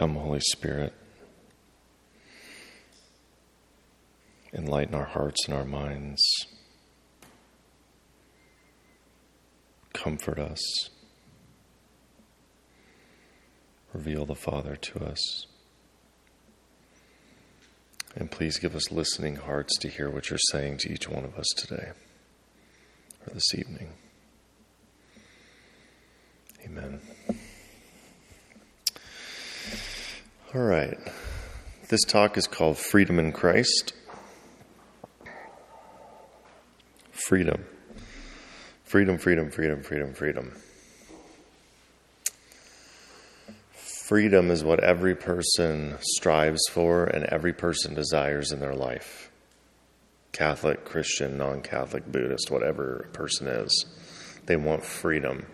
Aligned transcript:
Come, 0.00 0.14
Holy 0.14 0.40
Spirit. 0.40 0.94
Enlighten 4.54 4.94
our 4.94 5.04
hearts 5.04 5.46
and 5.46 5.54
our 5.54 5.66
minds. 5.66 6.22
Comfort 9.92 10.38
us. 10.38 10.88
Reveal 13.92 14.24
the 14.24 14.34
Father 14.34 14.74
to 14.74 15.04
us. 15.04 15.46
And 18.16 18.30
please 18.30 18.58
give 18.58 18.74
us 18.74 18.90
listening 18.90 19.36
hearts 19.36 19.76
to 19.80 19.88
hear 19.90 20.08
what 20.08 20.30
you're 20.30 20.38
saying 20.50 20.78
to 20.78 20.90
each 20.90 21.10
one 21.10 21.26
of 21.26 21.36
us 21.38 21.48
today 21.58 21.90
or 23.26 23.34
this 23.34 23.54
evening. 23.54 23.92
Amen. 26.64 27.02
All 30.52 30.62
right. 30.62 30.98
This 31.90 32.02
talk 32.02 32.36
is 32.36 32.48
called 32.48 32.76
Freedom 32.76 33.20
in 33.20 33.30
Christ. 33.30 33.92
Freedom. 37.12 37.64
Freedom, 38.82 39.16
freedom, 39.16 39.52
freedom, 39.52 39.84
freedom, 39.84 40.12
freedom. 40.12 40.52
Freedom 43.74 44.50
is 44.50 44.64
what 44.64 44.82
every 44.82 45.14
person 45.14 45.96
strives 46.00 46.62
for 46.68 47.04
and 47.04 47.26
every 47.26 47.52
person 47.52 47.94
desires 47.94 48.50
in 48.50 48.58
their 48.58 48.74
life. 48.74 49.30
Catholic, 50.32 50.84
Christian, 50.84 51.38
non 51.38 51.62
Catholic, 51.62 52.10
Buddhist, 52.10 52.50
whatever 52.50 53.06
a 53.08 53.12
person 53.12 53.46
is, 53.46 53.86
they 54.46 54.56
want 54.56 54.82
freedom. 54.82 55.46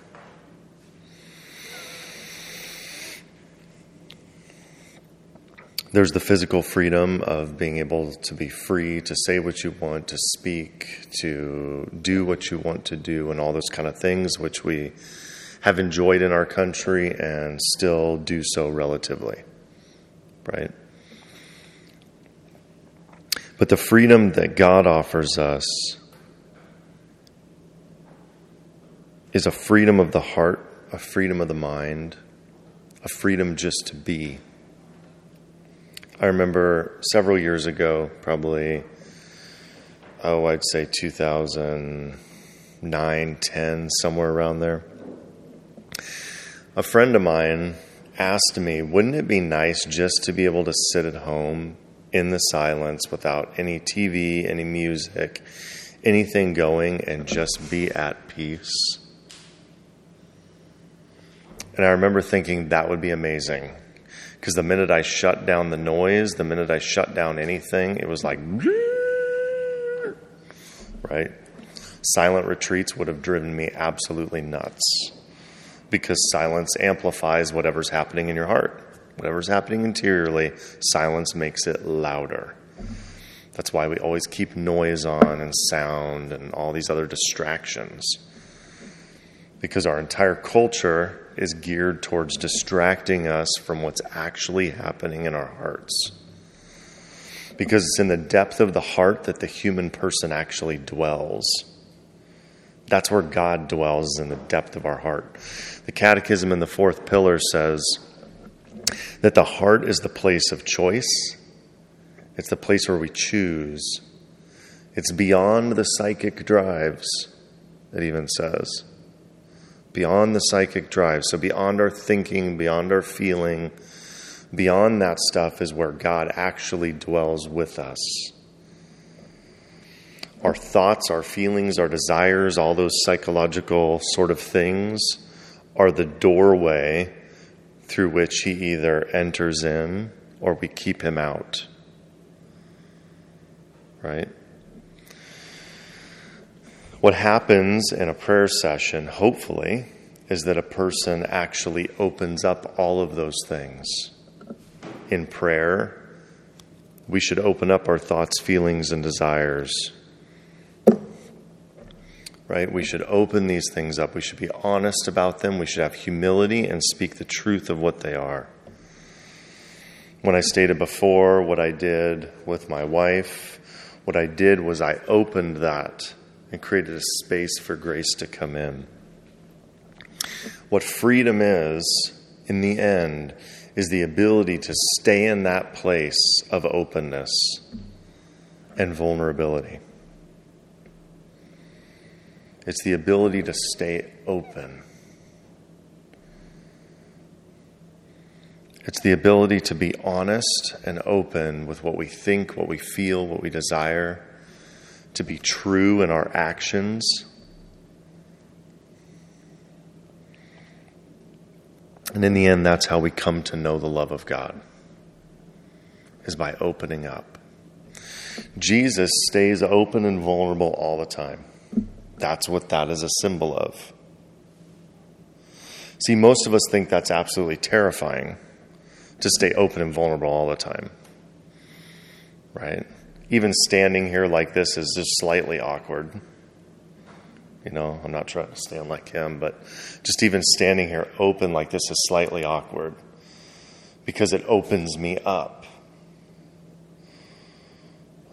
There's 5.96 6.12
the 6.12 6.20
physical 6.20 6.60
freedom 6.60 7.22
of 7.22 7.56
being 7.56 7.78
able 7.78 8.12
to 8.12 8.34
be 8.34 8.50
free 8.50 9.00
to 9.00 9.16
say 9.24 9.38
what 9.38 9.64
you 9.64 9.70
want, 9.80 10.08
to 10.08 10.18
speak, 10.18 11.08
to 11.22 11.88
do 12.02 12.22
what 12.22 12.50
you 12.50 12.58
want 12.58 12.84
to 12.84 12.96
do, 12.96 13.30
and 13.30 13.40
all 13.40 13.54
those 13.54 13.70
kind 13.70 13.88
of 13.88 13.98
things, 13.98 14.38
which 14.38 14.62
we 14.62 14.92
have 15.62 15.78
enjoyed 15.78 16.20
in 16.20 16.32
our 16.32 16.44
country 16.44 17.18
and 17.18 17.58
still 17.62 18.18
do 18.18 18.42
so 18.44 18.68
relatively. 18.68 19.42
Right? 20.44 20.70
But 23.56 23.70
the 23.70 23.78
freedom 23.78 24.32
that 24.32 24.54
God 24.54 24.86
offers 24.86 25.38
us 25.38 25.96
is 29.32 29.46
a 29.46 29.50
freedom 29.50 29.98
of 29.98 30.12
the 30.12 30.20
heart, 30.20 30.86
a 30.92 30.98
freedom 30.98 31.40
of 31.40 31.48
the 31.48 31.54
mind, 31.54 32.18
a 33.02 33.08
freedom 33.08 33.56
just 33.56 33.86
to 33.86 33.96
be. 33.96 34.40
I 36.18 36.26
remember 36.26 36.98
several 37.12 37.38
years 37.38 37.66
ago, 37.66 38.10
probably, 38.22 38.82
oh, 40.24 40.46
I'd 40.46 40.62
say 40.72 40.88
2009, 40.90 43.36
10, 43.38 43.90
somewhere 43.90 44.30
around 44.30 44.60
there. 44.60 44.82
A 46.74 46.82
friend 46.82 47.14
of 47.14 47.20
mine 47.20 47.74
asked 48.18 48.58
me, 48.58 48.80
wouldn't 48.80 49.14
it 49.14 49.28
be 49.28 49.40
nice 49.40 49.84
just 49.84 50.24
to 50.24 50.32
be 50.32 50.46
able 50.46 50.64
to 50.64 50.72
sit 50.90 51.04
at 51.04 51.16
home 51.16 51.76
in 52.12 52.30
the 52.30 52.38
silence 52.38 53.10
without 53.10 53.52
any 53.58 53.78
TV, 53.78 54.48
any 54.48 54.64
music, 54.64 55.42
anything 56.02 56.54
going, 56.54 57.02
and 57.02 57.26
just 57.26 57.70
be 57.70 57.90
at 57.90 58.26
peace? 58.28 58.72
And 61.76 61.84
I 61.84 61.90
remember 61.90 62.22
thinking 62.22 62.70
that 62.70 62.88
would 62.88 63.02
be 63.02 63.10
amazing 63.10 63.70
because 64.46 64.54
the 64.54 64.62
minute 64.62 64.92
I 64.92 65.02
shut 65.02 65.44
down 65.44 65.70
the 65.70 65.76
noise, 65.76 66.34
the 66.34 66.44
minute 66.44 66.70
I 66.70 66.78
shut 66.78 67.16
down 67.16 67.40
anything, 67.40 67.96
it 67.96 68.08
was 68.08 68.22
like, 68.22 68.38
right? 71.02 71.32
Silent 72.02 72.46
retreats 72.46 72.96
would 72.96 73.08
have 73.08 73.22
driven 73.22 73.56
me 73.56 73.70
absolutely 73.74 74.42
nuts 74.42 75.10
because 75.90 76.30
silence 76.30 76.76
amplifies 76.78 77.52
whatever's 77.52 77.88
happening 77.88 78.28
in 78.28 78.36
your 78.36 78.46
heart. 78.46 79.00
Whatever's 79.16 79.48
happening 79.48 79.84
interiorly, 79.84 80.52
silence 80.78 81.34
makes 81.34 81.66
it 81.66 81.84
louder. 81.84 82.54
That's 83.54 83.72
why 83.72 83.88
we 83.88 83.96
always 83.96 84.28
keep 84.28 84.54
noise 84.54 85.04
on 85.04 85.40
and 85.40 85.52
sound 85.70 86.32
and 86.32 86.54
all 86.54 86.72
these 86.72 86.88
other 86.88 87.08
distractions. 87.08 88.04
Because 89.60 89.86
our 89.86 89.98
entire 89.98 90.34
culture 90.34 91.26
is 91.36 91.54
geared 91.54 92.02
towards 92.02 92.36
distracting 92.36 93.26
us 93.26 93.48
from 93.62 93.82
what's 93.82 94.00
actually 94.10 94.70
happening 94.70 95.24
in 95.24 95.34
our 95.34 95.46
hearts. 95.46 96.12
Because 97.56 97.84
it's 97.84 98.00
in 98.00 98.08
the 98.08 98.16
depth 98.16 98.60
of 98.60 98.72
the 98.72 98.80
heart 98.80 99.24
that 99.24 99.40
the 99.40 99.46
human 99.46 99.90
person 99.90 100.32
actually 100.32 100.78
dwells. 100.78 101.46
That's 102.88 103.10
where 103.10 103.22
God 103.22 103.68
dwells, 103.68 104.18
in 104.18 104.28
the 104.28 104.36
depth 104.36 104.76
of 104.76 104.86
our 104.86 104.98
heart. 104.98 105.36
The 105.86 105.92
Catechism 105.92 106.52
in 106.52 106.60
the 106.60 106.66
fourth 106.66 107.04
pillar 107.04 107.38
says 107.38 107.82
that 109.22 109.34
the 109.34 109.44
heart 109.44 109.84
is 109.84 109.98
the 109.98 110.08
place 110.08 110.52
of 110.52 110.64
choice, 110.64 111.36
it's 112.36 112.50
the 112.50 112.56
place 112.56 112.88
where 112.88 112.98
we 112.98 113.08
choose. 113.08 114.00
It's 114.94 115.12
beyond 115.12 115.72
the 115.72 115.84
psychic 115.84 116.46
drives, 116.46 117.08
it 117.92 118.02
even 118.02 118.28
says 118.28 118.84
beyond 119.96 120.34
the 120.34 120.40
psychic 120.40 120.90
drive. 120.90 121.24
So, 121.24 121.38
beyond 121.38 121.80
our 121.80 121.88
thinking, 121.90 122.58
beyond 122.58 122.92
our 122.92 123.00
feeling, 123.00 123.70
beyond 124.54 125.00
that 125.00 125.18
stuff 125.18 125.62
is 125.62 125.72
where 125.72 125.90
God 125.90 126.30
actually 126.36 126.92
dwells 126.92 127.48
with 127.48 127.78
us. 127.78 127.98
Our 130.44 130.54
thoughts, 130.54 131.10
our 131.10 131.22
feelings, 131.22 131.78
our 131.78 131.88
desires, 131.88 132.58
all 132.58 132.74
those 132.74 132.92
psychological 133.04 134.00
sort 134.02 134.30
of 134.30 134.38
things 134.38 135.00
are 135.74 135.90
the 135.90 136.04
doorway 136.04 137.10
through 137.84 138.10
which 138.10 138.42
He 138.44 138.72
either 138.72 139.06
enters 139.06 139.64
in 139.64 140.12
or 140.42 140.58
we 140.60 140.68
keep 140.68 141.00
Him 141.00 141.16
out. 141.16 141.66
Right? 144.02 144.28
What 147.06 147.14
happens 147.14 147.92
in 147.92 148.08
a 148.08 148.14
prayer 148.14 148.48
session, 148.48 149.06
hopefully, 149.06 149.86
is 150.28 150.42
that 150.42 150.58
a 150.58 150.62
person 150.62 151.24
actually 151.24 151.88
opens 152.00 152.44
up 152.44 152.76
all 152.80 153.00
of 153.00 153.14
those 153.14 153.36
things. 153.46 153.86
In 155.08 155.28
prayer, 155.28 156.04
we 157.06 157.20
should 157.20 157.38
open 157.38 157.70
up 157.70 157.88
our 157.88 158.00
thoughts, 158.00 158.40
feelings, 158.40 158.90
and 158.90 159.04
desires. 159.04 159.92
Right? 162.48 162.72
We 162.72 162.82
should 162.82 163.02
open 163.02 163.46
these 163.46 163.70
things 163.72 164.00
up. 164.00 164.16
We 164.16 164.20
should 164.20 164.40
be 164.40 164.50
honest 164.64 165.06
about 165.06 165.38
them. 165.38 165.60
We 165.60 165.66
should 165.66 165.84
have 165.84 165.94
humility 165.94 166.66
and 166.66 166.82
speak 166.82 167.18
the 167.18 167.24
truth 167.24 167.70
of 167.70 167.78
what 167.78 168.00
they 168.00 168.16
are. 168.16 168.48
When 170.22 170.34
I 170.34 170.40
stated 170.40 170.76
before 170.76 171.40
what 171.40 171.60
I 171.60 171.70
did 171.70 172.32
with 172.46 172.68
my 172.68 172.82
wife, 172.82 173.60
what 174.04 174.16
I 174.16 174.26
did 174.26 174.58
was 174.58 174.82
I 174.82 174.94
opened 175.06 175.58
that 175.58 176.12
and 176.56 176.62
created 176.62 176.96
a 176.96 177.02
space 177.22 177.58
for 177.58 177.76
grace 177.76 178.14
to 178.14 178.26
come 178.26 178.56
in. 178.56 178.86
What 180.70 180.82
freedom 180.82 181.42
is, 181.42 182.18
in 182.46 182.62
the 182.62 182.78
end, 182.78 183.34
is 183.74 183.90
the 183.90 184.00
ability 184.00 184.56
to 184.56 184.72
stay 184.98 185.26
in 185.26 185.42
that 185.42 185.74
place 185.74 186.16
of 186.50 186.64
openness 186.64 187.30
and 188.78 188.94
vulnerability. 188.94 189.80
It's 192.66 192.82
the 192.84 192.94
ability 192.94 193.42
to 193.42 193.52
stay 193.52 194.14
open. 194.26 194.82
It's 198.86 199.00
the 199.02 199.12
ability 199.12 199.60
to 199.60 199.74
be 199.74 199.94
honest 200.02 200.74
and 200.86 201.02
open 201.04 201.66
with 201.66 201.84
what 201.84 201.98
we 201.98 202.06
think, 202.06 202.56
what 202.56 202.66
we 202.66 202.78
feel, 202.78 203.26
what 203.26 203.42
we 203.42 203.50
desire 203.50 204.25
to 205.16 205.24
be 205.24 205.38
true 205.38 206.02
in 206.02 206.10
our 206.10 206.30
actions. 206.34 207.24
And 212.14 212.24
in 212.24 212.34
the 212.34 212.46
end, 212.46 212.64
that's 212.64 212.86
how 212.86 212.98
we 212.98 213.10
come 213.10 213.42
to 213.44 213.56
know 213.56 213.78
the 213.78 213.88
love 213.88 214.10
of 214.10 214.24
God, 214.24 214.60
is 216.24 216.36
by 216.36 216.54
opening 216.60 217.04
up. 217.06 217.38
Jesus 218.58 219.10
stays 219.28 219.62
open 219.62 220.04
and 220.04 220.20
vulnerable 220.20 220.74
all 220.78 220.98
the 220.98 221.06
time. 221.06 221.44
That's 222.18 222.48
what 222.48 222.68
that 222.68 222.90
is 222.90 223.02
a 223.02 223.08
symbol 223.20 223.56
of. 223.56 223.92
See, 226.04 226.14
most 226.14 226.46
of 226.46 226.52
us 226.52 226.62
think 226.70 226.90
that's 226.90 227.10
absolutely 227.10 227.56
terrifying 227.56 228.36
to 229.20 229.30
stay 229.30 229.52
open 229.52 229.80
and 229.80 229.94
vulnerable 229.94 230.28
all 230.28 230.48
the 230.48 230.56
time. 230.56 230.90
Right? 232.52 232.86
Even 233.30 233.52
standing 233.52 234.08
here 234.08 234.26
like 234.26 234.54
this 234.54 234.76
is 234.76 234.94
just 234.96 235.10
slightly 235.18 235.60
awkward. 235.60 236.20
You 237.64 237.72
know, 237.72 238.00
I'm 238.04 238.12
not 238.12 238.28
trying 238.28 238.48
to 238.48 238.56
stand 238.56 238.88
like 238.88 239.08
him, 239.08 239.40
but 239.40 239.60
just 240.04 240.22
even 240.22 240.42
standing 240.42 240.88
here 240.88 241.08
open 241.18 241.52
like 241.52 241.70
this 241.70 241.82
is 241.90 241.96
slightly 242.06 242.44
awkward 242.44 242.94
because 244.04 244.32
it 244.32 244.44
opens 244.46 244.96
me 244.96 245.18
up. 245.18 245.66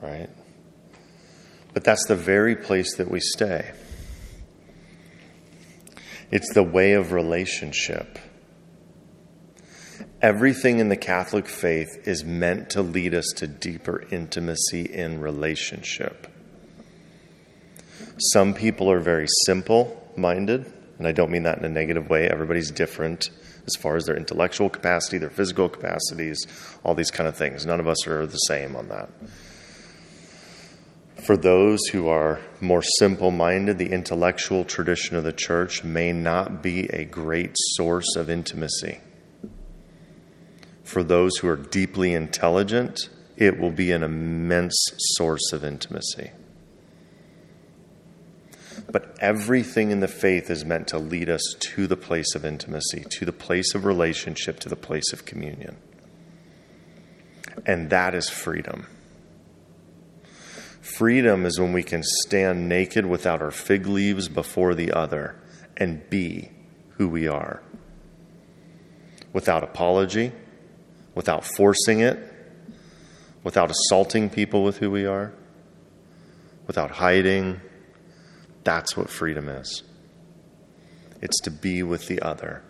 Right? 0.02 0.30
But 1.74 1.84
that's 1.84 2.06
the 2.08 2.16
very 2.16 2.56
place 2.56 2.98
that 2.98 3.10
we 3.10 3.20
stay. 3.20 3.72
It's 6.30 6.54
the 6.54 6.64
way 6.64 6.94
of 6.94 7.12
relationship. 7.12 8.20
Everything 10.24 10.80
in 10.80 10.88
the 10.88 10.96
Catholic 10.96 11.50
faith 11.50 12.08
is 12.08 12.24
meant 12.24 12.70
to 12.70 12.82
lead 12.82 13.14
us 13.14 13.26
to 13.36 13.46
deeper 13.46 14.06
intimacy 14.10 14.84
in 14.84 15.20
relationship. 15.20 16.28
Some 18.32 18.54
people 18.54 18.90
are 18.90 19.02
very 19.02 19.28
simple 19.46 20.02
minded, 20.16 20.72
and 20.98 21.06
I 21.06 21.12
don't 21.12 21.30
mean 21.30 21.44
that 21.44 21.58
in 21.58 21.66
a 21.66 21.70
negative 21.70 22.10
way. 22.10 22.30
Everybody's 22.30 22.72
different 22.72 23.32
as 23.66 23.76
far 23.76 23.98
as 23.98 24.06
their 24.06 24.16
intellectual 24.16 24.70
capacity, 24.70 25.18
their 25.18 25.30
physical 25.30 25.68
capacities, 25.68 26.48
all 26.86 26.96
these 26.96 27.12
kind 27.12 27.28
of 27.28 27.36
things. 27.36 27.66
None 27.66 27.82
of 27.82 27.88
us 27.90 28.08
are 28.08 28.26
the 28.26 28.38
same 28.38 28.78
on 28.78 28.88
that. 28.88 29.10
For 31.26 31.36
those 31.36 31.82
who 31.92 32.08
are 32.08 32.40
more 32.62 32.82
simple 32.82 33.32
minded, 33.32 33.78
the 33.78 33.92
intellectual 33.92 34.64
tradition 34.64 35.18
of 35.18 35.26
the 35.26 35.34
church 35.34 35.84
may 35.84 36.14
not 36.14 36.64
be 36.64 36.86
a 36.94 37.04
great 37.04 37.58
source 37.76 38.16
of 38.16 38.30
intimacy. 38.30 39.00
For 40.94 41.02
those 41.02 41.38
who 41.38 41.48
are 41.48 41.56
deeply 41.56 42.14
intelligent, 42.14 43.10
it 43.36 43.60
will 43.60 43.72
be 43.72 43.92
an 43.92 44.04
immense 44.04 44.76
source 45.18 45.52
of 45.52 45.64
intimacy. 45.64 46.30
But 48.92 49.18
everything 49.20 49.90
in 49.90 50.02
the 50.02 50.08
faith 50.08 50.52
is 50.52 50.64
meant 50.64 50.88
to 50.90 51.00
lead 51.00 51.32
us 51.32 51.42
to 51.60 51.88
the 51.88 51.98
place 51.98 52.36
of 52.36 52.46
intimacy, 52.46 53.06
to 53.10 53.26
the 53.26 53.34
place 53.34 53.74
of 53.74 53.86
relationship, 53.86 54.60
to 54.60 54.70
the 54.70 54.76
place 54.76 55.12
of 55.12 55.26
communion. 55.26 55.78
And 57.66 57.90
that 57.90 58.14
is 58.14 58.30
freedom. 58.30 58.86
Freedom 60.80 61.48
is 61.48 61.60
when 61.60 61.74
we 61.74 61.82
can 61.82 62.04
stand 62.04 62.70
naked 62.70 63.08
without 63.08 63.42
our 63.42 63.50
fig 63.50 63.88
leaves 63.88 64.30
before 64.30 64.76
the 64.76 64.92
other 64.92 65.42
and 65.76 66.08
be 66.12 66.52
who 66.98 67.10
we 67.10 67.28
are. 67.28 67.64
Without 69.34 69.64
apology, 69.64 70.34
without 71.16 71.46
forcing 71.46 72.00
it, 72.00 72.18
without 73.44 73.72
assaulting 73.72 74.30
people 74.30 74.64
with 74.64 74.78
who 74.78 74.90
we 74.90 75.06
are, 75.06 75.34
without 76.68 76.92
hiding. 76.92 77.62
That's 78.64 78.96
what 78.96 79.10
freedom 79.10 79.50
is. 79.50 79.84
It's 81.22 81.40
to 81.42 81.52
be 81.52 81.84
with 81.84 82.08
the 82.08 82.22
other. 82.22 82.64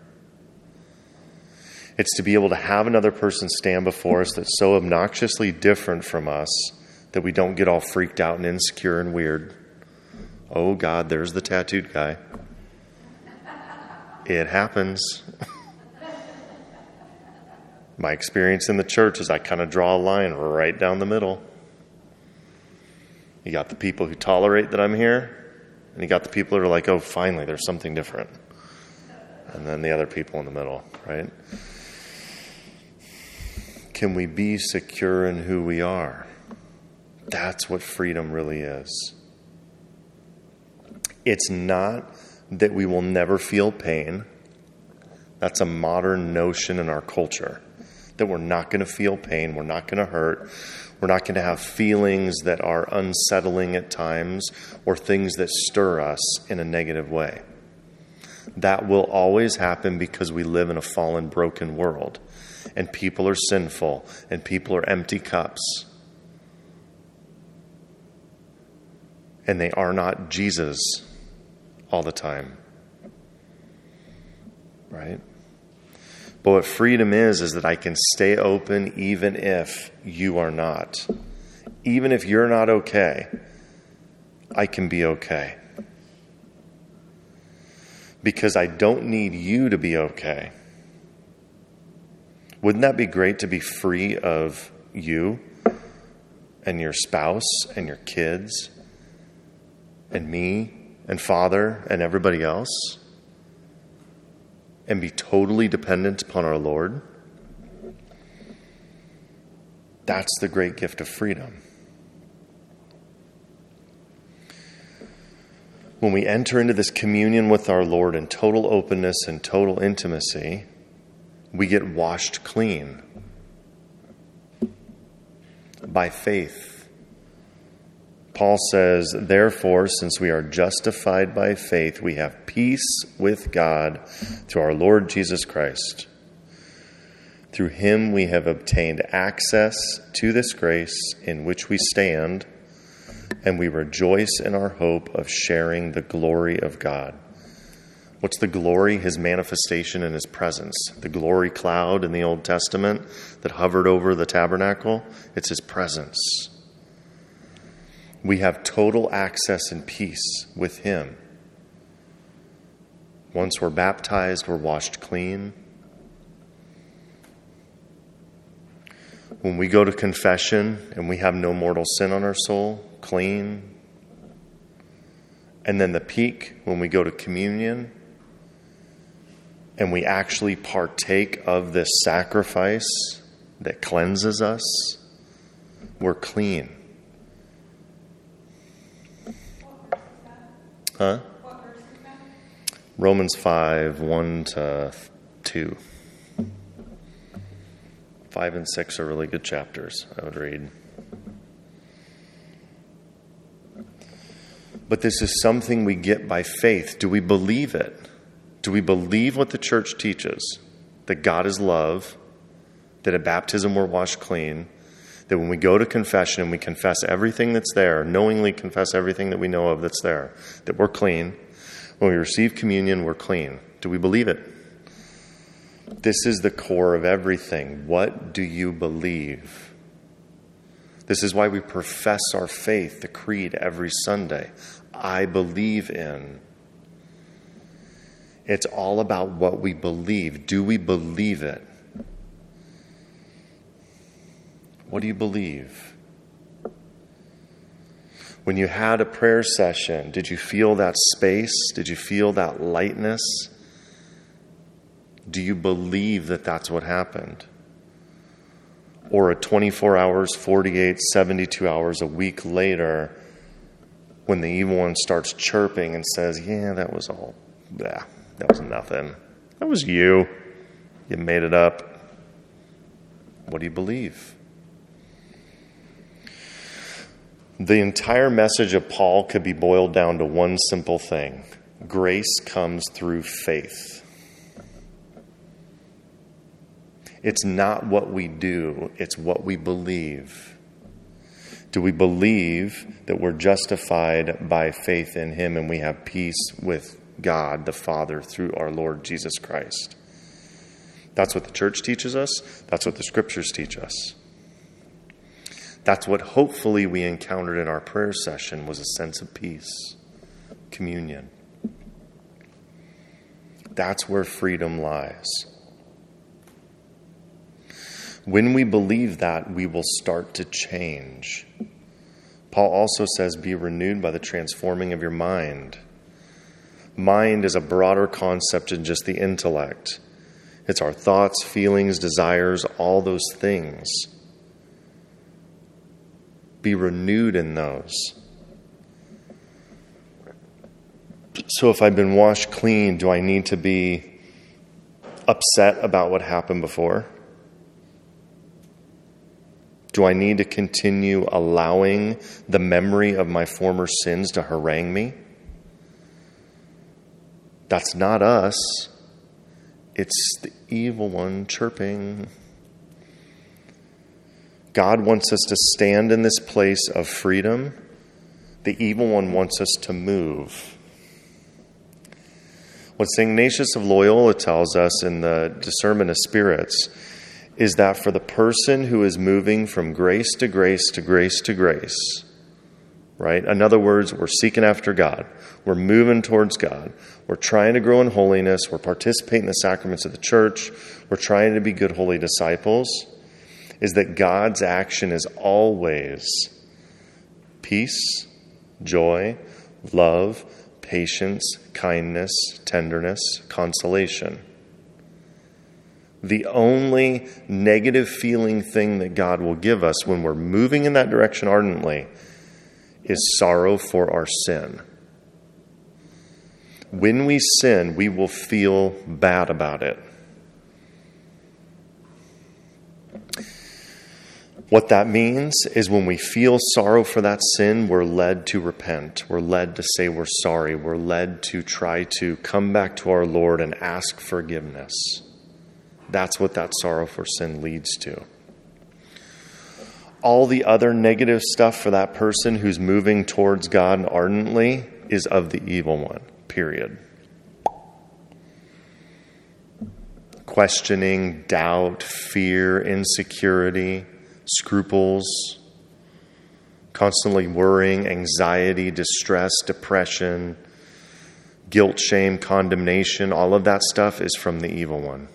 It's 1.97 2.15
to 2.17 2.23
be 2.23 2.33
able 2.33 2.49
to 2.49 2.55
have 2.55 2.87
another 2.87 3.11
person 3.11 3.47
stand 3.49 3.85
before 3.85 4.21
us 4.21 4.33
that's 4.33 4.57
so 4.57 4.75
obnoxiously 4.75 5.51
different 5.51 6.03
from 6.03 6.27
us 6.27 6.49
that 7.11 7.21
we 7.21 7.31
don't 7.31 7.55
get 7.55 7.67
all 7.67 7.79
freaked 7.79 8.19
out 8.19 8.37
and 8.37 8.45
insecure 8.45 8.99
and 8.99 9.13
weird. 9.13 9.53
Oh, 10.49 10.73
God, 10.75 11.09
there's 11.09 11.33
the 11.33 11.41
tattooed 11.41 11.93
guy. 11.93 12.17
It 14.25 14.47
happens. 14.47 15.23
My 17.97 18.11
experience 18.11 18.69
in 18.69 18.77
the 18.77 18.83
church 18.83 19.19
is 19.19 19.29
I 19.29 19.37
kind 19.37 19.61
of 19.61 19.69
draw 19.69 19.95
a 19.95 19.97
line 19.97 20.33
right 20.33 20.77
down 20.77 20.99
the 20.99 21.05
middle. 21.05 21.43
You 23.43 23.51
got 23.51 23.69
the 23.69 23.75
people 23.75 24.07
who 24.07 24.15
tolerate 24.15 24.71
that 24.71 24.79
I'm 24.79 24.95
here, 24.95 25.61
and 25.93 26.01
you 26.01 26.07
got 26.07 26.23
the 26.23 26.29
people 26.29 26.57
that 26.57 26.63
are 26.63 26.69
like, 26.69 26.87
oh, 26.89 26.99
finally, 26.99 27.45
there's 27.45 27.65
something 27.65 27.93
different. 27.93 28.29
And 29.49 29.67
then 29.67 29.81
the 29.81 29.91
other 29.91 30.07
people 30.07 30.39
in 30.39 30.45
the 30.45 30.51
middle, 30.51 30.83
right? 31.05 31.29
Can 33.93 34.15
we 34.15 34.25
be 34.25 34.57
secure 34.57 35.27
in 35.27 35.43
who 35.43 35.61
we 35.61 35.81
are? 35.81 36.25
That's 37.27 37.69
what 37.69 37.83
freedom 37.83 38.31
really 38.31 38.61
is. 38.61 39.13
It's 41.25 41.49
not 41.49 42.15
that 42.51 42.73
we 42.73 42.85
will 42.85 43.01
never 43.01 43.37
feel 43.37 43.71
pain. 43.71 44.25
That's 45.39 45.61
a 45.61 45.65
modern 45.65 46.33
notion 46.33 46.79
in 46.79 46.89
our 46.89 47.01
culture 47.01 47.61
that 48.17 48.27
we're 48.27 48.37
not 48.37 48.69
going 48.69 48.79
to 48.79 48.85
feel 48.85 49.17
pain, 49.17 49.55
we're 49.55 49.63
not 49.63 49.87
going 49.87 50.05
to 50.05 50.11
hurt, 50.11 50.49
we're 51.01 51.07
not 51.07 51.25
going 51.25 51.35
to 51.35 51.41
have 51.41 51.59
feelings 51.59 52.35
that 52.43 52.61
are 52.61 52.87
unsettling 52.91 53.75
at 53.75 53.91
times 53.91 54.51
or 54.85 54.95
things 54.95 55.33
that 55.33 55.49
stir 55.49 55.99
us 55.99 56.49
in 56.49 56.59
a 56.59 56.65
negative 56.65 57.09
way. 57.09 57.41
That 58.57 58.87
will 58.87 59.03
always 59.03 59.55
happen 59.55 59.97
because 59.97 60.31
we 60.31 60.43
live 60.43 60.69
in 60.69 60.77
a 60.77 60.81
fallen, 60.81 61.27
broken 61.27 61.75
world, 61.75 62.19
and 62.75 62.91
people 62.91 63.27
are 63.27 63.35
sinful, 63.35 64.05
and 64.29 64.43
people 64.43 64.75
are 64.75 64.87
empty 64.89 65.19
cups. 65.19 65.85
and 69.47 69.59
they 69.59 69.71
are 69.71 69.93
not 69.93 70.29
Jesus 70.29 70.77
all 71.91 72.03
the 72.03 72.11
time. 72.11 72.57
Right? 74.89 75.19
But 76.43 76.51
what 76.51 76.65
freedom 76.65 77.13
is, 77.13 77.41
is 77.41 77.53
that 77.53 77.63
I 77.63 77.77
can 77.77 77.95
stay 78.13 78.35
open 78.35 78.93
even 78.99 79.37
if 79.37 79.91
you 80.03 80.37
are 80.37 80.51
not. 80.51 81.07
Even 81.85 82.11
if 82.11 82.25
you're 82.25 82.49
not 82.49 82.69
okay, 82.69 83.27
I 84.53 84.67
can 84.67 84.89
be 84.89 85.05
okay. 85.05 85.55
Because 88.21 88.57
I 88.57 88.67
don't 88.67 89.05
need 89.05 89.33
you 89.33 89.69
to 89.69 89.77
be 89.77 89.95
okay. 89.95 90.51
Wouldn't 92.61 92.81
that 92.81 92.97
be 92.97 93.05
great 93.05 93.39
to 93.39 93.47
be 93.47 93.59
free 93.59 94.17
of 94.17 94.71
you 94.93 95.39
and 96.65 96.79
your 96.79 96.93
spouse 96.93 97.65
and 97.75 97.87
your 97.87 97.97
kids 97.97 98.69
and 100.11 100.29
me 100.29 100.73
and 101.07 101.19
Father 101.19 101.85
and 101.89 102.01
everybody 102.01 102.43
else 102.43 102.99
and 104.87 104.99
be 104.99 105.09
totally 105.09 105.67
dependent 105.67 106.21
upon 106.21 106.45
our 106.45 106.57
Lord, 106.57 107.01
that's 110.05 110.39
the 110.39 110.47
great 110.47 110.75
gift 110.75 110.99
of 111.01 111.07
freedom. 111.07 111.61
When 115.99 116.11
we 116.11 116.25
enter 116.25 116.59
into 116.59 116.73
this 116.73 116.89
communion 116.89 117.47
with 117.47 117.69
our 117.69 117.85
Lord 117.85 118.13
in 118.13 118.27
total 118.27 118.67
openness 118.67 119.25
and 119.25 119.41
total 119.41 119.79
intimacy, 119.79 120.65
we 121.53 121.67
get 121.67 121.87
washed 121.87 122.43
clean 122.43 123.01
by 125.87 126.09
faith 126.09 126.72
Paul 128.33 128.57
says, 128.71 129.13
Therefore, 129.15 129.87
since 129.87 130.19
we 130.19 130.29
are 130.31 130.41
justified 130.41 131.35
by 131.35 131.53
faith, 131.53 132.01
we 132.01 132.15
have 132.15 132.45
peace 132.45 133.03
with 133.19 133.51
God 133.51 133.99
through 134.47 134.63
our 134.63 134.73
Lord 134.73 135.09
Jesus 135.09 135.45
Christ. 135.45 136.07
Through 137.51 137.69
him 137.69 138.11
we 138.11 138.25
have 138.25 138.47
obtained 138.47 139.03
access 139.13 139.75
to 140.13 140.33
this 140.33 140.53
grace 140.53 140.97
in 141.23 141.45
which 141.45 141.69
we 141.69 141.77
stand, 141.77 142.47
and 143.45 143.59
we 143.59 143.67
rejoice 143.67 144.39
in 144.43 144.55
our 144.55 144.69
hope 144.69 145.13
of 145.13 145.29
sharing 145.29 145.91
the 145.91 146.01
glory 146.01 146.59
of 146.59 146.79
God. 146.79 147.13
What's 148.21 148.39
the 148.39 148.47
glory? 148.47 148.97
His 148.97 149.17
manifestation 149.17 150.01
in 150.01 150.13
his 150.13 150.25
presence. 150.25 150.75
The 150.97 151.09
glory 151.09 151.51
cloud 151.51 152.03
in 152.03 152.13
the 152.13 152.23
Old 152.23 152.43
Testament 152.43 153.05
that 153.41 153.51
hovered 153.51 153.85
over 153.85 154.15
the 154.15 154.25
tabernacle, 154.25 155.03
it's 155.35 155.49
his 155.49 155.59
presence 155.59 156.17
we 158.23 158.37
have 158.37 158.63
total 158.63 159.09
access 159.11 159.71
and 159.71 159.85
peace 159.85 160.47
with 160.55 160.79
Him. 160.79 161.17
Once 163.33 163.59
we're 163.59 163.69
baptized, 163.69 164.47
we're 164.47 164.55
washed 164.57 164.99
clean. 164.99 165.53
When 169.41 169.57
we 169.57 169.67
go 169.67 169.83
to 169.83 169.91
confession 169.91 170.93
and 170.95 171.09
we 171.09 171.17
have 171.17 171.35
no 171.35 171.53
mortal 171.53 171.83
sin 171.97 172.13
on 172.13 172.23
our 172.23 172.35
soul, 172.35 172.83
clean. 173.01 173.75
And 175.65 175.81
then 175.81 175.91
the 175.91 175.99
peak, 175.99 176.55
when 176.63 176.79
we 176.79 176.87
go 176.87 177.03
to 177.03 177.11
communion 177.11 177.91
and 179.77 179.91
we 179.91 180.05
actually 180.05 180.55
partake 180.55 181.41
of 181.45 181.73
this 181.73 181.89
sacrifice 182.03 183.21
that 183.59 183.81
cleanses 183.81 184.41
us, 184.41 184.61
we're 185.99 186.13
clean. 186.13 186.82
Huh? 191.03 191.19
Romans 192.97 193.35
5, 193.35 193.99
1 193.99 194.43
to 194.45 194.93
2. 195.43 195.77
5 198.29 198.55
and 198.55 198.69
6 198.69 198.99
are 199.01 199.05
really 199.05 199.27
good 199.27 199.43
chapters, 199.43 200.05
I 200.17 200.23
would 200.23 200.37
read. 200.37 200.71
But 204.87 205.01
this 205.01 205.21
is 205.21 205.41
something 205.41 205.83
we 205.83 205.95
get 205.95 206.29
by 206.29 206.41
faith. 206.41 206.95
Do 206.99 207.09
we 207.09 207.19
believe 207.19 207.75
it? 207.75 208.07
Do 208.61 208.71
we 208.71 208.79
believe 208.79 209.35
what 209.35 209.49
the 209.49 209.57
church 209.57 209.97
teaches? 209.97 210.57
That 211.07 211.15
God 211.15 211.45
is 211.45 211.59
love, 211.59 212.15
that 213.03 213.13
at 213.13 213.25
baptism 213.25 213.75
we're 213.75 213.87
washed 213.87 214.21
clean, 214.21 214.69
that 215.27 215.37
when 215.37 215.49
we 215.49 215.57
go 215.57 215.77
to 215.77 215.85
confession 215.85 216.41
and 216.43 216.51
we 216.51 216.57
confess 216.57 217.03
everything 217.03 217.53
that's 217.53 217.73
there, 217.73 218.03
knowingly 218.03 218.51
confess 218.51 218.93
everything 218.93 219.29
that 219.29 219.39
we 219.39 219.47
know 219.47 219.69
of 219.69 219.81
that's 219.81 220.01
there, 220.01 220.33
that 220.65 220.77
we're 220.77 220.87
clean. 220.87 221.35
When 221.99 222.11
we 222.11 222.17
receive 222.17 222.55
communion, 222.55 223.03
we're 223.03 223.13
clean. 223.13 223.59
Do 223.81 223.89
we 223.89 223.97
believe 223.97 224.27
it? 224.27 224.39
This 225.87 226.25
is 226.25 226.39
the 226.39 226.51
core 226.51 226.95
of 226.95 227.05
everything. 227.05 227.87
What 227.87 228.33
do 228.33 228.41
you 228.41 228.71
believe? 228.71 229.73
This 231.05 231.23
is 231.23 231.33
why 231.33 231.47
we 231.47 231.59
profess 231.59 232.21
our 232.33 232.47
faith, 232.47 233.01
the 233.01 233.07
creed, 233.07 233.55
every 233.55 233.89
Sunday. 234.05 234.51
I 234.93 235.25
believe 235.25 235.89
in. 235.89 236.39
It's 238.45 238.65
all 238.65 238.99
about 238.99 239.29
what 239.29 239.59
we 239.59 239.73
believe. 239.73 240.45
Do 240.45 240.63
we 240.63 240.77
believe 240.77 241.43
it? 241.43 241.65
What 244.93 245.01
do 245.01 245.07
you 245.07 245.15
believe? 245.15 245.95
When 248.43 248.57
you 248.57 248.67
had 248.67 249.01
a 249.01 249.05
prayer 249.05 249.41
session, 249.41 250.11
did 250.11 250.29
you 250.29 250.37
feel 250.37 250.75
that 250.75 250.93
space? 251.15 251.71
Did 251.73 251.87
you 251.87 251.95
feel 251.95 252.31
that 252.33 252.61
lightness? 252.61 253.19
Do 255.27 255.41
you 255.41 255.55
believe 255.55 256.27
that 256.27 256.43
that's 256.43 256.69
what 256.69 256.83
happened? 256.83 257.43
Or 259.09 259.31
a 259.31 259.35
24 259.35 259.97
hours, 259.97 260.35
48, 260.35 260.99
72 260.99 261.67
hours 261.67 261.99
a 262.03 262.05
week 262.05 262.45
later, 262.45 263.19
when 264.27 264.41
the 264.41 264.49
evil 264.51 264.77
one 264.77 264.93
starts 264.95 265.33
chirping 265.33 265.95
and 265.95 266.05
says, 266.05 266.39
Yeah, 266.39 266.73
that 266.73 266.93
was 266.93 267.09
all, 267.09 267.33
yeah, 267.79 268.03
that 268.37 268.47
was 268.47 268.61
nothing. 268.61 269.15
That 269.57 269.67
was 269.67 269.87
you. 269.87 270.27
You 271.09 271.17
made 271.17 271.41
it 271.41 271.55
up. 271.55 271.81
What 273.47 273.57
do 273.57 273.65
you 273.65 273.71
believe? 273.71 274.32
The 277.65 277.79
entire 277.79 278.29
message 278.29 278.73
of 278.73 278.89
Paul 278.89 279.23
could 279.23 279.41
be 279.41 279.53
boiled 279.53 279.93
down 279.93 280.17
to 280.17 280.25
one 280.25 280.57
simple 280.69 280.99
thing 280.99 281.45
grace 281.87 282.41
comes 282.45 282.83
through 282.91 283.23
faith. 283.23 284.03
It's 287.21 287.45
not 287.45 287.87
what 287.87 288.11
we 288.11 288.27
do, 288.27 288.91
it's 288.97 289.17
what 289.17 289.45
we 289.45 289.55
believe. 289.55 290.57
Do 291.71 291.81
we 291.81 291.93
believe 291.93 293.05
that 293.05 293.21
we're 293.21 293.31
justified 293.31 294.49
by 294.49 294.71
faith 294.71 295.15
in 295.15 295.31
Him 295.31 295.55
and 295.55 295.69
we 295.69 295.77
have 295.77 296.03
peace 296.03 296.51
with 296.61 296.99
God 297.21 297.65
the 297.65 297.71
Father 297.71 298.21
through 298.21 298.51
our 298.57 298.71
Lord 298.71 299.05
Jesus 299.05 299.39
Christ? 299.41 299.95
That's 301.15 301.33
what 301.33 301.45
the 301.45 301.51
church 301.51 301.81
teaches 301.81 302.13
us, 302.13 302.41
that's 302.67 302.85
what 302.85 302.97
the 302.97 303.03
scriptures 303.03 303.51
teach 303.53 303.77
us. 303.77 304.15
That's 305.83 306.07
what 306.07 306.21
hopefully 306.21 306.85
we 306.85 307.03
encountered 307.03 307.59
in 307.59 307.67
our 307.67 307.81
prayer 307.81 308.13
session 308.13 308.65
was 308.65 308.79
a 308.79 308.85
sense 308.85 309.21
of 309.21 309.33
peace, 309.33 309.95
communion. 310.71 311.29
That's 313.71 314.07
where 314.07 314.23
freedom 314.23 314.79
lies. 314.79 315.27
When 318.25 318.53
we 318.53 318.63
believe 318.63 319.17
that, 319.17 319.51
we 319.51 319.65
will 319.65 319.83
start 319.83 320.35
to 320.35 320.45
change. 320.45 321.45
Paul 322.51 322.71
also 322.71 323.05
says, 323.17 323.35
Be 323.35 323.55
renewed 323.55 324.01
by 324.01 324.11
the 324.11 324.19
transforming 324.19 324.93
of 324.93 325.01
your 325.01 325.11
mind. 325.11 325.77
Mind 326.95 327.43
is 327.43 327.55
a 327.55 327.61
broader 327.61 328.07
concept 328.07 328.69
than 328.69 328.85
just 328.85 329.05
the 329.05 329.17
intellect, 329.17 329.99
it's 330.65 330.81
our 330.81 330.93
thoughts, 330.93 331.43
feelings, 331.43 331.99
desires, 331.99 332.63
all 332.77 333.01
those 333.01 333.25
things. 333.33 333.89
Be 336.63 336.73
renewed 336.73 337.35
in 337.35 337.53
those. 337.53 337.93
So, 341.47 341.69
if 341.69 341.83
I've 341.83 341.95
been 341.95 342.15
washed 342.15 342.49
clean, 342.49 342.97
do 342.97 343.11
I 343.11 343.21
need 343.21 343.45
to 343.47 343.57
be 343.57 344.19
upset 345.27 345.77
about 345.83 346.09
what 346.09 346.23
happened 346.23 346.61
before? 346.61 347.05
Do 349.91 350.05
I 350.05 350.13
need 350.13 350.39
to 350.39 350.45
continue 350.45 351.27
allowing 351.31 352.17
the 352.49 352.57
memory 352.57 353.13
of 353.13 353.27
my 353.27 353.45
former 353.45 353.85
sins 353.85 354.31
to 354.31 354.41
harangue 354.41 354.91
me? 354.91 355.13
That's 357.69 357.93
not 357.93 358.21
us. 358.21 358.89
It's 359.95 360.39
the 360.41 360.51
evil 360.69 361.09
one 361.09 361.45
chirping. 361.45 362.27
God 364.73 365.01
wants 365.01 365.31
us 365.31 365.41
to 365.47 365.55
stand 365.55 366.11
in 366.11 366.23
this 366.23 366.39
place 366.39 366.89
of 366.89 367.07
freedom. 367.07 367.73
The 368.63 368.81
evil 368.83 369.07
one 369.07 369.31
wants 369.31 369.61
us 369.61 369.71
to 369.81 369.93
move. 369.93 370.77
What 372.97 373.05
St. 373.05 373.29
Ignatius 373.29 373.75
of 373.75 373.85
Loyola 373.85 374.33
tells 374.33 374.75
us 374.75 375.03
in 375.03 375.21
the 375.21 375.55
Discernment 375.59 376.09
of 376.09 376.17
Spirits 376.17 376.89
is 377.55 377.73
that 377.73 377.97
for 377.97 378.11
the 378.11 378.19
person 378.19 378.85
who 378.85 379.03
is 379.03 379.17
moving 379.17 379.67
from 379.67 379.93
grace 379.93 380.33
to 380.35 380.47
grace 380.47 380.89
to 380.91 381.01
grace 381.01 381.39
to 381.41 381.53
grace, 381.53 382.23
right? 383.17 383.43
In 383.45 383.61
other 383.61 383.79
words, 383.79 384.13
we're 384.13 384.27
seeking 384.27 384.63
after 384.63 384.93
God. 384.93 385.25
We're 385.65 385.75
moving 385.75 386.21
towards 386.23 386.57
God. 386.57 386.93
We're 387.27 387.35
trying 387.35 387.75
to 387.75 387.79
grow 387.79 388.01
in 388.01 388.11
holiness. 388.11 388.71
We're 388.71 388.79
participating 388.79 389.41
in 389.41 389.47
the 389.47 389.53
sacraments 389.53 390.05
of 390.05 390.13
the 390.13 390.17
church. 390.17 390.71
We're 391.09 391.17
trying 391.17 391.53
to 391.53 391.61
be 391.61 391.73
good, 391.73 391.91
holy 391.91 392.17
disciples. 392.17 392.87
Is 393.81 393.93
that 393.93 394.15
God's 394.15 394.61
action 394.61 395.11
is 395.11 395.25
always 395.37 396.25
peace, 397.61 398.27
joy, 398.83 399.37
love, 399.91 400.45
patience, 400.81 401.57
kindness, 401.73 402.31
tenderness, 402.65 403.19
consolation. 403.49 404.39
The 406.21 406.45
only 406.45 407.27
negative 407.47 408.07
feeling 408.07 408.61
thing 408.61 408.99
that 408.99 409.15
God 409.15 409.41
will 409.41 409.55
give 409.55 409.83
us 409.83 410.05
when 410.05 410.23
we're 410.23 410.33
moving 410.33 410.85
in 410.85 410.93
that 410.93 411.09
direction 411.09 411.47
ardently 411.47 412.07
is 413.03 413.37
sorrow 413.37 413.77
for 413.77 414.11
our 414.11 414.25
sin. 414.45 414.81
When 416.91 417.25
we 417.25 417.39
sin, 417.59 417.95
we 417.95 418.07
will 418.07 418.27
feel 418.27 418.91
bad 419.07 419.49
about 419.49 419.81
it. 419.81 419.99
What 424.73 424.87
that 424.87 425.07
means 425.07 425.53
is 425.75 425.87
when 425.87 426.07
we 426.07 426.17
feel 426.17 426.57
sorrow 426.73 427.03
for 427.03 427.21
that 427.21 427.41
sin, 427.57 427.87
we're 427.87 428.03
led 428.03 428.47
to 428.47 428.59
repent. 428.59 429.23
We're 429.29 429.39
led 429.39 429.75
to 429.75 429.83
say 429.95 430.09
we're 430.09 430.25
sorry. 430.41 430.75
We're 430.75 430.97
led 430.97 431.43
to 431.51 431.61
try 431.61 432.05
to 432.17 432.37
come 432.37 432.73
back 432.73 432.95
to 432.95 433.11
our 433.11 433.27
Lord 433.27 433.61
and 433.61 433.75
ask 433.75 434.19
forgiveness. 434.19 435.21
That's 436.09 436.39
what 436.39 436.55
that 436.55 436.71
sorrow 436.81 437.05
for 437.05 437.23
sin 437.23 437.61
leads 437.61 437.95
to. 437.97 438.23
All 440.23 440.47
the 440.47 440.65
other 440.65 440.91
negative 440.91 441.43
stuff 441.43 441.79
for 441.79 441.91
that 441.91 442.15
person 442.15 442.55
who's 442.55 442.79
moving 442.79 443.25
towards 443.25 443.67
God 443.67 444.03
ardently 444.09 444.89
is 445.07 445.27
of 445.27 445.51
the 445.51 445.61
evil 445.67 445.99
one, 445.99 446.21
period. 446.47 446.97
Questioning, 450.47 451.43
doubt, 451.43 452.01
fear, 452.01 452.81
insecurity, 452.81 454.07
scruples, 454.45 455.59
constantly 456.93 457.47
worrying, 457.47 458.07
anxiety, 458.07 458.91
distress, 458.91 459.51
depression, 459.65 460.55
guilt, 461.69 461.99
shame, 461.99 462.37
condemnation, 462.37 463.33
all 463.33 463.53
of 463.53 463.63
that 463.63 463.81
stuff 463.83 464.21
is 464.21 464.35
from 464.35 464.59
the 464.59 464.71
evil 464.71 465.01
one. 465.01 465.27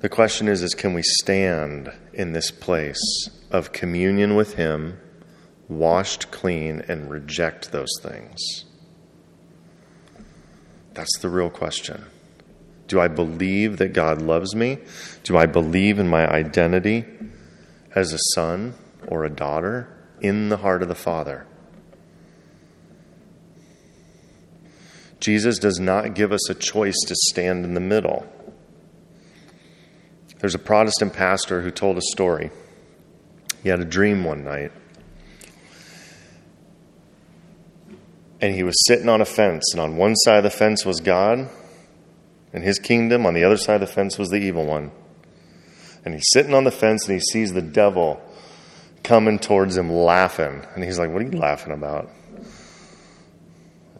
The 0.00 0.08
question 0.08 0.48
is, 0.48 0.62
is 0.62 0.74
can 0.74 0.94
we 0.94 1.02
stand 1.02 1.92
in 2.12 2.32
this 2.32 2.50
place 2.50 3.00
of 3.50 3.72
communion 3.72 4.34
with 4.34 4.54
Him, 4.54 4.98
washed 5.68 6.30
clean, 6.30 6.82
and 6.88 7.08
reject 7.08 7.70
those 7.70 7.92
things? 8.00 8.64
That's 10.94 11.18
the 11.18 11.28
real 11.28 11.50
question. 11.50 12.04
Do 12.92 13.00
I 13.00 13.08
believe 13.08 13.78
that 13.78 13.94
God 13.94 14.20
loves 14.20 14.54
me? 14.54 14.76
Do 15.22 15.38
I 15.38 15.46
believe 15.46 15.98
in 15.98 16.08
my 16.08 16.30
identity 16.30 17.06
as 17.94 18.12
a 18.12 18.18
son 18.34 18.74
or 19.08 19.24
a 19.24 19.30
daughter 19.30 19.88
in 20.20 20.50
the 20.50 20.58
heart 20.58 20.82
of 20.82 20.88
the 20.88 20.94
Father? 20.94 21.46
Jesus 25.20 25.58
does 25.58 25.80
not 25.80 26.14
give 26.14 26.32
us 26.32 26.50
a 26.50 26.54
choice 26.54 26.98
to 27.06 27.14
stand 27.30 27.64
in 27.64 27.72
the 27.72 27.80
middle. 27.80 28.30
There's 30.40 30.54
a 30.54 30.58
Protestant 30.58 31.14
pastor 31.14 31.62
who 31.62 31.70
told 31.70 31.96
a 31.96 32.02
story. 32.02 32.50
He 33.62 33.70
had 33.70 33.80
a 33.80 33.86
dream 33.86 34.22
one 34.22 34.44
night. 34.44 34.72
And 38.42 38.54
he 38.54 38.62
was 38.62 38.74
sitting 38.86 39.08
on 39.08 39.22
a 39.22 39.24
fence, 39.24 39.72
and 39.72 39.80
on 39.80 39.96
one 39.96 40.14
side 40.14 40.36
of 40.36 40.44
the 40.44 40.50
fence 40.50 40.84
was 40.84 41.00
God, 41.00 41.48
In 42.52 42.62
his 42.62 42.78
kingdom, 42.78 43.24
on 43.24 43.34
the 43.34 43.44
other 43.44 43.56
side 43.56 43.76
of 43.76 43.80
the 43.80 43.86
fence 43.86 44.18
was 44.18 44.28
the 44.28 44.36
evil 44.36 44.66
one. 44.66 44.90
And 46.04 46.14
he's 46.14 46.28
sitting 46.32 46.54
on 46.54 46.64
the 46.64 46.70
fence 46.70 47.06
and 47.06 47.14
he 47.14 47.20
sees 47.20 47.52
the 47.52 47.62
devil 47.62 48.20
coming 49.02 49.38
towards 49.38 49.76
him 49.76 49.90
laughing. 49.90 50.64
And 50.74 50.84
he's 50.84 50.98
like, 50.98 51.10
What 51.10 51.22
are 51.22 51.26
you 51.26 51.38
laughing 51.38 51.72
about? 51.72 52.10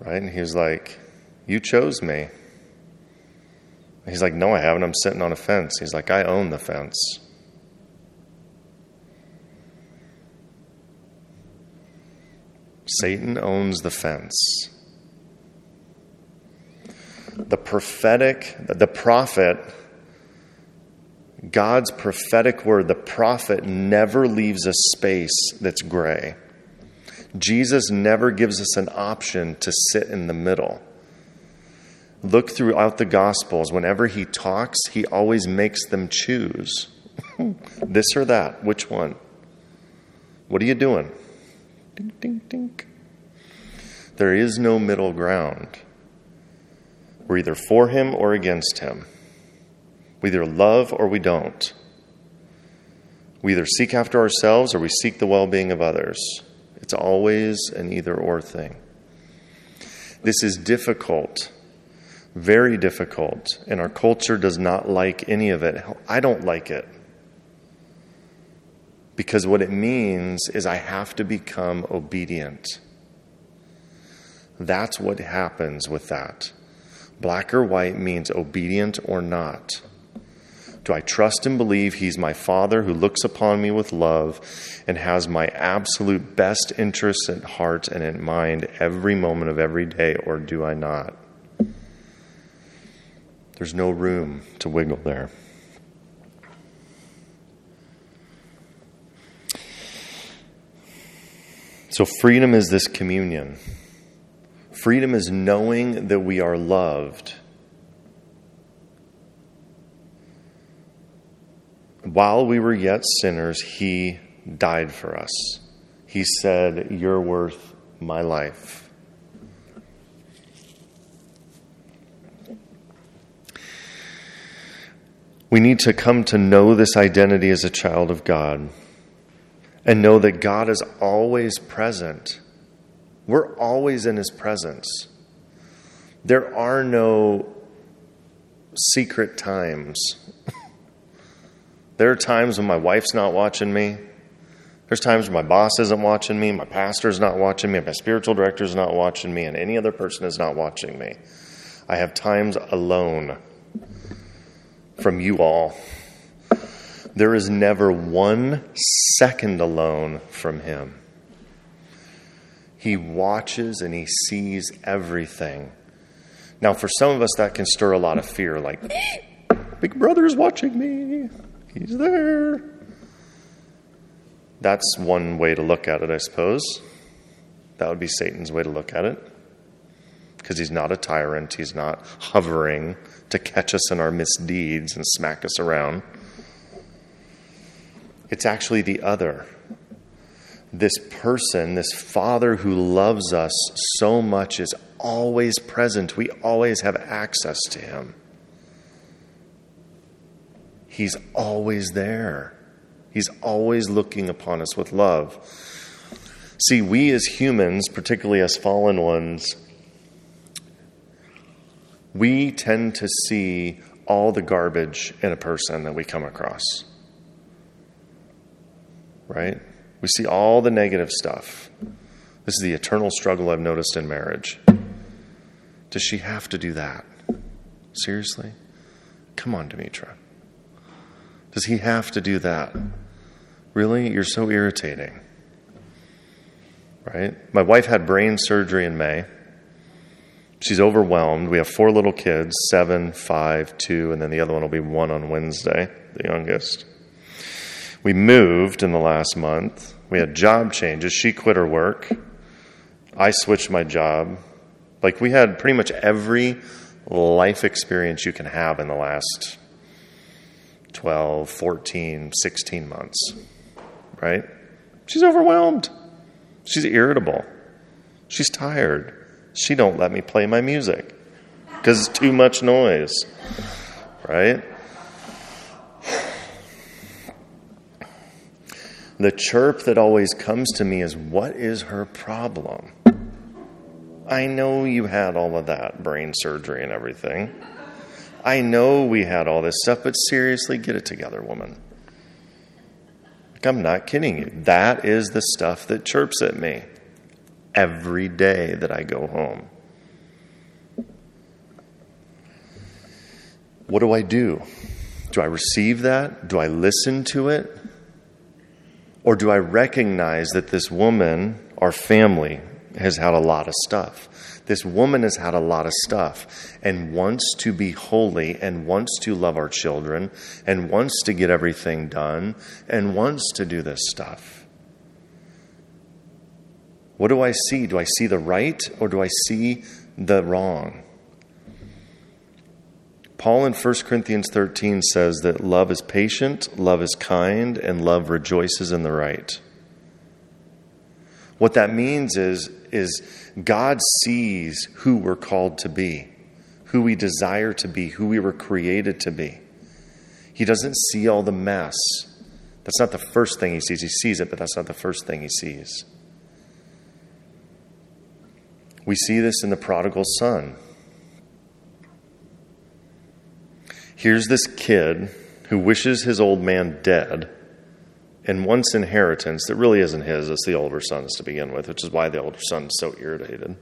Right? 0.00 0.21
And 0.21 0.30
he's 0.30 0.54
like, 0.54 0.99
You 1.47 1.61
chose 1.61 2.02
me. 2.02 2.28
He's 4.06 4.21
like, 4.23 4.35
No, 4.35 4.54
I 4.54 4.59
haven't. 4.59 4.82
I'm 4.82 4.94
sitting 4.94 5.23
on 5.23 5.32
a 5.32 5.37
fence. 5.37 5.78
He's 5.78 5.94
like, 5.94 6.11
I 6.11 6.25
own 6.25 6.50
the 6.50 6.59
fence. 6.59 6.97
Satan 13.00 13.38
owns 13.38 13.80
the 13.80 13.90
fence. 13.90 14.68
The 17.37 17.57
prophetic, 17.57 18.57
the 18.59 18.87
prophet, 18.87 19.59
God's 21.51 21.91
prophetic 21.91 22.65
word, 22.65 22.89
the 22.89 22.95
prophet 22.95 23.65
never 23.65 24.29
leaves 24.29 24.67
a 24.67 24.73
space 24.73 25.53
that's 25.61 25.83
gray. 25.83 26.37
Jesus 27.39 27.91
never 27.91 28.31
gives 28.31 28.61
us 28.61 28.77
an 28.77 28.89
option 28.95 29.57
to 29.57 29.73
sit 29.91 30.09
in 30.09 30.27
the 30.27 30.35
middle. 30.35 30.83
Look 32.23 32.51
throughout 32.51 32.99
the 32.99 33.05
Gospels. 33.05 33.73
Whenever 33.73 34.07
he 34.07 34.25
talks, 34.25 34.79
he 34.91 35.05
always 35.07 35.49
makes 35.49 35.87
them 35.87 36.09
choose 36.09 36.89
this 37.83 38.15
or 38.15 38.25
that. 38.27 38.62
Which 38.62 38.91
one? 38.91 39.17
What 40.49 40.62
are 40.62 40.67
you 40.67 40.75
doing? 40.75 41.11
Ding, 41.97 42.12
ding, 42.21 42.41
ding. 42.49 42.81
There 44.17 44.35
is 44.35 44.59
no 44.59 44.79
middle 44.79 45.12
ground. 45.12 45.79
We're 47.33 47.39
either 47.39 47.55
for 47.55 47.89
him 47.89 48.15
or 48.15 48.35
against 48.35 48.81
him. 48.81 49.07
We 50.21 50.29
either 50.29 50.45
love 50.45 50.93
or 50.93 51.09
we 51.09 51.19
don't. 51.19 51.73
We 53.41 53.53
either 53.53 53.65
seek 53.65 53.95
after 53.95 54.21
ourselves 54.21 54.75
or 54.75 54.79
we 54.81 54.91
seek 54.91 55.19
the 55.19 55.27
well 55.27 55.47
being 55.47 55.73
of 55.73 55.81
others. 55.81 56.19
It's 56.77 56.93
always 56.93 57.59
an 57.75 57.91
either 57.91 58.15
or 58.15 58.43
thing. 58.43 58.77
This 60.23 60.43
is 60.43 60.59
difficult, 60.59 61.51
very 62.35 62.77
difficult, 62.77 63.65
and 63.67 63.81
our 63.81 63.89
culture 63.89 64.37
does 64.37 64.59
not 64.59 64.91
like 64.91 65.27
any 65.27 65.49
of 65.49 65.62
it. 65.62 65.83
I 66.07 66.21
don't 66.21 66.45
like 66.45 66.71
it. 66.71 66.87
Because 69.17 69.47
what 69.47 69.62
it 69.62 69.71
means 69.71 70.51
is 70.53 70.67
I 70.67 70.75
have 70.77 71.17
to 71.17 71.25
become 71.25 71.87
obedient. 71.91 72.79
That's 74.61 75.01
what 75.01 75.19
happens 75.19 75.89
with 75.89 76.09
that. 76.09 76.53
Black 77.23 77.55
or 77.55 77.64
white 77.64 77.97
means 77.97 78.31
obedient 78.31 78.99
or 79.05 79.23
not. 79.23 79.81
Do 80.85 80.93
I 80.93 81.00
trust 81.00 81.47
and 81.47 81.57
believe 81.57 81.95
He's 81.95 82.19
my 82.19 82.33
Father 82.33 82.83
who 82.83 82.93
looks 82.93 83.23
upon 83.23 83.62
me 83.62 83.71
with 83.71 83.93
love 83.93 84.41
and 84.88 84.99
has 84.99 85.29
my 85.29 85.47
absolute 85.47 86.35
best 86.35 86.73
interests 86.76 87.29
at 87.29 87.45
heart 87.45 87.87
and 87.87 88.02
in 88.02 88.23
mind 88.23 88.69
every 88.81 89.14
moment 89.14 89.50
of 89.50 89.61
every 89.61 89.87
day, 89.87 90.17
or 90.17 90.38
do 90.38 90.64
I 90.64 90.75
not? 90.75 91.17
There's 93.59 93.75
no 93.75 93.91
room 93.91 94.43
to 94.59 94.69
wiggle 94.69 94.99
there. 95.05 95.31
So, 101.91 102.05
freedom 102.05 102.55
is 102.55 102.71
this 102.71 102.88
communion. 102.88 103.59
Freedom 104.83 105.15
is 105.15 105.31
knowing 105.31 106.09
that 106.09 106.19
we 106.19 106.41
are 106.41 106.57
loved. 106.59 107.35
While 112.03 112.47
we 112.47 112.59
were 112.59 112.75
yet 112.75 113.05
sinners, 113.21 113.62
He 113.62 114.18
died 114.59 114.90
for 114.90 115.16
us. 115.16 115.61
He 116.05 116.25
said, 116.25 116.88
You're 116.90 117.21
worth 117.21 117.77
my 118.01 118.23
life. 118.23 118.90
We 125.49 125.61
need 125.61 125.79
to 125.79 125.92
come 125.92 126.25
to 126.25 126.38
know 126.38 126.75
this 126.75 126.97
identity 126.97 127.51
as 127.51 127.62
a 127.62 127.71
child 127.71 128.11
of 128.11 128.25
God 128.25 128.68
and 129.85 130.03
know 130.03 130.18
that 130.18 130.40
God 130.40 130.68
is 130.68 130.83
always 131.01 131.61
present. 131.61 132.40
We're 133.26 133.56
always 133.56 134.06
in 134.06 134.16
His 134.16 134.30
presence. 134.30 135.08
There 136.24 136.54
are 136.56 136.85
no 136.85 137.46
secret 138.76 139.37
times. 139.37 139.98
there 141.96 142.11
are 142.11 142.16
times 142.16 142.58
when 142.58 142.66
my 142.66 142.76
wife's 142.76 143.14
not 143.14 143.32
watching 143.32 143.72
me. 143.72 143.98
There's 144.88 145.00
times 145.00 145.26
when 145.26 145.35
my 145.35 145.48
boss 145.48 145.78
isn't 145.78 146.02
watching 146.02 146.38
me, 146.38 146.52
my 146.52 146.66
pastor's 146.66 147.18
not 147.18 147.38
watching 147.38 147.72
me, 147.72 147.80
my 147.80 147.92
spiritual 147.92 148.35
director's 148.35 148.74
not 148.74 148.94
watching 148.94 149.32
me, 149.32 149.44
and 149.44 149.56
any 149.56 149.78
other 149.78 149.90
person 149.90 150.26
is 150.26 150.38
not 150.38 150.54
watching 150.54 150.98
me. 150.98 151.14
I 151.88 151.96
have 151.96 152.12
times 152.12 152.56
alone 152.56 153.38
from 155.00 155.18
you 155.20 155.38
all. 155.38 155.74
There 157.16 157.35
is 157.35 157.48
never 157.48 157.90
one 157.90 158.64
second 159.16 159.61
alone 159.61 160.20
from 160.28 160.61
Him. 160.61 161.02
He 162.83 162.97
watches 162.97 163.81
and 163.81 163.95
He 163.95 164.07
sees 164.27 164.73
everything. 164.83 165.71
Now, 166.61 166.75
for 166.75 166.88
some 166.88 167.12
of 167.12 167.23
us, 167.23 167.31
that 167.37 167.55
can 167.55 167.64
stir 167.64 167.92
a 167.92 167.99
lot 167.99 168.18
of 168.18 168.27
fear 168.27 168.59
like, 168.59 168.92
Big 169.81 169.97
Brother 169.97 170.27
is 170.27 170.35
watching 170.35 170.77
me. 170.77 171.29
He's 171.73 171.97
there. 171.97 172.61
That's 174.61 174.99
one 174.99 175.38
way 175.38 175.55
to 175.55 175.62
look 175.62 175.87
at 175.87 176.03
it, 176.03 176.11
I 176.11 176.16
suppose. 176.16 176.61
That 177.79 177.88
would 177.88 178.01
be 178.01 178.09
Satan's 178.09 178.51
way 178.51 178.64
to 178.64 178.68
look 178.68 178.92
at 178.92 179.05
it. 179.05 179.31
Because 180.38 180.59
he's 180.59 180.73
not 180.73 180.90
a 180.90 180.97
tyrant, 180.97 181.55
he's 181.55 181.77
not 181.77 182.05
hovering 182.18 182.97
to 183.31 183.38
catch 183.38 183.75
us 183.75 183.92
in 183.92 184.01
our 184.01 184.11
misdeeds 184.11 184.97
and 184.97 185.07
smack 185.07 185.45
us 185.45 185.61
around. 185.61 186.03
It's 188.29 188.45
actually 188.45 188.83
the 188.83 189.03
other. 189.03 189.47
This 190.72 190.92
person, 191.11 191.74
this 191.74 191.92
Father 191.92 192.56
who 192.56 192.74
loves 192.74 193.32
us 193.32 193.52
so 193.98 194.22
much, 194.22 194.58
is 194.58 194.74
always 194.98 195.58
present. 195.58 196.16
We 196.16 196.30
always 196.42 196.80
have 196.80 196.96
access 196.96 197.58
to 197.70 197.78
Him. 197.78 198.14
He's 200.88 201.16
always 201.35 201.90
there. 201.90 202.56
He's 203.11 203.28
always 203.42 203.90
looking 203.90 204.30
upon 204.30 204.62
us 204.62 204.76
with 204.76 204.92
love. 204.92 205.38
See, 206.68 206.80
we 206.80 207.11
as 207.11 207.24
humans, 207.24 207.88
particularly 207.88 208.40
as 208.40 208.56
fallen 208.56 209.00
ones, 209.00 209.56
we 212.14 212.52
tend 212.52 212.94
to 212.96 213.08
see 213.26 213.80
all 214.06 214.32
the 214.32 214.42
garbage 214.42 215.12
in 215.22 215.32
a 215.32 215.37
person 215.37 215.85
that 215.85 215.94
we 215.94 216.04
come 216.04 216.24
across 216.24 216.85
right? 219.32 219.61
We 220.03 220.09
see 220.09 220.27
all 220.27 220.61
the 220.61 220.71
negative 220.71 221.11
stuff. 221.11 221.71
This 222.45 222.57
is 222.57 222.61
the 222.61 222.73
eternal 222.73 223.11
struggle 223.11 223.49
I've 223.49 223.61
noticed 223.61 223.97
in 223.97 224.09
marriage. 224.09 224.59
Does 225.91 226.03
she 226.03 226.19
have 226.19 226.49
to 226.51 226.59
do 226.59 226.73
that? 226.73 227.07
Seriously? 227.93 228.53
Come 229.37 229.55
on, 229.55 229.71
Demetra. 229.71 230.11
Does 231.53 231.67
he 231.67 231.79
have 231.79 232.11
to 232.11 232.21
do 232.21 232.38
that? 232.41 232.75
Really? 233.75 234.11
You're 234.12 234.25
so 234.25 234.51
irritating. 234.51 235.21
Right? 237.05 237.55
My 237.55 237.62
wife 237.62 237.87
had 237.87 238.07
brain 238.07 238.38
surgery 238.38 238.85
in 238.85 238.99
May. 238.99 239.25
She's 240.61 240.81
overwhelmed. 240.81 241.49
We 241.49 241.59
have 241.59 241.69
four 241.69 241.91
little 241.91 242.12
kids 242.12 242.55
seven, 242.71 243.12
five, 243.12 243.77
two, 243.79 244.12
and 244.12 244.23
then 244.23 244.31
the 244.31 244.41
other 244.41 244.53
one 244.53 244.62
will 244.62 244.69
be 244.69 244.81
one 244.81 245.11
on 245.11 245.29
Wednesday, 245.29 245.91
the 246.15 246.25
youngest. 246.25 246.87
We 248.03 248.12
moved 248.12 248.83
in 248.83 248.93
the 248.93 248.99
last 248.99 249.37
month. 249.37 249.91
We 250.12 250.18
had 250.18 250.35
job 250.35 250.75
changes. 250.75 251.11
She 251.14 251.33
quit 251.33 251.57
her 251.57 251.66
work. 251.66 252.12
I 253.16 253.31
switched 253.31 253.70
my 253.70 253.83
job. 253.83 254.37
Like 255.03 255.22
we 255.22 255.31
had 255.31 255.59
pretty 255.59 255.75
much 255.75 255.90
every 255.90 256.61
life 257.07 257.64
experience 257.64 258.27
you 258.27 258.33
can 258.35 258.44
have 258.44 258.79
in 258.79 258.88
the 258.88 258.94
last 258.94 259.57
12, 260.92 261.48
14, 261.48 262.31
16 262.31 262.88
months. 262.90 263.33
Right? 264.20 264.44
She's 265.07 265.22
overwhelmed. 265.22 265.88
She's 266.64 266.85
irritable. 266.85 267.46
She's 268.29 268.51
tired. 268.51 269.14
She 269.55 269.75
don't 269.75 269.98
let 269.98 270.12
me 270.12 270.20
play 270.20 270.44
my 270.44 270.61
music 270.61 271.18
because 271.68 272.07
it's 272.07 272.18
too 272.18 272.35
much 272.35 272.62
noise. 272.62 273.14
Right? 274.29 274.62
The 279.22 279.30
chirp 279.30 279.85
that 279.85 279.98
always 279.98 280.35
comes 280.35 280.68
to 280.72 280.85
me 280.85 281.00
is, 281.00 281.16
What 281.16 281.54
is 281.54 281.82
her 281.82 282.06
problem? 282.06 282.90
I 284.26 284.46
know 284.46 284.82
you 284.82 285.06
had 285.06 285.37
all 285.37 285.56
of 285.56 285.66
that 285.66 286.02
brain 286.02 286.32
surgery 286.35 286.82
and 286.82 286.90
everything. 286.90 287.54
I 288.44 288.62
know 288.62 289.04
we 289.04 289.22
had 289.24 289.46
all 289.46 289.62
this 289.62 289.76
stuff, 289.85 290.00
but 290.02 290.14
seriously, 290.14 290.76
get 290.76 290.96
it 290.96 291.04
together, 291.06 291.40
woman. 291.40 291.80
I'm 293.62 293.80
not 293.80 294.08
kidding 294.08 294.38
you. 294.38 294.50
That 294.64 295.04
is 295.04 295.28
the 295.28 295.42
stuff 295.54 295.87
that 295.87 296.04
chirps 296.04 296.42
at 296.42 296.56
me 296.56 296.82
every 297.76 298.28
day 298.28 298.74
that 298.74 298.90
I 298.90 299.04
go 299.04 299.28
home. 299.28 299.70
What 303.87 304.00
do 304.00 304.11
I 304.11 304.22
do? 304.22 304.64
Do 305.30 305.42
I 305.42 305.44
receive 305.44 306.02
that? 306.02 306.48
Do 306.48 306.58
I 306.58 306.66
listen 306.66 307.22
to 307.26 307.50
it? 307.50 307.82
Or 309.24 309.37
do 309.37 309.50
I 309.50 309.58
recognize 309.58 310.48
that 310.50 310.68
this 310.68 310.90
woman, 310.90 311.58
our 311.78 311.92
family, 311.92 312.61
has 312.98 313.16
had 313.16 313.35
a 313.35 313.38
lot 313.38 313.68
of 313.68 313.74
stuff? 313.85 314.28
This 314.66 314.85
woman 314.85 315.22
has 315.22 315.37
had 315.37 315.54
a 315.54 315.61
lot 315.61 315.87
of 315.87 315.92
stuff 316.04 316.76
and 316.82 317.12
wants 317.12 317.54
to 317.58 317.72
be 317.72 317.92
holy 317.92 318.56
and 318.61 318.87
wants 318.87 319.18
to 319.20 319.35
love 319.35 319.56
our 319.56 319.68
children 319.68 320.30
and 320.66 320.90
wants 320.90 321.22
to 321.24 321.32
get 321.32 321.50
everything 321.50 322.08
done 322.08 322.54
and 322.88 323.14
wants 323.14 323.50
to 323.54 323.64
do 323.64 323.82
this 323.82 324.00
stuff. 324.11 324.66
What 327.16 327.28
do 327.28 327.40
I 327.40 327.52
see? 327.68 327.87
Do 327.87 327.98
I 327.98 328.04
see 328.18 328.26
the 328.26 328.38
right 328.38 328.80
or 328.98 329.08
do 329.08 329.22
I 329.22 329.28
see 329.46 329.85
the 330.18 330.42
wrong? 330.42 331.04
Paul 333.42 333.66
in 333.66 333.72
1 333.72 333.94
Corinthians 334.05 334.48
13 334.52 335.02
says 335.02 335.40
that 335.42 335.64
love 335.64 335.90
is 335.90 336.00
patient, 336.00 336.78
love 336.78 337.02
is 337.02 337.16
kind, 337.18 337.76
and 337.76 338.05
love 338.05 338.31
rejoices 338.31 338.92
in 338.92 339.02
the 339.02 339.11
right. 339.11 339.61
What 341.59 341.74
that 341.74 341.92
means 341.92 342.37
is, 342.37 342.68
is 342.92 343.20
God 343.64 343.98
sees 344.20 344.85
who 344.98 345.16
we're 345.16 345.35
called 345.35 345.76
to 345.78 345.88
be, 345.88 346.28
who 346.85 347.02
we 347.02 347.16
desire 347.16 347.72
to 347.72 347.88
be, 347.88 348.11
who 348.11 348.28
we 348.28 348.38
were 348.38 348.52
created 348.52 349.18
to 349.22 349.33
be. 349.33 349.59
He 350.55 350.64
doesn't 350.64 350.94
see 351.11 351.26
all 351.26 351.42
the 351.42 351.50
mess. 351.50 351.96
That's 352.85 353.00
not 353.00 353.11
the 353.11 353.18
first 353.18 353.59
thing 353.59 353.74
he 353.74 353.81
sees. 353.81 354.02
He 354.02 354.09
sees 354.09 354.38
it, 354.38 354.50
but 354.50 354.61
that's 354.61 354.76
not 354.76 354.87
the 354.87 354.94
first 354.94 355.26
thing 355.26 355.42
he 355.42 355.48
sees. 355.48 356.05
We 359.05 359.16
see 359.16 359.40
this 359.40 359.64
in 359.64 359.70
the 359.70 359.76
prodigal 359.76 360.22
son. 360.38 360.76
Here's 364.22 364.46
this 364.46 364.68
kid 364.68 365.30
who 365.68 365.80
wishes 365.80 366.22
his 366.22 366.40
old 366.40 366.62
man 366.62 367.00
dead 367.02 367.50
and 368.44 368.64
wants 368.64 368.94
inheritance 368.94 369.64
that 369.66 369.74
really 369.74 369.98
isn't 369.98 370.20
his, 370.20 370.48
it's 370.48 370.64
the 370.64 370.74
older 370.74 371.00
son's 371.00 371.35
to 371.38 371.42
begin 371.42 371.72
with, 371.72 371.88
which 371.88 372.04
is 372.04 372.11
why 372.11 372.28
the 372.28 372.40
older 372.40 372.61
son's 372.61 372.92
so 373.00 373.16
irritated, 373.18 373.76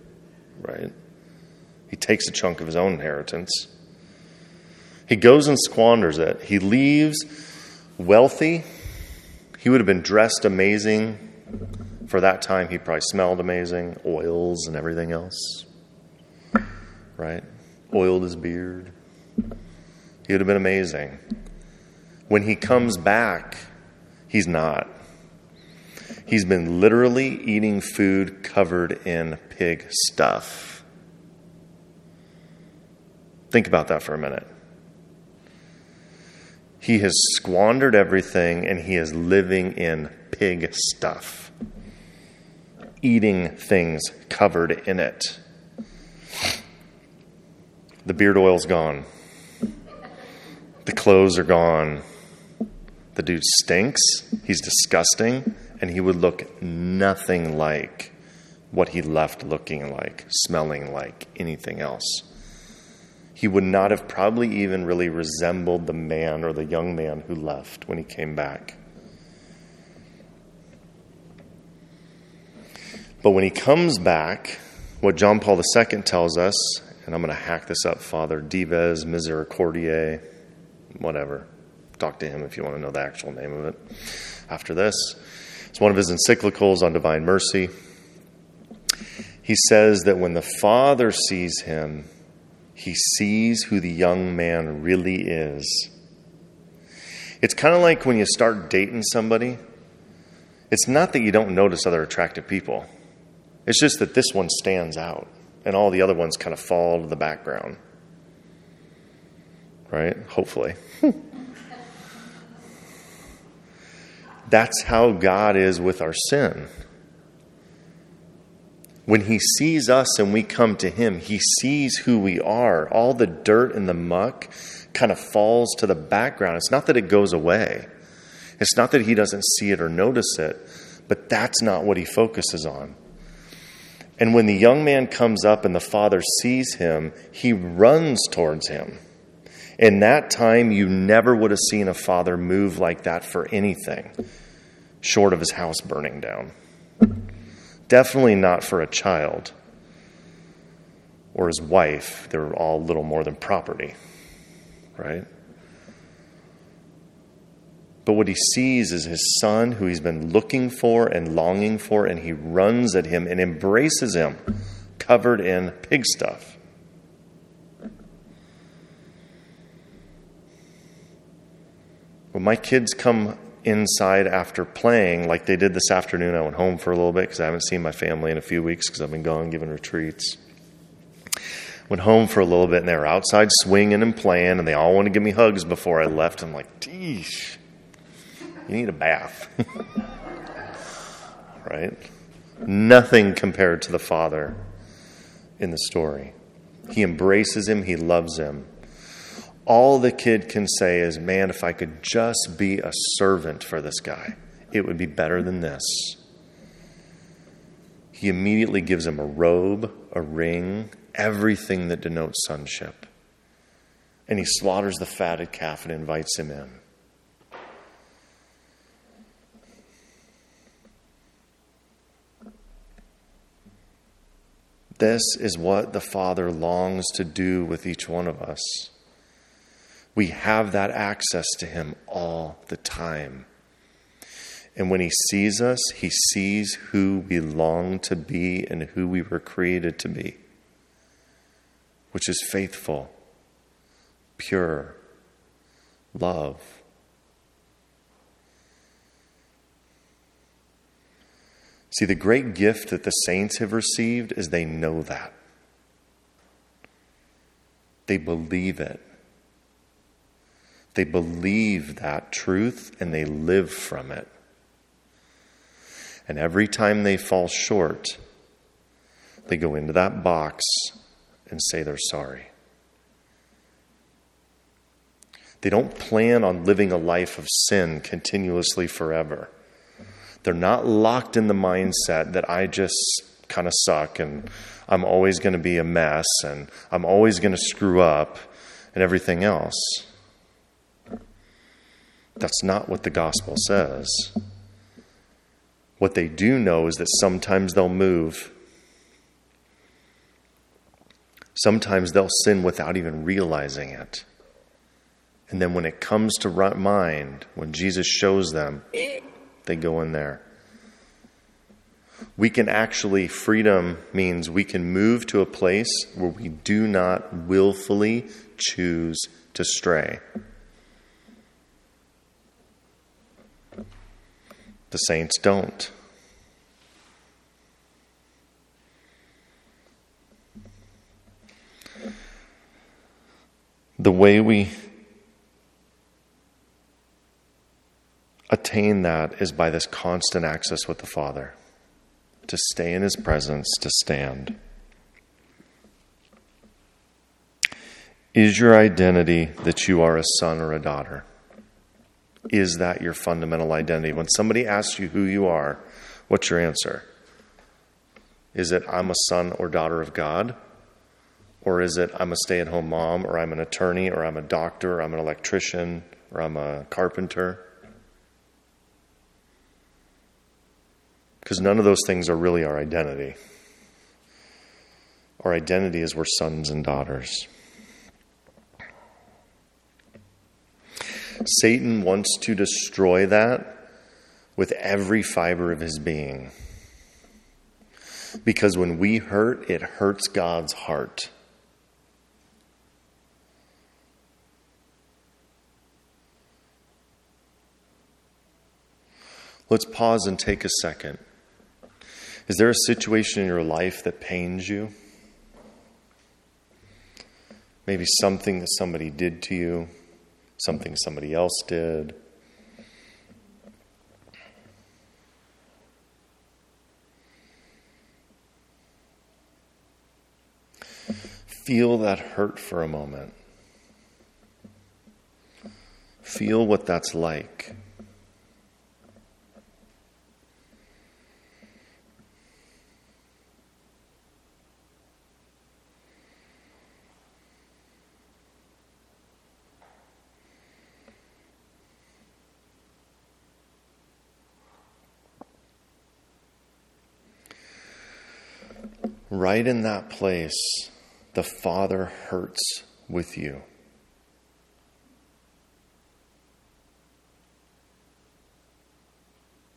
right? 0.62 0.94
He 1.90 1.96
takes 1.96 2.26
a 2.26 2.30
chunk 2.30 2.62
of 2.62 2.66
his 2.68 2.74
own 2.74 2.94
inheritance. 2.94 3.68
He 5.06 5.14
goes 5.14 5.46
and 5.46 5.58
squanders 5.60 6.16
it. 6.16 6.40
He 6.40 6.58
leaves 6.58 7.18
wealthy. 7.98 8.64
He 9.58 9.68
would 9.68 9.80
have 9.80 9.86
been 9.86 10.00
dressed 10.00 10.46
amazing. 10.46 11.18
For 12.06 12.22
that 12.22 12.40
time, 12.40 12.70
he 12.70 12.78
probably 12.78 13.02
smelled 13.02 13.40
amazing, 13.40 13.98
oils 14.06 14.68
and 14.68 14.74
everything 14.74 15.12
else, 15.12 15.66
right? 17.18 17.44
Oiled 17.92 18.22
his 18.22 18.36
beard. 18.36 18.94
He 20.30 20.34
would 20.34 20.42
have 20.42 20.46
been 20.46 20.56
amazing. 20.56 21.18
When 22.28 22.44
he 22.44 22.54
comes 22.54 22.96
back, 22.96 23.56
he's 24.28 24.46
not. 24.46 24.88
He's 26.24 26.44
been 26.44 26.80
literally 26.80 27.42
eating 27.42 27.80
food 27.80 28.44
covered 28.44 29.04
in 29.04 29.38
pig 29.48 29.88
stuff. 29.90 30.84
Think 33.50 33.66
about 33.66 33.88
that 33.88 34.04
for 34.04 34.14
a 34.14 34.18
minute. 34.18 34.46
He 36.78 37.00
has 37.00 37.12
squandered 37.32 37.96
everything 37.96 38.68
and 38.68 38.78
he 38.78 38.94
is 38.94 39.12
living 39.12 39.72
in 39.72 40.10
pig 40.30 40.72
stuff, 40.72 41.50
eating 43.02 43.48
things 43.56 44.00
covered 44.28 44.86
in 44.86 45.00
it. 45.00 45.40
The 48.06 48.14
beard 48.14 48.36
oil's 48.38 48.66
gone. 48.66 49.06
The 50.90 50.96
clothes 50.96 51.38
are 51.38 51.44
gone. 51.44 52.02
The 53.14 53.22
dude 53.22 53.44
stinks. 53.44 54.00
He's 54.44 54.60
disgusting. 54.60 55.54
And 55.80 55.88
he 55.88 56.00
would 56.00 56.16
look 56.16 56.60
nothing 56.60 57.56
like 57.56 58.12
what 58.72 58.88
he 58.88 59.00
left 59.00 59.44
looking 59.44 59.92
like, 59.92 60.26
smelling 60.30 60.92
like, 60.92 61.28
anything 61.36 61.78
else. 61.78 62.24
He 63.32 63.46
would 63.46 63.62
not 63.62 63.92
have 63.92 64.08
probably 64.08 64.62
even 64.62 64.84
really 64.84 65.08
resembled 65.08 65.86
the 65.86 65.92
man 65.92 66.42
or 66.42 66.52
the 66.52 66.64
young 66.64 66.96
man 66.96 67.22
who 67.28 67.36
left 67.36 67.86
when 67.86 67.96
he 67.96 68.02
came 68.02 68.34
back. 68.34 68.76
But 73.22 73.30
when 73.30 73.44
he 73.44 73.50
comes 73.50 74.00
back, 74.00 74.58
what 75.00 75.14
John 75.14 75.38
Paul 75.38 75.62
II 75.76 76.02
tells 76.02 76.36
us, 76.36 76.80
and 77.06 77.14
I'm 77.14 77.22
going 77.22 77.32
to 77.32 77.40
hack 77.40 77.68
this 77.68 77.86
up, 77.86 78.00
Father 78.00 78.40
Dives 78.40 79.04
Misericordiae, 79.04 80.20
whatever. 80.98 81.46
Talk 81.98 82.18
to 82.20 82.28
him 82.28 82.42
if 82.42 82.56
you 82.56 82.62
want 82.62 82.76
to 82.76 82.80
know 82.80 82.90
the 82.90 83.00
actual 83.00 83.32
name 83.32 83.52
of 83.52 83.64
it 83.66 83.78
after 84.48 84.74
this. 84.74 84.94
It's 85.68 85.80
one 85.80 85.90
of 85.90 85.96
his 85.96 86.10
encyclicals 86.10 86.82
on 86.82 86.92
divine 86.92 87.24
mercy. 87.24 87.68
He 89.42 89.54
says 89.68 90.02
that 90.02 90.18
when 90.18 90.34
the 90.34 90.42
Father 90.60 91.12
sees 91.12 91.60
him, 91.60 92.08
he 92.74 92.94
sees 92.94 93.64
who 93.64 93.80
the 93.80 93.90
young 93.90 94.34
man 94.34 94.82
really 94.82 95.28
is. 95.28 95.90
It's 97.42 97.54
kind 97.54 97.74
of 97.74 97.82
like 97.82 98.06
when 98.06 98.16
you 98.16 98.26
start 98.26 98.70
dating 98.70 99.02
somebody, 99.04 99.58
it's 100.70 100.88
not 100.88 101.12
that 101.12 101.20
you 101.20 101.32
don't 101.32 101.54
notice 101.54 101.86
other 101.86 102.02
attractive 102.02 102.46
people, 102.46 102.86
it's 103.66 103.80
just 103.80 103.98
that 103.98 104.14
this 104.14 104.26
one 104.32 104.48
stands 104.48 104.96
out 104.96 105.28
and 105.64 105.76
all 105.76 105.90
the 105.90 106.02
other 106.02 106.14
ones 106.14 106.36
kind 106.36 106.54
of 106.54 106.60
fall 106.60 107.02
to 107.02 107.06
the 107.06 107.16
background 107.16 107.76
right? 109.90 110.16
Hopefully. 110.28 110.74
That's 114.48 114.82
how 114.82 115.12
God 115.12 115.56
is 115.56 115.80
with 115.80 116.02
our 116.02 116.12
sin. 116.12 116.66
When 119.06 119.26
He 119.26 119.38
sees 119.38 119.88
us 119.88 120.18
and 120.18 120.32
we 120.32 120.42
come 120.42 120.76
to 120.76 120.90
Him, 120.90 121.20
He 121.20 121.38
sees 121.38 121.98
who 121.98 122.18
we 122.18 122.40
are. 122.40 122.88
All 122.90 123.14
the 123.14 123.26
dirt 123.26 123.74
and 123.74 123.88
the 123.88 123.94
muck 123.94 124.50
kind 124.92 125.12
of 125.12 125.18
falls 125.18 125.74
to 125.78 125.86
the 125.86 125.94
background. 125.94 126.56
It's 126.56 126.70
not 126.70 126.86
that 126.86 126.96
it 126.96 127.08
goes 127.08 127.32
away, 127.32 127.86
it's 128.58 128.76
not 128.76 128.90
that 128.90 129.02
He 129.02 129.14
doesn't 129.14 129.44
see 129.58 129.70
it 129.70 129.80
or 129.80 129.88
notice 129.88 130.38
it, 130.38 130.56
but 131.08 131.28
that's 131.28 131.62
not 131.62 131.84
what 131.84 131.96
He 131.96 132.04
focuses 132.04 132.66
on. 132.66 132.94
And 134.20 134.34
when 134.34 134.44
the 134.44 134.54
young 134.54 134.84
man 134.84 135.06
comes 135.06 135.46
up 135.46 135.64
and 135.64 135.74
the 135.74 135.80
father 135.80 136.20
sees 136.42 136.74
him, 136.74 137.14
he 137.32 137.54
runs 137.54 138.20
towards 138.30 138.68
him. 138.68 138.98
In 139.80 140.00
that 140.00 140.30
time, 140.30 140.70
you 140.70 140.90
never 140.90 141.34
would 141.34 141.50
have 141.52 141.60
seen 141.70 141.88
a 141.88 141.94
father 141.94 142.36
move 142.36 142.78
like 142.78 143.04
that 143.04 143.24
for 143.24 143.48
anything 143.48 144.10
short 145.00 145.32
of 145.32 145.40
his 145.40 145.52
house 145.52 145.80
burning 145.80 146.20
down. 146.20 146.52
Definitely 147.88 148.34
not 148.34 148.62
for 148.62 148.82
a 148.82 148.86
child 148.86 149.52
or 151.32 151.46
his 151.46 151.62
wife. 151.62 152.28
They 152.28 152.36
were 152.36 152.54
all 152.54 152.84
little 152.84 153.02
more 153.02 153.24
than 153.24 153.36
property, 153.36 153.94
right? 154.98 155.24
But 158.04 158.12
what 158.12 158.28
he 158.28 158.34
sees 158.34 158.92
is 158.92 159.04
his 159.04 159.38
son, 159.40 159.72
who 159.72 159.86
he's 159.86 160.00
been 160.00 160.30
looking 160.30 160.68
for 160.68 161.06
and 161.06 161.34
longing 161.34 161.78
for, 161.78 162.04
and 162.04 162.18
he 162.18 162.34
runs 162.34 162.94
at 162.94 163.06
him 163.06 163.26
and 163.26 163.40
embraces 163.40 164.14
him, 164.14 164.36
covered 164.98 165.40
in 165.40 165.70
pig 165.70 166.04
stuff. 166.04 166.58
When 172.32 172.44
my 172.44 172.54
kids 172.54 172.94
come 172.94 173.36
inside 173.64 174.26
after 174.26 174.64
playing, 174.64 175.26
like 175.26 175.46
they 175.46 175.56
did 175.56 175.74
this 175.74 175.90
afternoon, 175.90 176.34
I 176.34 176.42
went 176.42 176.54
home 176.54 176.78
for 176.78 176.92
a 176.92 176.96
little 176.96 177.12
bit 177.12 177.22
because 177.22 177.40
I 177.40 177.46
haven't 177.46 177.64
seen 177.64 177.82
my 177.82 177.92
family 177.92 178.30
in 178.30 178.38
a 178.38 178.42
few 178.42 178.62
weeks 178.62 178.88
because 178.88 179.00
I've 179.00 179.10
been 179.10 179.22
gone 179.22 179.50
giving 179.50 179.68
retreats. 179.68 180.36
Went 181.88 182.02
home 182.02 182.28
for 182.28 182.38
a 182.38 182.44
little 182.44 182.68
bit 182.68 182.78
and 182.78 182.88
they 182.88 182.94
were 182.94 183.06
outside 183.06 183.48
swinging 183.62 184.00
and 184.00 184.16
playing 184.16 184.60
and 184.60 184.68
they 184.68 184.74
all 184.74 184.94
wanted 184.94 185.10
to 185.10 185.14
give 185.14 185.24
me 185.24 185.32
hugs 185.32 185.64
before 185.64 186.00
I 186.00 186.06
left. 186.06 186.42
I'm 186.42 186.52
like, 186.52 186.78
geez, 186.78 187.58
you 188.68 188.76
need 188.76 188.88
a 188.88 188.92
bath. 188.92 189.48
right? 191.68 191.98
Nothing 192.60 193.34
compared 193.34 193.82
to 193.82 193.92
the 193.92 193.98
Father 193.98 194.54
in 195.58 195.72
the 195.72 195.78
story. 195.78 196.32
He 196.90 197.02
embraces 197.02 197.68
him, 197.68 197.82
he 197.82 197.96
loves 197.96 198.38
him 198.38 198.66
all 199.70 200.00
the 200.00 200.10
kid 200.10 200.48
can 200.48 200.66
say 200.66 200.98
is, 200.98 201.16
Man, 201.16 201.48
if 201.48 201.62
I 201.62 201.72
could 201.72 202.02
just 202.02 202.56
be 202.58 202.80
a 202.80 202.90
servant 202.92 203.62
for 203.62 203.80
this 203.80 204.00
guy, 204.00 204.34
it 204.72 204.84
would 204.84 204.96
be 204.96 205.06
better 205.06 205.44
than 205.44 205.60
this. 205.60 205.80
He 208.10 208.28
immediately 208.28 208.80
gives 208.80 209.06
him 209.06 209.20
a 209.20 209.24
robe, 209.24 209.92
a 210.10 210.20
ring, 210.20 210.90
everything 211.14 211.86
that 211.86 212.00
denotes 212.00 212.44
sonship. 212.46 213.06
and 214.26 214.40
he 214.40 214.44
slaughters 214.44 214.96
the 214.96 215.06
fatted 215.06 215.52
calf 215.52 215.84
and 215.84 215.92
invites 215.92 216.36
him 216.36 216.50
in. 216.50 216.70
This 224.98 225.22
is 225.38 225.56
what 225.56 225.92
the 225.92 226.00
Father 226.00 226.50
longs 226.50 227.06
to 227.14 227.24
do 227.24 227.64
with 227.64 227.86
each 227.86 228.08
one 228.08 228.26
of 228.26 228.42
us. 228.42 228.90
We 230.14 230.28
have 230.28 230.72
that 230.72 230.90
access 230.90 231.46
to 231.58 231.66
Him 231.66 231.94
all 232.06 232.58
the 232.68 232.76
time. 232.76 233.46
And 234.76 234.90
when 234.90 235.00
He 235.00 235.10
sees 235.30 235.60
us, 235.60 235.80
He 235.94 236.10
sees 236.10 236.74
who 236.90 237.24
we 237.28 237.40
long 237.40 237.98
to 238.00 238.16
be 238.16 238.66
and 238.66 238.82
who 238.82 239.06
we 239.08 239.22
were 239.22 239.40
created 239.40 239.98
to 240.00 240.08
be, 240.08 240.36
which 242.12 242.28
is 242.28 242.42
faithful, 242.50 243.10
pure, 244.36 244.96
love. 246.14 246.80
See, 251.98 252.04
the 252.04 252.14
great 252.14 252.54
gift 252.54 252.90
that 252.90 253.02
the 253.02 253.10
saints 253.10 253.58
have 253.58 253.72
received 253.72 254.32
is 254.36 254.48
they 254.48 254.64
know 254.64 255.02
that. 255.02 255.32
They 258.06 258.16
believe 258.16 258.80
it. 258.80 259.00
They 260.94 261.04
believe 261.04 261.96
that 261.96 262.32
truth 262.32 262.96
and 263.00 263.14
they 263.14 263.24
live 263.24 263.70
from 263.70 264.10
it. 264.10 264.28
And 266.26 266.38
every 266.38 266.68
time 266.68 267.02
they 267.02 267.16
fall 267.16 267.48
short, 267.48 268.06
they 269.48 269.56
go 269.56 269.74
into 269.74 269.92
that 269.92 270.22
box 270.22 270.62
and 271.48 271.60
say 271.62 271.82
they're 271.82 271.98
sorry. 271.98 272.46
They 275.60 275.70
don't 275.70 275.94
plan 275.98 276.42
on 276.44 276.64
living 276.64 276.90
a 276.90 276.96
life 276.96 277.38
of 277.38 277.46
sin 277.48 278.00
continuously 278.00 278.86
forever. 278.86 279.48
They're 280.42 280.54
not 280.54 280.86
locked 280.86 281.36
in 281.36 281.48
the 281.48 281.54
mindset 281.54 282.32
that 282.32 282.48
I 282.48 282.66
just 282.66 283.22
kind 283.48 283.66
of 283.66 283.74
suck 283.76 284.18
and 284.18 284.48
I'm 284.88 285.04
always 285.04 285.38
going 285.38 285.52
to 285.52 285.58
be 285.58 285.76
a 285.76 285.84
mess 285.84 286.26
and 286.44 286.68
I'm 286.90 287.04
always 287.04 287.40
going 287.40 287.52
to 287.52 287.58
screw 287.58 288.00
up 288.00 288.38
and 288.94 289.02
everything 289.02 289.44
else. 289.44 289.76
That's 292.40 292.62
not 292.62 292.88
what 292.88 293.02
the 293.02 293.10
gospel 293.10 293.54
says. 293.66 294.08
What 295.98 296.14
they 296.14 296.26
do 296.28 296.58
know 296.58 296.86
is 296.86 296.94
that 296.96 297.08
sometimes 297.20 297.74
they'll 297.74 297.90
move. 297.90 298.50
Sometimes 301.54 302.12
they'll 302.12 302.30
sin 302.44 302.62
without 302.62 302.96
even 302.96 303.24
realizing 303.24 303.90
it. 303.90 304.24
And 305.50 305.60
then 305.60 305.74
when 305.74 305.84
it 305.84 306.00
comes 306.00 306.36
to 306.38 306.48
mind, 306.48 307.44
when 307.54 307.72
Jesus 307.72 308.06
shows 308.06 308.52
them, 308.52 308.82
they 309.66 309.76
go 309.76 310.00
in 310.00 310.12
there. 310.12 310.40
We 312.36 312.48
can 312.48 312.68
actually, 312.68 313.28
freedom 313.28 313.98
means 314.12 314.48
we 314.48 314.64
can 314.64 314.92
move 314.92 315.26
to 315.26 315.40
a 315.40 315.46
place 315.46 315.90
where 316.14 316.30
we 316.30 316.48
do 316.48 316.86
not 316.86 317.34
willfully 317.34 318.28
choose 318.56 319.20
to 319.54 319.64
stray. 319.64 320.20
The 324.90 324.98
saints 324.98 325.38
don't. 325.38 325.90
The 333.98 334.10
way 334.10 334.40
we 334.40 334.70
attain 338.48 339.02
that 339.02 339.40
is 339.40 339.52
by 339.52 339.70
this 339.70 339.86
constant 339.86 340.44
access 340.44 340.88
with 340.88 340.98
the 340.98 341.06
Father, 341.06 341.54
to 342.48 342.56
stay 342.72 342.92
in 342.94 343.02
His 343.02 343.14
presence, 343.14 343.68
to 343.80 343.90
stand. 343.90 344.58
Is 348.34 348.58
your 348.58 348.76
identity 348.76 349.46
that 349.64 349.86
you 349.86 350.00
are 350.02 350.16
a 350.16 350.24
son 350.38 350.60
or 350.60 350.72
a 350.72 350.80
daughter? 350.80 351.24
Is 352.48 352.78
that 352.78 353.02
your 353.02 353.12
fundamental 353.12 353.72
identity? 353.72 354.12
When 354.12 354.28
somebody 354.28 354.66
asks 354.66 354.98
you 354.98 355.08
who 355.08 355.24
you 355.24 355.46
are, 355.46 355.78
what's 356.28 356.48
your 356.48 356.58
answer? 356.58 357.04
Is 358.54 358.72
it, 358.72 358.82
I'm 358.88 359.10
a 359.10 359.14
son 359.28 359.52
or 359.52 359.68
daughter 359.68 360.00
of 360.00 360.14
God? 360.14 360.54
Or 361.62 361.82
is 361.82 361.98
it, 361.98 362.10
I'm 362.14 362.32
a 362.32 362.36
stay 362.36 362.60
at 362.60 362.68
home 362.68 362.88
mom, 362.88 363.26
or 363.26 363.38
I'm 363.38 363.52
an 363.52 363.60
attorney, 363.60 364.10
or 364.10 364.24
I'm 364.24 364.38
a 364.38 364.42
doctor, 364.42 364.94
or 364.94 365.02
I'm 365.02 365.12
an 365.12 365.20
electrician, 365.20 366.02
or 366.32 366.40
I'm 366.40 366.56
a 366.56 366.86
carpenter? 366.88 367.60
Because 371.40 371.60
none 371.60 371.78
of 371.78 371.84
those 371.84 372.00
things 372.06 372.30
are 372.30 372.36
really 372.36 372.64
our 372.64 372.78
identity. 372.78 373.34
Our 375.44 375.52
identity 375.52 376.00
is 376.00 376.14
we're 376.14 376.24
sons 376.24 376.70
and 376.70 376.82
daughters. 376.82 377.46
Satan 381.46 382.02
wants 382.02 382.36
to 382.38 382.54
destroy 382.54 383.26
that 383.26 383.88
with 384.56 384.72
every 384.72 385.22
fiber 385.22 385.72
of 385.72 385.80
his 385.80 385.98
being. 385.98 386.50
Because 388.44 388.76
when 388.76 388.98
we 388.98 389.18
hurt, 389.18 389.68
it 389.70 389.82
hurts 389.82 390.28
God's 390.28 390.72
heart. 390.72 391.30
Let's 399.68 399.84
pause 399.84 400.26
and 400.26 400.38
take 400.38 400.64
a 400.64 400.68
second. 400.82 401.18
Is 402.48 402.56
there 402.56 402.70
a 402.70 402.74
situation 402.86 403.42
in 403.42 403.48
your 403.48 403.62
life 403.62 404.02
that 404.02 404.20
pains 404.20 404.68
you? 404.68 404.90
Maybe 407.86 408.04
something 408.20 408.58
that 408.58 408.68
somebody 408.78 409.10
did 409.10 409.42
to 409.44 409.54
you, 409.54 409.88
something 410.64 410.96
somebody 410.96 411.34
else 411.34 411.62
did. 411.66 412.14
Feel 421.46 421.98
that 421.98 422.18
hurt 422.18 422.58
for 422.58 422.82
a 422.82 422.88
moment. 422.88 423.32
Feel 426.22 426.66
what 426.66 426.86
that's 426.86 427.14
like. 427.14 427.74
Right 449.30 449.66
in 449.66 449.82
that 449.82 450.10
place, 450.10 450.90
the 451.34 451.42
Father 451.42 452.06
hurts 452.06 452.82
with 453.08 453.38
you. 453.38 453.62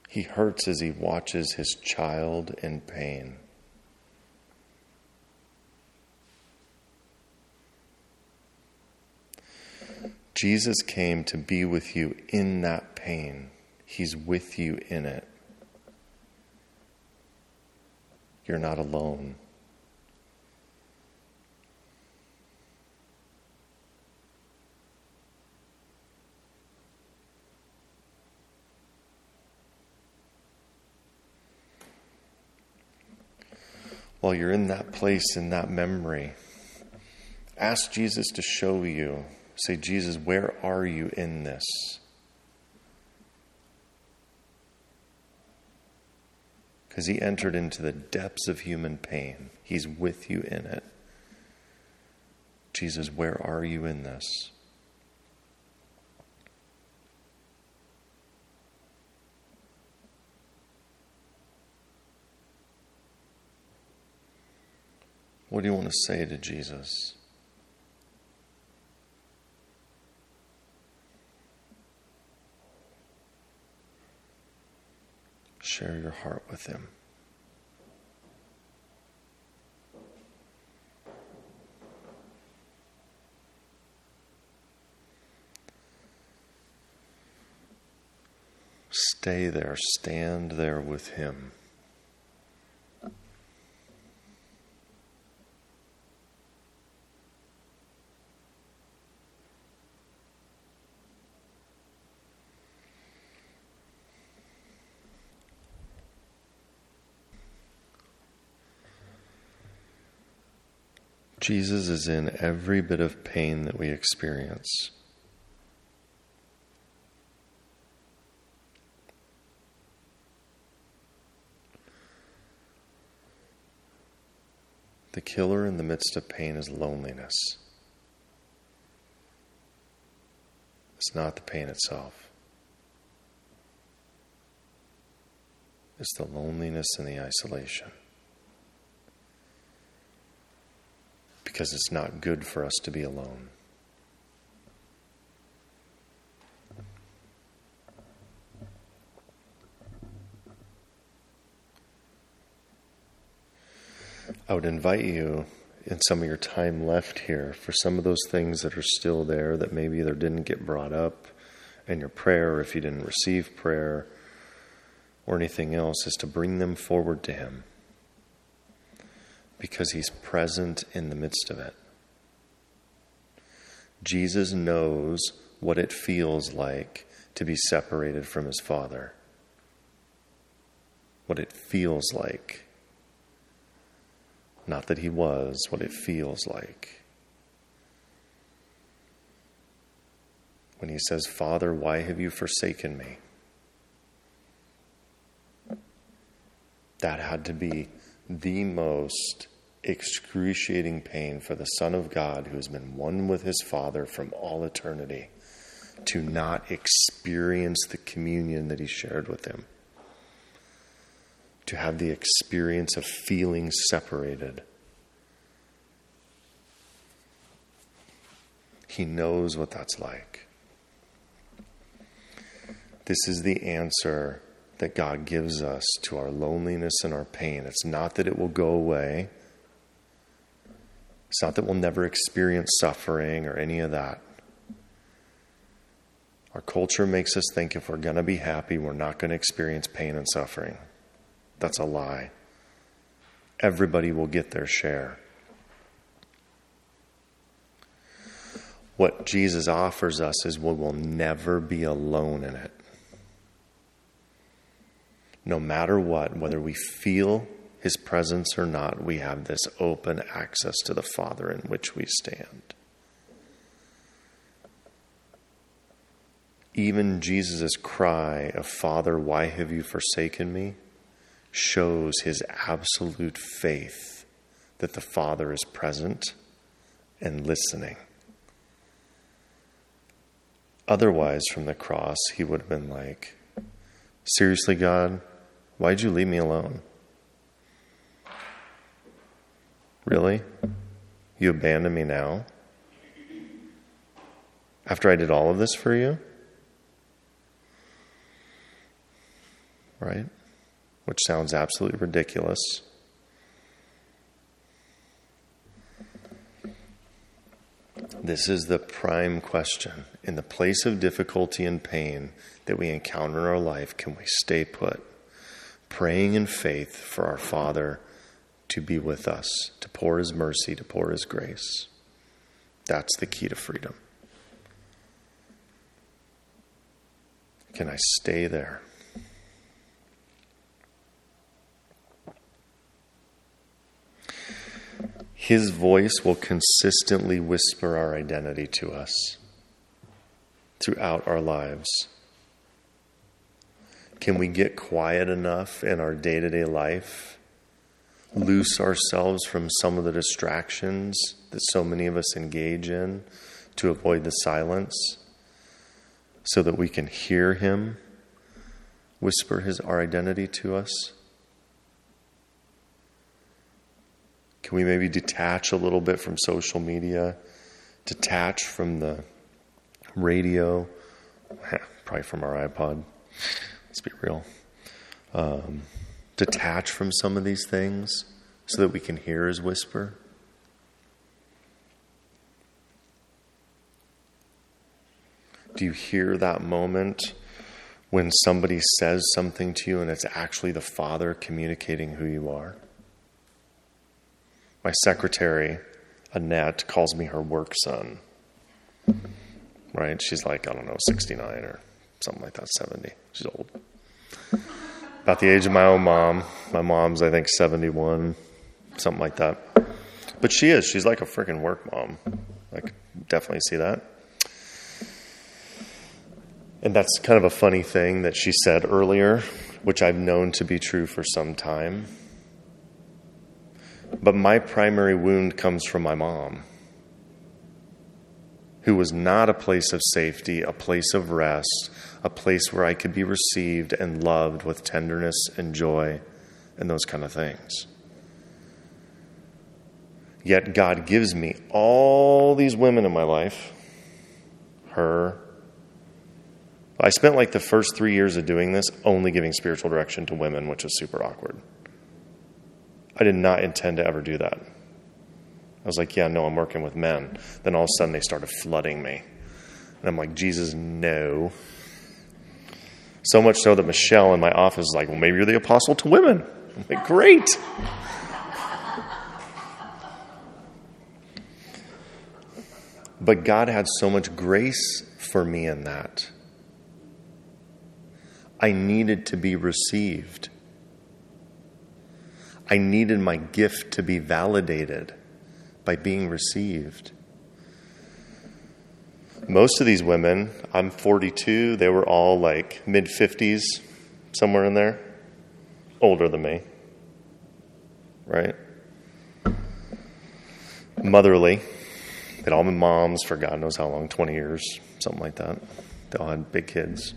He 0.09 0.23
hurts 0.23 0.67
as 0.67 0.79
he 0.79 0.91
watches 0.91 1.53
his 1.53 1.75
child 1.81 2.53
in 2.61 2.81
pain. 2.81 3.37
Jesus 10.35 10.81
came 10.81 11.23
to 11.25 11.37
be 11.37 11.63
with 11.63 11.95
you 11.95 12.15
in 12.29 12.61
that 12.61 12.95
pain. 12.95 13.49
He's 13.85 14.15
with 14.15 14.59
you 14.59 14.77
in 14.89 15.05
it. 15.05 15.27
You're 18.45 18.59
not 18.59 18.77
alone. 18.77 19.35
While 34.23 34.33
you're 34.33 34.53
in 34.53 34.67
that 34.67 34.93
place, 34.93 35.35
in 35.35 35.49
that 35.49 35.69
memory, 35.69 36.31
ask 37.57 37.91
Jesus 37.91 38.25
to 38.27 38.41
show 38.41 38.83
you. 38.83 39.25
Say, 39.57 39.75
Jesus, 39.75 40.15
where 40.15 40.53
are 40.63 40.85
you 40.85 41.11
in 41.17 41.43
this? 41.43 41.61
Because 46.87 47.05
he 47.05 47.21
entered 47.21 47.53
into 47.53 47.81
the 47.81 47.91
depths 47.91 48.47
of 48.47 48.61
human 48.61 48.97
pain. 48.97 49.49
He's 49.61 49.89
with 49.89 50.29
you 50.29 50.39
in 50.39 50.67
it. 50.67 50.85
Jesus, 52.71 53.11
where 53.11 53.45
are 53.45 53.65
you 53.65 53.83
in 53.83 54.03
this? 54.03 54.52
What 65.53 65.61
do 65.61 65.69
you 65.69 65.75
want 65.75 65.85
to 65.85 65.93
say 66.07 66.25
to 66.25 66.35
Jesus? 66.35 67.13
Share 75.61 75.99
your 76.01 76.09
heart 76.09 76.41
with 76.49 76.65
Him. 76.65 76.87
Stay 88.89 89.49
there, 89.49 89.75
stand 89.77 90.53
there 90.53 90.81
with 90.81 91.09
Him. 91.09 91.51
Jesus 111.43 111.89
is 111.89 112.07
in 112.07 112.37
every 112.39 112.79
bit 112.79 113.01
of 113.01 113.21
pain 113.25 113.63
that 113.63 113.77
we 113.77 113.89
experience. 113.89 114.91
The 125.11 125.19
killer 125.19 125.65
in 125.65 125.75
the 125.75 125.83
midst 125.83 126.15
of 126.15 126.29
pain 126.29 126.55
is 126.55 126.69
loneliness. 126.69 127.33
It's 130.95 131.13
not 131.13 131.35
the 131.35 131.41
pain 131.41 131.67
itself, 131.67 132.29
it's 135.99 136.17
the 136.17 136.23
loneliness 136.23 136.87
and 136.97 137.05
the 137.05 137.19
isolation. 137.19 137.91
Because 141.53 141.71
it's 141.71 141.91
not 141.91 142.19
good 142.19 142.43
for 142.47 142.65
us 142.65 142.73
to 142.81 142.89
be 142.89 143.03
alone. 143.03 143.49
I 154.49 154.55
would 154.55 154.65
invite 154.65 155.05
you 155.05 155.45
in 155.85 156.01
some 156.01 156.23
of 156.23 156.27
your 156.27 156.37
time 156.37 156.87
left 156.87 157.19
here 157.19 157.53
for 157.53 157.71
some 157.71 157.99
of 157.99 158.03
those 158.03 158.21
things 158.29 158.61
that 158.61 158.75
are 158.75 158.81
still 158.81 159.23
there 159.23 159.55
that 159.55 159.71
maybe 159.71 159.99
either 159.99 160.15
didn't 160.15 160.43
get 160.43 160.65
brought 160.65 160.91
up 160.91 161.27
in 161.87 161.99
your 161.99 162.09
prayer, 162.09 162.55
or 162.55 162.61
if 162.61 162.73
you 162.73 162.81
didn't 162.81 163.05
receive 163.05 163.55
prayer, 163.55 164.07
or 165.27 165.35
anything 165.35 165.75
else, 165.75 166.07
is 166.07 166.15
to 166.15 166.25
bring 166.25 166.57
them 166.57 166.73
forward 166.73 167.21
to 167.23 167.33
Him 167.33 167.63
because 169.63 169.91
he's 169.91 170.09
present 170.09 170.83
in 170.91 171.09
the 171.09 171.15
midst 171.15 171.49
of 171.49 171.57
it. 171.57 171.73
Jesus 174.03 174.51
knows 174.51 175.21
what 175.61 175.77
it 175.77 175.93
feels 175.93 176.51
like 176.51 177.07
to 177.35 177.45
be 177.45 177.55
separated 177.55 178.27
from 178.27 178.45
his 178.45 178.59
Father, 178.59 179.13
what 181.27 181.39
it 181.39 181.53
feels 181.53 182.03
like. 182.13 182.65
Not 184.67 184.87
that 184.87 184.97
he 184.97 185.07
was, 185.07 185.65
what 185.69 185.81
it 185.81 185.93
feels 185.93 186.45
like. 186.45 187.01
When 190.79 190.89
he 190.89 190.99
says, 191.07 191.25
Father, 191.25 191.73
why 191.73 192.01
have 192.01 192.19
you 192.19 192.29
forsaken 192.29 192.97
me? 192.97 193.17
That 196.99 197.21
had 197.21 197.45
to 197.45 197.53
be 197.53 197.87
the 198.29 198.65
most 198.65 199.47
excruciating 199.83 201.01
pain 201.01 201.39
for 201.39 201.55
the 201.55 201.65
Son 201.65 201.93
of 201.93 202.09
God 202.09 202.47
who 202.47 202.55
has 202.55 202.67
been 202.67 202.95
one 202.95 203.27
with 203.27 203.43
his 203.43 203.61
Father 203.65 204.05
from 204.05 204.33
all 204.39 204.63
eternity 204.63 205.29
to 206.05 206.21
not 206.21 206.71
experience 206.71 207.85
the 207.89 207.97
communion 207.97 208.67
that 208.67 208.79
he 208.79 208.87
shared 208.87 209.27
with 209.27 209.45
him, 209.45 209.65
to 211.65 211.77
have 211.77 211.97
the 211.97 212.09
experience 212.09 212.97
of 212.97 213.05
feeling 213.05 213.71
separated. 213.89 214.63
He 218.87 219.05
knows 219.05 219.57
what 219.57 219.71
that's 219.71 219.99
like. 219.99 220.47
This 223.05 223.27
is 223.27 223.41
the 223.43 223.63
answer 223.63 224.41
that 224.77 224.95
God 224.95 225.25
gives 225.25 225.61
us 225.61 225.83
to 226.03 226.17
our 226.17 226.31
loneliness 226.31 227.03
and 227.03 227.13
our 227.13 227.25
pain. 227.25 227.63
It's 227.65 227.85
not 227.85 228.15
that 228.15 228.27
it 228.27 228.37
will 228.37 228.49
go 228.49 228.69
away. 228.69 229.29
It's 231.33 231.41
not 231.41 231.55
that 231.55 231.65
we'll 231.65 231.73
never 231.73 232.05
experience 232.05 232.77
suffering 232.79 233.47
or 233.47 233.57
any 233.57 233.79
of 233.79 233.89
that. 233.89 234.21
Our 236.53 236.61
culture 236.61 237.07
makes 237.07 237.35
us 237.35 237.45
think 237.55 237.75
if 237.75 237.89
we're 237.89 237.97
going 237.97 238.17
to 238.17 238.23
be 238.23 238.35
happy, 238.35 238.77
we're 238.77 238.93
not 238.93 239.17
going 239.17 239.29
to 239.29 239.35
experience 239.35 239.87
pain 239.87 240.15
and 240.15 240.27
suffering. 240.31 240.77
That's 241.57 241.79
a 241.79 241.85
lie. 241.85 242.29
Everybody 243.59 244.11
will 244.11 244.27
get 244.27 244.51
their 244.51 244.67
share. 244.67 245.17
What 248.97 249.25
Jesus 249.25 249.67
offers 249.67 250.21
us 250.21 250.45
is 250.45 250.59
we 250.59 250.71
will 250.71 250.93
never 250.93 251.59
be 251.59 251.81
alone 251.81 252.43
in 252.43 252.55
it. 252.55 252.71
No 255.45 255.59
matter 255.59 255.99
what, 255.99 256.37
whether 256.37 256.61
we 256.61 256.75
feel 256.75 257.47
his 257.83 257.97
presence 257.97 258.57
or 258.57 258.65
not, 258.65 259.03
we 259.03 259.17
have 259.17 259.43
this 259.43 259.59
open 259.77 260.23
access 260.33 260.75
to 260.85 260.93
the 260.93 261.03
Father 261.03 261.51
in 261.51 261.59
which 261.67 261.97
we 261.97 262.05
stand. 262.07 262.73
Even 266.73 267.19
Jesus' 267.19 267.75
cry 267.75 268.53
of, 268.55 268.65
Father, 268.65 269.19
why 269.19 269.47
have 269.47 269.69
you 269.69 269.83
forsaken 269.83 270.53
me? 270.53 270.75
shows 271.51 272.13
his 272.23 272.41
absolute 272.67 273.37
faith 273.37 274.25
that 274.77 274.93
the 274.93 275.01
Father 275.01 275.51
is 275.51 275.63
present 275.65 276.33
and 277.19 277.45
listening. 277.45 277.97
Otherwise, 280.87 281.43
from 281.53 281.65
the 281.65 281.75
cross, 281.75 282.17
he 282.35 282.45
would 282.45 282.61
have 282.61 282.69
been 282.69 282.89
like, 282.89 283.35
Seriously, 284.23 284.73
God, 284.73 285.21
why'd 285.77 286.01
you 286.01 286.09
leave 286.09 286.27
me 286.27 286.37
alone? 286.37 286.81
Really? 290.05 290.41
You 291.39 291.49
abandon 291.49 291.93
me 291.93 292.03
now? 292.03 292.45
After 294.85 295.09
I 295.09 295.15
did 295.15 295.31
all 295.31 295.49
of 295.49 295.57
this 295.57 295.73
for 295.73 295.95
you? 295.95 296.19
Right? 299.99 300.25
Which 301.05 301.19
sounds 301.25 301.53
absolutely 301.53 301.99
ridiculous. 301.99 302.59
This 308.21 308.47
is 308.47 308.65
the 308.65 308.79
prime 308.79 309.41
question. 309.41 310.05
In 310.23 310.35
the 310.35 310.41
place 310.41 310.85
of 310.85 310.99
difficulty 310.99 311.65
and 311.65 311.83
pain 311.83 312.31
that 312.65 312.77
we 312.77 312.89
encounter 312.89 313.39
in 313.39 313.45
our 313.45 313.59
life, 313.59 313.95
can 313.97 314.15
we 314.15 314.23
stay 314.25 314.63
put? 314.63 315.03
Praying 315.89 316.33
in 316.33 316.45
faith 316.45 316.95
for 316.95 317.25
our 317.25 317.37
Father 317.37 317.99
to 318.69 318.81
be 318.81 318.99
with 318.99 319.27
us, 319.27 319.47
to 319.79 319.89
pour 319.89 320.17
His 320.17 320.33
mercy, 320.33 320.75
to 320.75 320.83
pour 320.83 321.11
His 321.11 321.25
grace. 321.25 321.87
That's 322.85 323.15
the 323.17 323.25
key 323.25 323.47
to 323.47 323.55
freedom. 323.55 323.93
Can 327.73 327.89
I 327.89 327.97
stay 327.97 328.47
there? 328.47 328.81
His 335.33 335.71
voice 335.71 336.23
will 336.23 336.35
consistently 336.35 337.39
whisper 337.39 337.97
our 337.97 338.15
identity 338.15 338.65
to 338.79 338.93
us 338.93 339.37
throughout 340.79 341.27
our 341.27 341.41
lives. 341.41 341.89
Can 344.21 344.37
we 344.37 344.47
get 344.47 344.77
quiet 344.77 345.27
enough 345.27 345.83
in 345.83 345.99
our 345.99 346.15
day 346.15 346.39
to 346.39 346.49
day 346.49 346.63
life 346.63 347.32
loose 348.35 348.79
ourselves 348.79 349.45
from 349.45 349.69
some 349.81 349.97
of 349.97 350.03
the 350.03 350.11
distractions 350.11 351.19
that 351.51 351.59
so 351.71 351.83
many 351.83 352.05
of 352.05 352.17
us 352.17 352.35
engage 352.35 352.89
in 352.89 353.23
to 353.75 353.89
avoid 353.89 354.23
the 354.23 354.31
silence 354.31 355.17
so 356.43 356.61
that 356.61 356.77
we 356.77 356.89
can 356.89 357.07
hear 357.07 357.53
Him 357.53 357.97
whisper 359.23 359.61
his, 359.61 359.79
our 359.79 360.01
identity 360.01 360.47
to 360.47 360.75
us? 360.75 361.13
Can 364.61 364.75
we 364.75 364.83
maybe 364.83 365.09
detach 365.09 365.71
a 365.71 365.77
little 365.77 366.01
bit 366.01 366.19
from 366.19 366.37
social 366.37 366.79
media, 366.79 367.37
detach 368.05 368.63
from 368.63 368.99
the 368.99 369.23
radio, 370.15 370.87
probably 372.05 372.23
from 372.23 372.43
our 372.43 372.67
iPod? 372.67 373.03
Let's 373.87 374.01
be 374.01 374.11
real. 374.21 374.43
Um, 375.33 375.81
detach 376.35 376.91
from 376.91 377.11
some 377.11 377.37
of 377.37 377.43
these 377.43 377.65
things 377.67 378.25
so 378.65 378.81
that 378.81 378.89
we 378.89 378.99
can 378.99 379.17
hear 379.17 379.47
his 379.47 379.61
whisper? 379.61 380.13
Do 385.75 385.85
you 385.85 385.91
hear 385.91 386.37
that 386.37 386.61
moment 386.61 387.33
when 388.11 388.31
somebody 388.43 388.79
says 388.99 389.23
something 389.33 389.73
to 389.73 389.89
you 389.89 390.01
and 390.01 390.09
it's 390.09 390.25
actually 390.35 390.71
the 390.71 390.81
Father 390.81 391.33
communicating 391.33 392.11
who 392.15 392.25
you 392.25 392.49
are? 392.49 392.75
My 394.83 394.91
secretary, 395.03 395.79
Annette, 396.31 396.85
calls 396.87 397.15
me 397.15 397.25
her 397.25 397.41
work 397.41 397.73
son. 397.83 398.19
Right? 399.93 400.21
She's 400.21 400.45
like, 400.45 400.67
I 400.67 400.73
don't 400.73 400.85
know, 400.85 400.97
69 401.07 401.41
or 401.41 401.79
something 402.19 402.43
like 402.43 402.53
that, 402.53 402.67
70. 402.67 403.11
She's 403.31 403.47
old. 403.47 403.69
About 405.23 405.39
the 405.39 405.47
age 405.47 405.65
of 405.65 405.71
my 405.71 405.85
own 405.85 406.01
mom. 406.01 406.43
My 406.73 406.81
mom's, 406.81 407.21
I 407.21 407.31
think, 407.31 407.47
71, 407.47 408.35
something 408.97 409.21
like 409.21 409.37
that. 409.37 409.57
But 410.41 410.51
she 410.51 410.69
is. 410.69 410.85
She's 410.85 411.05
like 411.05 411.21
a 411.21 411.25
freaking 411.25 411.61
work 411.61 411.89
mom. 411.91 412.17
I 412.73 412.81
could 412.81 412.93
definitely 413.29 413.61
see 413.61 413.77
that. 413.77 414.03
And 416.81 416.93
that's 416.93 417.19
kind 417.19 417.37
of 417.37 417.45
a 417.45 417.49
funny 417.49 417.83
thing 417.83 418.23
that 418.23 418.35
she 418.35 418.51
said 418.65 418.83
earlier, 418.83 419.39
which 419.83 420.01
I've 420.01 420.17
known 420.17 420.51
to 420.53 420.65
be 420.65 420.77
true 420.77 421.05
for 421.05 421.23
some 421.23 421.55
time. 421.55 422.05
But 424.21 424.35
my 424.35 424.59
primary 424.59 425.15
wound 425.15 425.55
comes 425.55 425.85
from 425.85 426.01
my 426.01 426.15
mom, 426.15 426.63
who 428.83 428.95
was 428.95 429.11
not 429.13 429.49
a 429.49 429.53
place 429.53 429.93
of 429.93 430.01
safety, 430.11 430.61
a 430.61 430.73
place 430.73 431.13
of 431.13 431.31
rest, 431.31 431.89
a 432.23 432.29
place 432.29 432.71
where 432.71 432.85
I 432.85 432.93
could 432.93 433.13
be 433.13 433.23
received 433.23 433.93
and 433.93 434.23
loved 434.23 434.63
with 434.63 434.83
tenderness 434.83 435.47
and 435.57 435.73
joy 435.73 436.21
and 436.77 436.89
those 436.89 437.05
kind 437.05 437.23
of 437.23 437.31
things. 437.31 437.87
Yet 440.43 440.73
God 440.73 441.05
gives 441.05 441.33
me 441.33 441.55
all 441.69 442.55
these 442.55 442.75
women 442.75 443.05
in 443.05 443.13
my 443.13 443.23
life, 443.23 443.71
her. 444.89 445.39
I 446.99 447.09
spent 447.09 447.35
like 447.35 447.51
the 447.51 447.59
first 447.59 447.95
three 447.95 448.13
years 448.13 448.35
of 448.35 448.45
doing 448.45 448.73
this 448.73 448.85
only 449.05 449.31
giving 449.31 449.53
spiritual 449.53 449.89
direction 449.89 450.25
to 450.27 450.35
women, 450.35 450.67
which 450.67 450.83
was 450.83 450.97
super 450.97 451.23
awkward. 451.23 451.61
I 453.15 453.23
did 453.23 453.35
not 453.35 453.63
intend 453.63 453.97
to 453.97 454.05
ever 454.05 454.21
do 454.21 454.37
that. 454.37 454.59
I 455.83 455.87
was 455.87 455.97
like, 455.97 456.15
yeah, 456.15 456.29
no, 456.29 456.45
I'm 456.45 456.55
working 456.55 456.81
with 456.81 456.95
men. 456.95 457.37
Then 457.63 457.75
all 457.75 457.83
of 457.83 457.89
a 457.89 457.97
sudden 457.97 458.13
they 458.13 458.21
started 458.21 458.47
flooding 458.47 459.03
me. 459.03 459.21
And 459.99 460.09
I'm 460.09 460.17
like, 460.17 460.33
Jesus, 460.33 460.73
no. 460.73 461.51
So 463.23 463.41
much 463.41 463.57
so 463.57 463.75
that 463.75 463.85
Michelle 463.85 464.33
in 464.33 464.39
my 464.39 464.51
office 464.51 464.85
is 464.85 464.93
like, 464.95 465.09
well, 465.09 465.17
maybe 465.17 465.37
you're 465.37 465.45
the 465.45 465.55
apostle 465.55 465.95
to 465.95 466.07
women. 466.07 466.45
I'm 466.75 466.85
like, 466.89 467.05
great. 467.05 467.57
But 473.19 473.45
God 473.45 473.69
had 473.69 473.87
so 473.99 474.09
much 474.09 474.35
grace 474.35 475.01
for 475.17 475.45
me 475.45 475.65
in 475.65 475.85
that. 475.85 476.29
I 478.59 478.71
needed 478.71 479.25
to 479.27 479.37
be 479.37 479.55
received. 479.55 480.49
I 482.69 482.77
needed 482.77 483.19
my 483.19 483.37
gift 483.37 483.91
to 483.93 484.03
be 484.03 484.19
validated 484.19 485.13
by 485.85 485.95
being 485.95 486.29
received. 486.29 487.11
Most 489.47 489.81
of 489.81 489.87
these 489.87 490.01
women, 490.01 490.51
I'm 490.73 490.89
42, 490.89 491.75
they 491.75 491.89
were 491.89 492.07
all 492.07 492.39
like 492.39 492.81
mid 492.87 493.05
50s, 493.05 493.61
somewhere 494.31 494.65
in 494.65 494.73
there, 494.73 494.99
older 495.99 496.29
than 496.29 496.41
me, 496.41 496.61
right? 498.25 498.55
Motherly. 501.03 501.59
They'd 502.43 502.51
all 502.51 502.63
been 502.63 502.77
moms 502.77 503.23
for 503.23 503.37
God 503.37 503.59
knows 503.59 503.77
how 503.77 503.87
long 503.87 504.09
20 504.09 504.33
years, 504.33 504.79
something 504.99 505.21
like 505.21 505.35
that. 505.35 505.61
They 506.09 506.17
all 506.19 506.27
had 506.27 506.51
big 506.51 506.67
kids. 506.67 507.13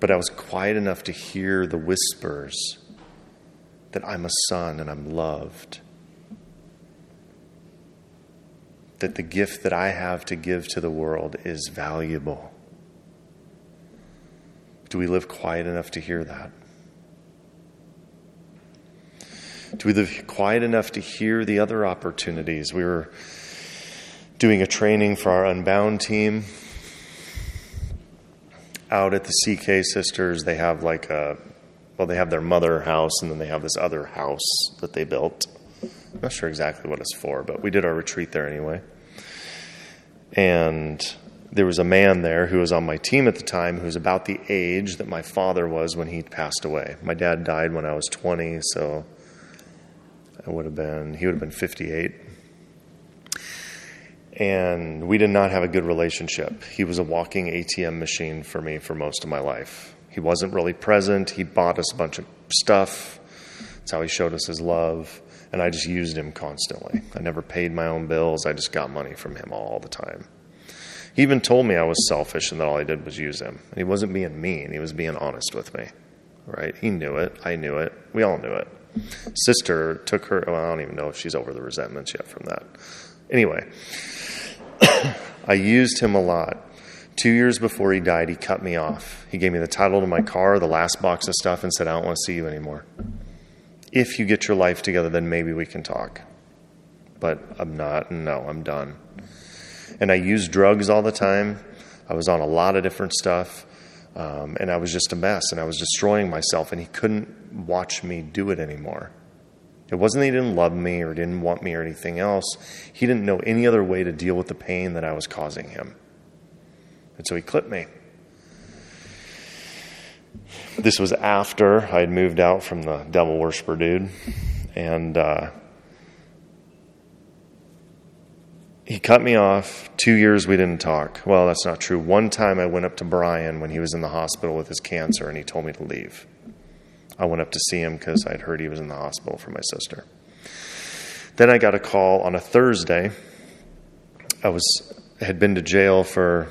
But 0.00 0.10
I 0.10 0.16
was 0.16 0.28
quiet 0.30 0.76
enough 0.76 1.04
to 1.04 1.12
hear 1.12 1.66
the 1.66 1.76
whispers 1.76 2.78
that 3.92 4.06
I'm 4.06 4.24
a 4.24 4.30
son 4.48 4.80
and 4.80 4.90
I'm 4.90 5.10
loved. 5.10 5.80
That 8.98 9.14
the 9.14 9.22
gift 9.22 9.62
that 9.62 9.72
I 9.72 9.90
have 9.90 10.24
to 10.26 10.36
give 10.36 10.68
to 10.68 10.80
the 10.80 10.90
world 10.90 11.36
is 11.44 11.70
valuable. 11.72 12.52
Do 14.88 14.98
we 14.98 15.06
live 15.06 15.28
quiet 15.28 15.66
enough 15.66 15.90
to 15.92 16.00
hear 16.00 16.24
that? 16.24 16.50
Do 19.76 19.86
we 19.86 19.92
live 19.92 20.24
quiet 20.26 20.62
enough 20.62 20.92
to 20.92 21.00
hear 21.00 21.44
the 21.44 21.58
other 21.58 21.86
opportunities? 21.86 22.72
We 22.72 22.84
were 22.84 23.10
doing 24.38 24.62
a 24.62 24.66
training 24.66 25.16
for 25.16 25.30
our 25.30 25.44
Unbound 25.44 26.00
team 26.00 26.44
out 28.90 29.14
at 29.14 29.24
the 29.24 29.32
CK 29.44 29.84
Sisters, 29.84 30.44
they 30.44 30.54
have 30.56 30.82
like 30.82 31.10
a, 31.10 31.36
well, 31.98 32.06
they 32.06 32.16
have 32.16 32.30
their 32.30 32.40
mother 32.40 32.80
house 32.80 33.20
and 33.20 33.30
then 33.30 33.38
they 33.38 33.46
have 33.46 33.62
this 33.62 33.76
other 33.76 34.06
house 34.06 34.40
that 34.80 34.92
they 34.92 35.04
built. 35.04 35.46
I'm 35.82 36.20
not 36.22 36.32
sure 36.32 36.48
exactly 36.48 36.88
what 36.88 37.00
it's 37.00 37.14
for, 37.14 37.42
but 37.42 37.62
we 37.62 37.70
did 37.70 37.84
our 37.84 37.94
retreat 37.94 38.32
there 38.32 38.48
anyway. 38.48 38.80
And 40.32 41.00
there 41.50 41.66
was 41.66 41.78
a 41.78 41.84
man 41.84 42.22
there 42.22 42.46
who 42.46 42.58
was 42.58 42.72
on 42.72 42.86
my 42.86 42.98
team 42.98 43.26
at 43.26 43.34
the 43.34 43.42
time 43.42 43.78
who 43.78 43.86
was 43.86 43.96
about 43.96 44.26
the 44.26 44.38
age 44.48 44.96
that 44.96 45.08
my 45.08 45.22
father 45.22 45.66
was 45.66 45.96
when 45.96 46.08
he 46.08 46.22
passed 46.22 46.64
away. 46.64 46.96
My 47.02 47.14
dad 47.14 47.42
died 47.44 47.72
when 47.72 47.84
I 47.84 47.94
was 47.94 48.06
20, 48.06 48.60
so 48.62 49.04
I 50.46 50.50
would 50.50 50.66
have 50.66 50.74
been, 50.74 51.14
he 51.14 51.26
would 51.26 51.34
have 51.34 51.40
been 51.40 51.50
58 51.50 52.12
and 54.38 55.08
we 55.08 55.18
did 55.18 55.30
not 55.30 55.50
have 55.50 55.64
a 55.64 55.68
good 55.68 55.84
relationship. 55.84 56.62
He 56.62 56.84
was 56.84 56.98
a 56.98 57.02
walking 57.02 57.46
ATM 57.46 57.98
machine 57.98 58.44
for 58.44 58.60
me 58.60 58.78
for 58.78 58.94
most 58.94 59.24
of 59.24 59.30
my 59.30 59.40
life. 59.40 59.96
He 60.18 60.20
wasn't 60.20 60.52
really 60.52 60.72
present. 60.72 61.30
He 61.30 61.44
bought 61.44 61.78
us 61.78 61.92
a 61.92 61.96
bunch 61.96 62.18
of 62.18 62.26
stuff. 62.52 63.20
That's 63.76 63.92
how 63.92 64.02
he 64.02 64.08
showed 64.08 64.34
us 64.34 64.48
his 64.48 64.60
love. 64.60 65.22
And 65.52 65.62
I 65.62 65.70
just 65.70 65.86
used 65.86 66.18
him 66.18 66.32
constantly. 66.32 67.02
I 67.14 67.20
never 67.20 67.40
paid 67.40 67.72
my 67.72 67.86
own 67.86 68.08
bills. 68.08 68.44
I 68.44 68.52
just 68.52 68.72
got 68.72 68.90
money 68.90 69.14
from 69.14 69.36
him 69.36 69.52
all 69.52 69.78
the 69.78 69.88
time. 69.88 70.26
He 71.14 71.22
even 71.22 71.40
told 71.40 71.66
me 71.66 71.76
I 71.76 71.84
was 71.84 72.08
selfish 72.08 72.50
and 72.50 72.60
that 72.60 72.66
all 72.66 72.78
I 72.78 72.82
did 72.82 73.04
was 73.04 73.16
use 73.16 73.40
him. 73.40 73.60
And 73.70 73.76
he 73.76 73.84
wasn't 73.84 74.12
being 74.12 74.40
mean, 74.40 74.72
he 74.72 74.80
was 74.80 74.92
being 74.92 75.14
honest 75.14 75.54
with 75.54 75.72
me. 75.76 75.86
Right? 76.46 76.76
He 76.76 76.90
knew 76.90 77.16
it. 77.18 77.36
I 77.44 77.54
knew 77.54 77.76
it. 77.76 77.92
We 78.12 78.24
all 78.24 78.38
knew 78.38 78.54
it. 78.54 78.66
Sister 79.34 79.98
took 80.04 80.24
her, 80.24 80.42
well, 80.48 80.56
I 80.56 80.68
don't 80.70 80.80
even 80.80 80.96
know 80.96 81.10
if 81.10 81.16
she's 81.16 81.36
over 81.36 81.54
the 81.54 81.62
resentments 81.62 82.12
yet 82.12 82.26
from 82.26 82.42
that. 82.46 82.64
Anyway, 83.30 83.70
I 85.46 85.52
used 85.52 86.00
him 86.00 86.16
a 86.16 86.20
lot. 86.20 86.67
Two 87.18 87.30
years 87.30 87.58
before 87.58 87.92
he 87.92 87.98
died, 87.98 88.28
he 88.28 88.36
cut 88.36 88.62
me 88.62 88.76
off. 88.76 89.26
He 89.28 89.38
gave 89.38 89.52
me 89.52 89.58
the 89.58 89.66
title 89.66 90.00
to 90.00 90.06
my 90.06 90.22
car, 90.22 90.60
the 90.60 90.68
last 90.68 91.02
box 91.02 91.26
of 91.26 91.34
stuff, 91.34 91.64
and 91.64 91.72
said, 91.72 91.88
I 91.88 91.94
don't 91.94 92.04
want 92.04 92.16
to 92.16 92.22
see 92.24 92.36
you 92.36 92.46
anymore. 92.46 92.86
If 93.90 94.20
you 94.20 94.24
get 94.24 94.46
your 94.46 94.56
life 94.56 94.82
together, 94.82 95.08
then 95.08 95.28
maybe 95.28 95.52
we 95.52 95.66
can 95.66 95.82
talk. 95.82 96.20
But 97.18 97.42
I'm 97.58 97.76
not. 97.76 98.12
No, 98.12 98.44
I'm 98.48 98.62
done. 98.62 98.96
And 99.98 100.12
I 100.12 100.14
used 100.14 100.52
drugs 100.52 100.88
all 100.88 101.02
the 101.02 101.10
time. 101.10 101.58
I 102.08 102.14
was 102.14 102.28
on 102.28 102.38
a 102.38 102.46
lot 102.46 102.76
of 102.76 102.84
different 102.84 103.12
stuff. 103.14 103.66
Um, 104.14 104.56
and 104.60 104.70
I 104.70 104.76
was 104.76 104.92
just 104.92 105.12
a 105.12 105.16
mess 105.16 105.50
and 105.50 105.60
I 105.60 105.64
was 105.64 105.76
destroying 105.76 106.30
myself, 106.30 106.70
and 106.70 106.80
he 106.80 106.86
couldn't 106.86 107.66
watch 107.66 108.04
me 108.04 108.22
do 108.22 108.50
it 108.50 108.60
anymore. 108.60 109.10
It 109.90 109.96
wasn't 109.96 110.20
that 110.20 110.26
he 110.26 110.30
didn't 110.30 110.54
love 110.54 110.72
me 110.72 111.02
or 111.02 111.14
didn't 111.14 111.40
want 111.40 111.64
me 111.64 111.74
or 111.74 111.82
anything 111.82 112.20
else. 112.20 112.46
He 112.92 113.06
didn't 113.06 113.24
know 113.24 113.38
any 113.40 113.66
other 113.66 113.82
way 113.82 114.04
to 114.04 114.12
deal 114.12 114.36
with 114.36 114.46
the 114.46 114.54
pain 114.54 114.92
that 114.92 115.02
I 115.02 115.12
was 115.12 115.26
causing 115.26 115.70
him. 115.70 115.96
And 117.18 117.26
so 117.26 117.36
he 117.36 117.42
clipped 117.42 117.68
me. 117.68 117.86
This 120.78 120.98
was 120.98 121.12
after 121.12 121.80
I 121.82 122.00
had 122.00 122.10
moved 122.10 122.40
out 122.40 122.62
from 122.62 122.82
the 122.82 123.04
devil 123.10 123.38
worshiper 123.38 123.76
dude. 123.76 124.08
And 124.74 125.18
uh, 125.18 125.50
he 128.86 129.00
cut 129.00 129.20
me 129.20 129.34
off. 129.34 129.90
Two 129.96 130.14
years 130.14 130.46
we 130.46 130.56
didn't 130.56 130.80
talk. 130.80 131.20
Well, 131.26 131.48
that's 131.48 131.66
not 131.66 131.80
true. 131.80 131.98
One 131.98 132.30
time 132.30 132.60
I 132.60 132.66
went 132.66 132.86
up 132.86 132.96
to 132.98 133.04
Bryan 133.04 133.60
when 133.60 133.70
he 133.70 133.80
was 133.80 133.92
in 133.92 134.00
the 134.00 134.08
hospital 134.08 134.56
with 134.56 134.68
his 134.68 134.80
cancer 134.80 135.28
and 135.28 135.36
he 135.36 135.42
told 135.42 135.66
me 135.66 135.72
to 135.72 135.82
leave. 135.82 136.26
I 137.18 137.26
went 137.26 137.42
up 137.42 137.50
to 137.50 137.58
see 137.68 137.80
him 137.80 137.96
because 137.96 138.24
I'd 138.26 138.42
heard 138.42 138.60
he 138.60 138.68
was 138.68 138.78
in 138.78 138.86
the 138.86 138.94
hospital 138.94 139.36
for 139.36 139.50
my 139.50 139.60
sister. 139.60 140.04
Then 141.36 141.50
I 141.50 141.58
got 141.58 141.74
a 141.74 141.80
call 141.80 142.20
on 142.22 142.36
a 142.36 142.40
Thursday. 142.40 143.10
I 144.44 144.50
was 144.50 144.64
had 145.20 145.40
been 145.40 145.56
to 145.56 145.62
jail 145.62 146.04
for 146.04 146.48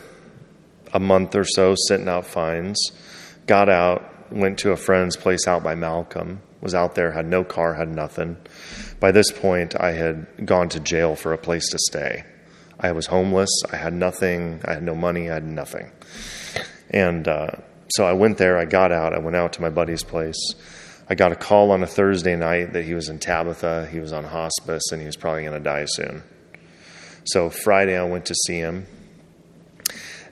a 0.94 1.00
month 1.00 1.36
or 1.36 1.44
so, 1.44 1.76
sitting 1.88 2.08
out 2.08 2.26
fines. 2.26 2.78
Got 3.46 3.70
out, 3.70 4.32
went 4.32 4.60
to 4.60 4.72
a 4.72 4.78
friend's 4.78 5.16
place 5.16 5.48
out 5.48 5.64
by 5.64 5.76
Malcolm. 5.76 6.42
Was 6.62 6.74
out 6.74 6.96
there, 6.96 7.12
had 7.12 7.28
no 7.28 7.44
car, 7.44 7.76
had 7.76 7.90
nothing. 7.90 8.38
By 9.00 9.12
this 9.12 9.32
point, 9.32 9.80
I 9.80 9.92
had 9.92 10.46
gone 10.46 10.70
to 10.70 10.80
jail 10.80 11.16
for 11.16 11.32
a 11.32 11.38
place 11.38 11.70
to 11.70 11.78
stay. 11.78 12.24
I 12.80 12.92
was 12.92 13.08
homeless. 13.08 13.50
I 13.72 13.76
had 13.78 13.94
nothing. 13.94 14.62
I 14.66 14.74
had 14.74 14.84
no 14.84 14.96
money. 14.96 15.30
I 15.30 15.36
had 15.36 15.46
nothing. 15.46 15.92
And 16.90 17.28
uh, 17.28 17.52
so 17.90 18.06
I 18.06 18.14
went 18.14 18.38
there. 18.38 18.58
I 18.58 18.66
got 18.66 18.92
out. 18.92 19.14
I 19.14 19.20
went 19.20 19.36
out 19.36 19.54
to 19.54 19.62
my 19.62 19.70
buddy's 19.70 20.04
place. 20.04 20.54
I 21.10 21.16
got 21.16 21.32
a 21.32 21.36
call 21.36 21.72
on 21.72 21.84
a 21.84 21.88
Thursday 21.88 22.36
night 22.36 22.74
that 22.74 22.84
he 22.84 22.94
was 22.94 23.08
in 23.08 23.20
Tabitha. 23.20 23.88
He 23.92 24.00
was 24.00 24.12
on 24.12 24.26
hospice 24.26 24.92
and 24.92 25.00
he 25.00 25.06
was 25.06 25.16
probably 25.16 25.44
going 25.44 25.54
to 25.54 25.64
die 25.64 25.86
soon. 25.86 26.22
So 27.26 27.50
Friday, 27.50 27.98
I 27.98 28.04
went 28.04 28.26
to 28.26 28.36
see 28.46 28.58
him. 28.58 28.88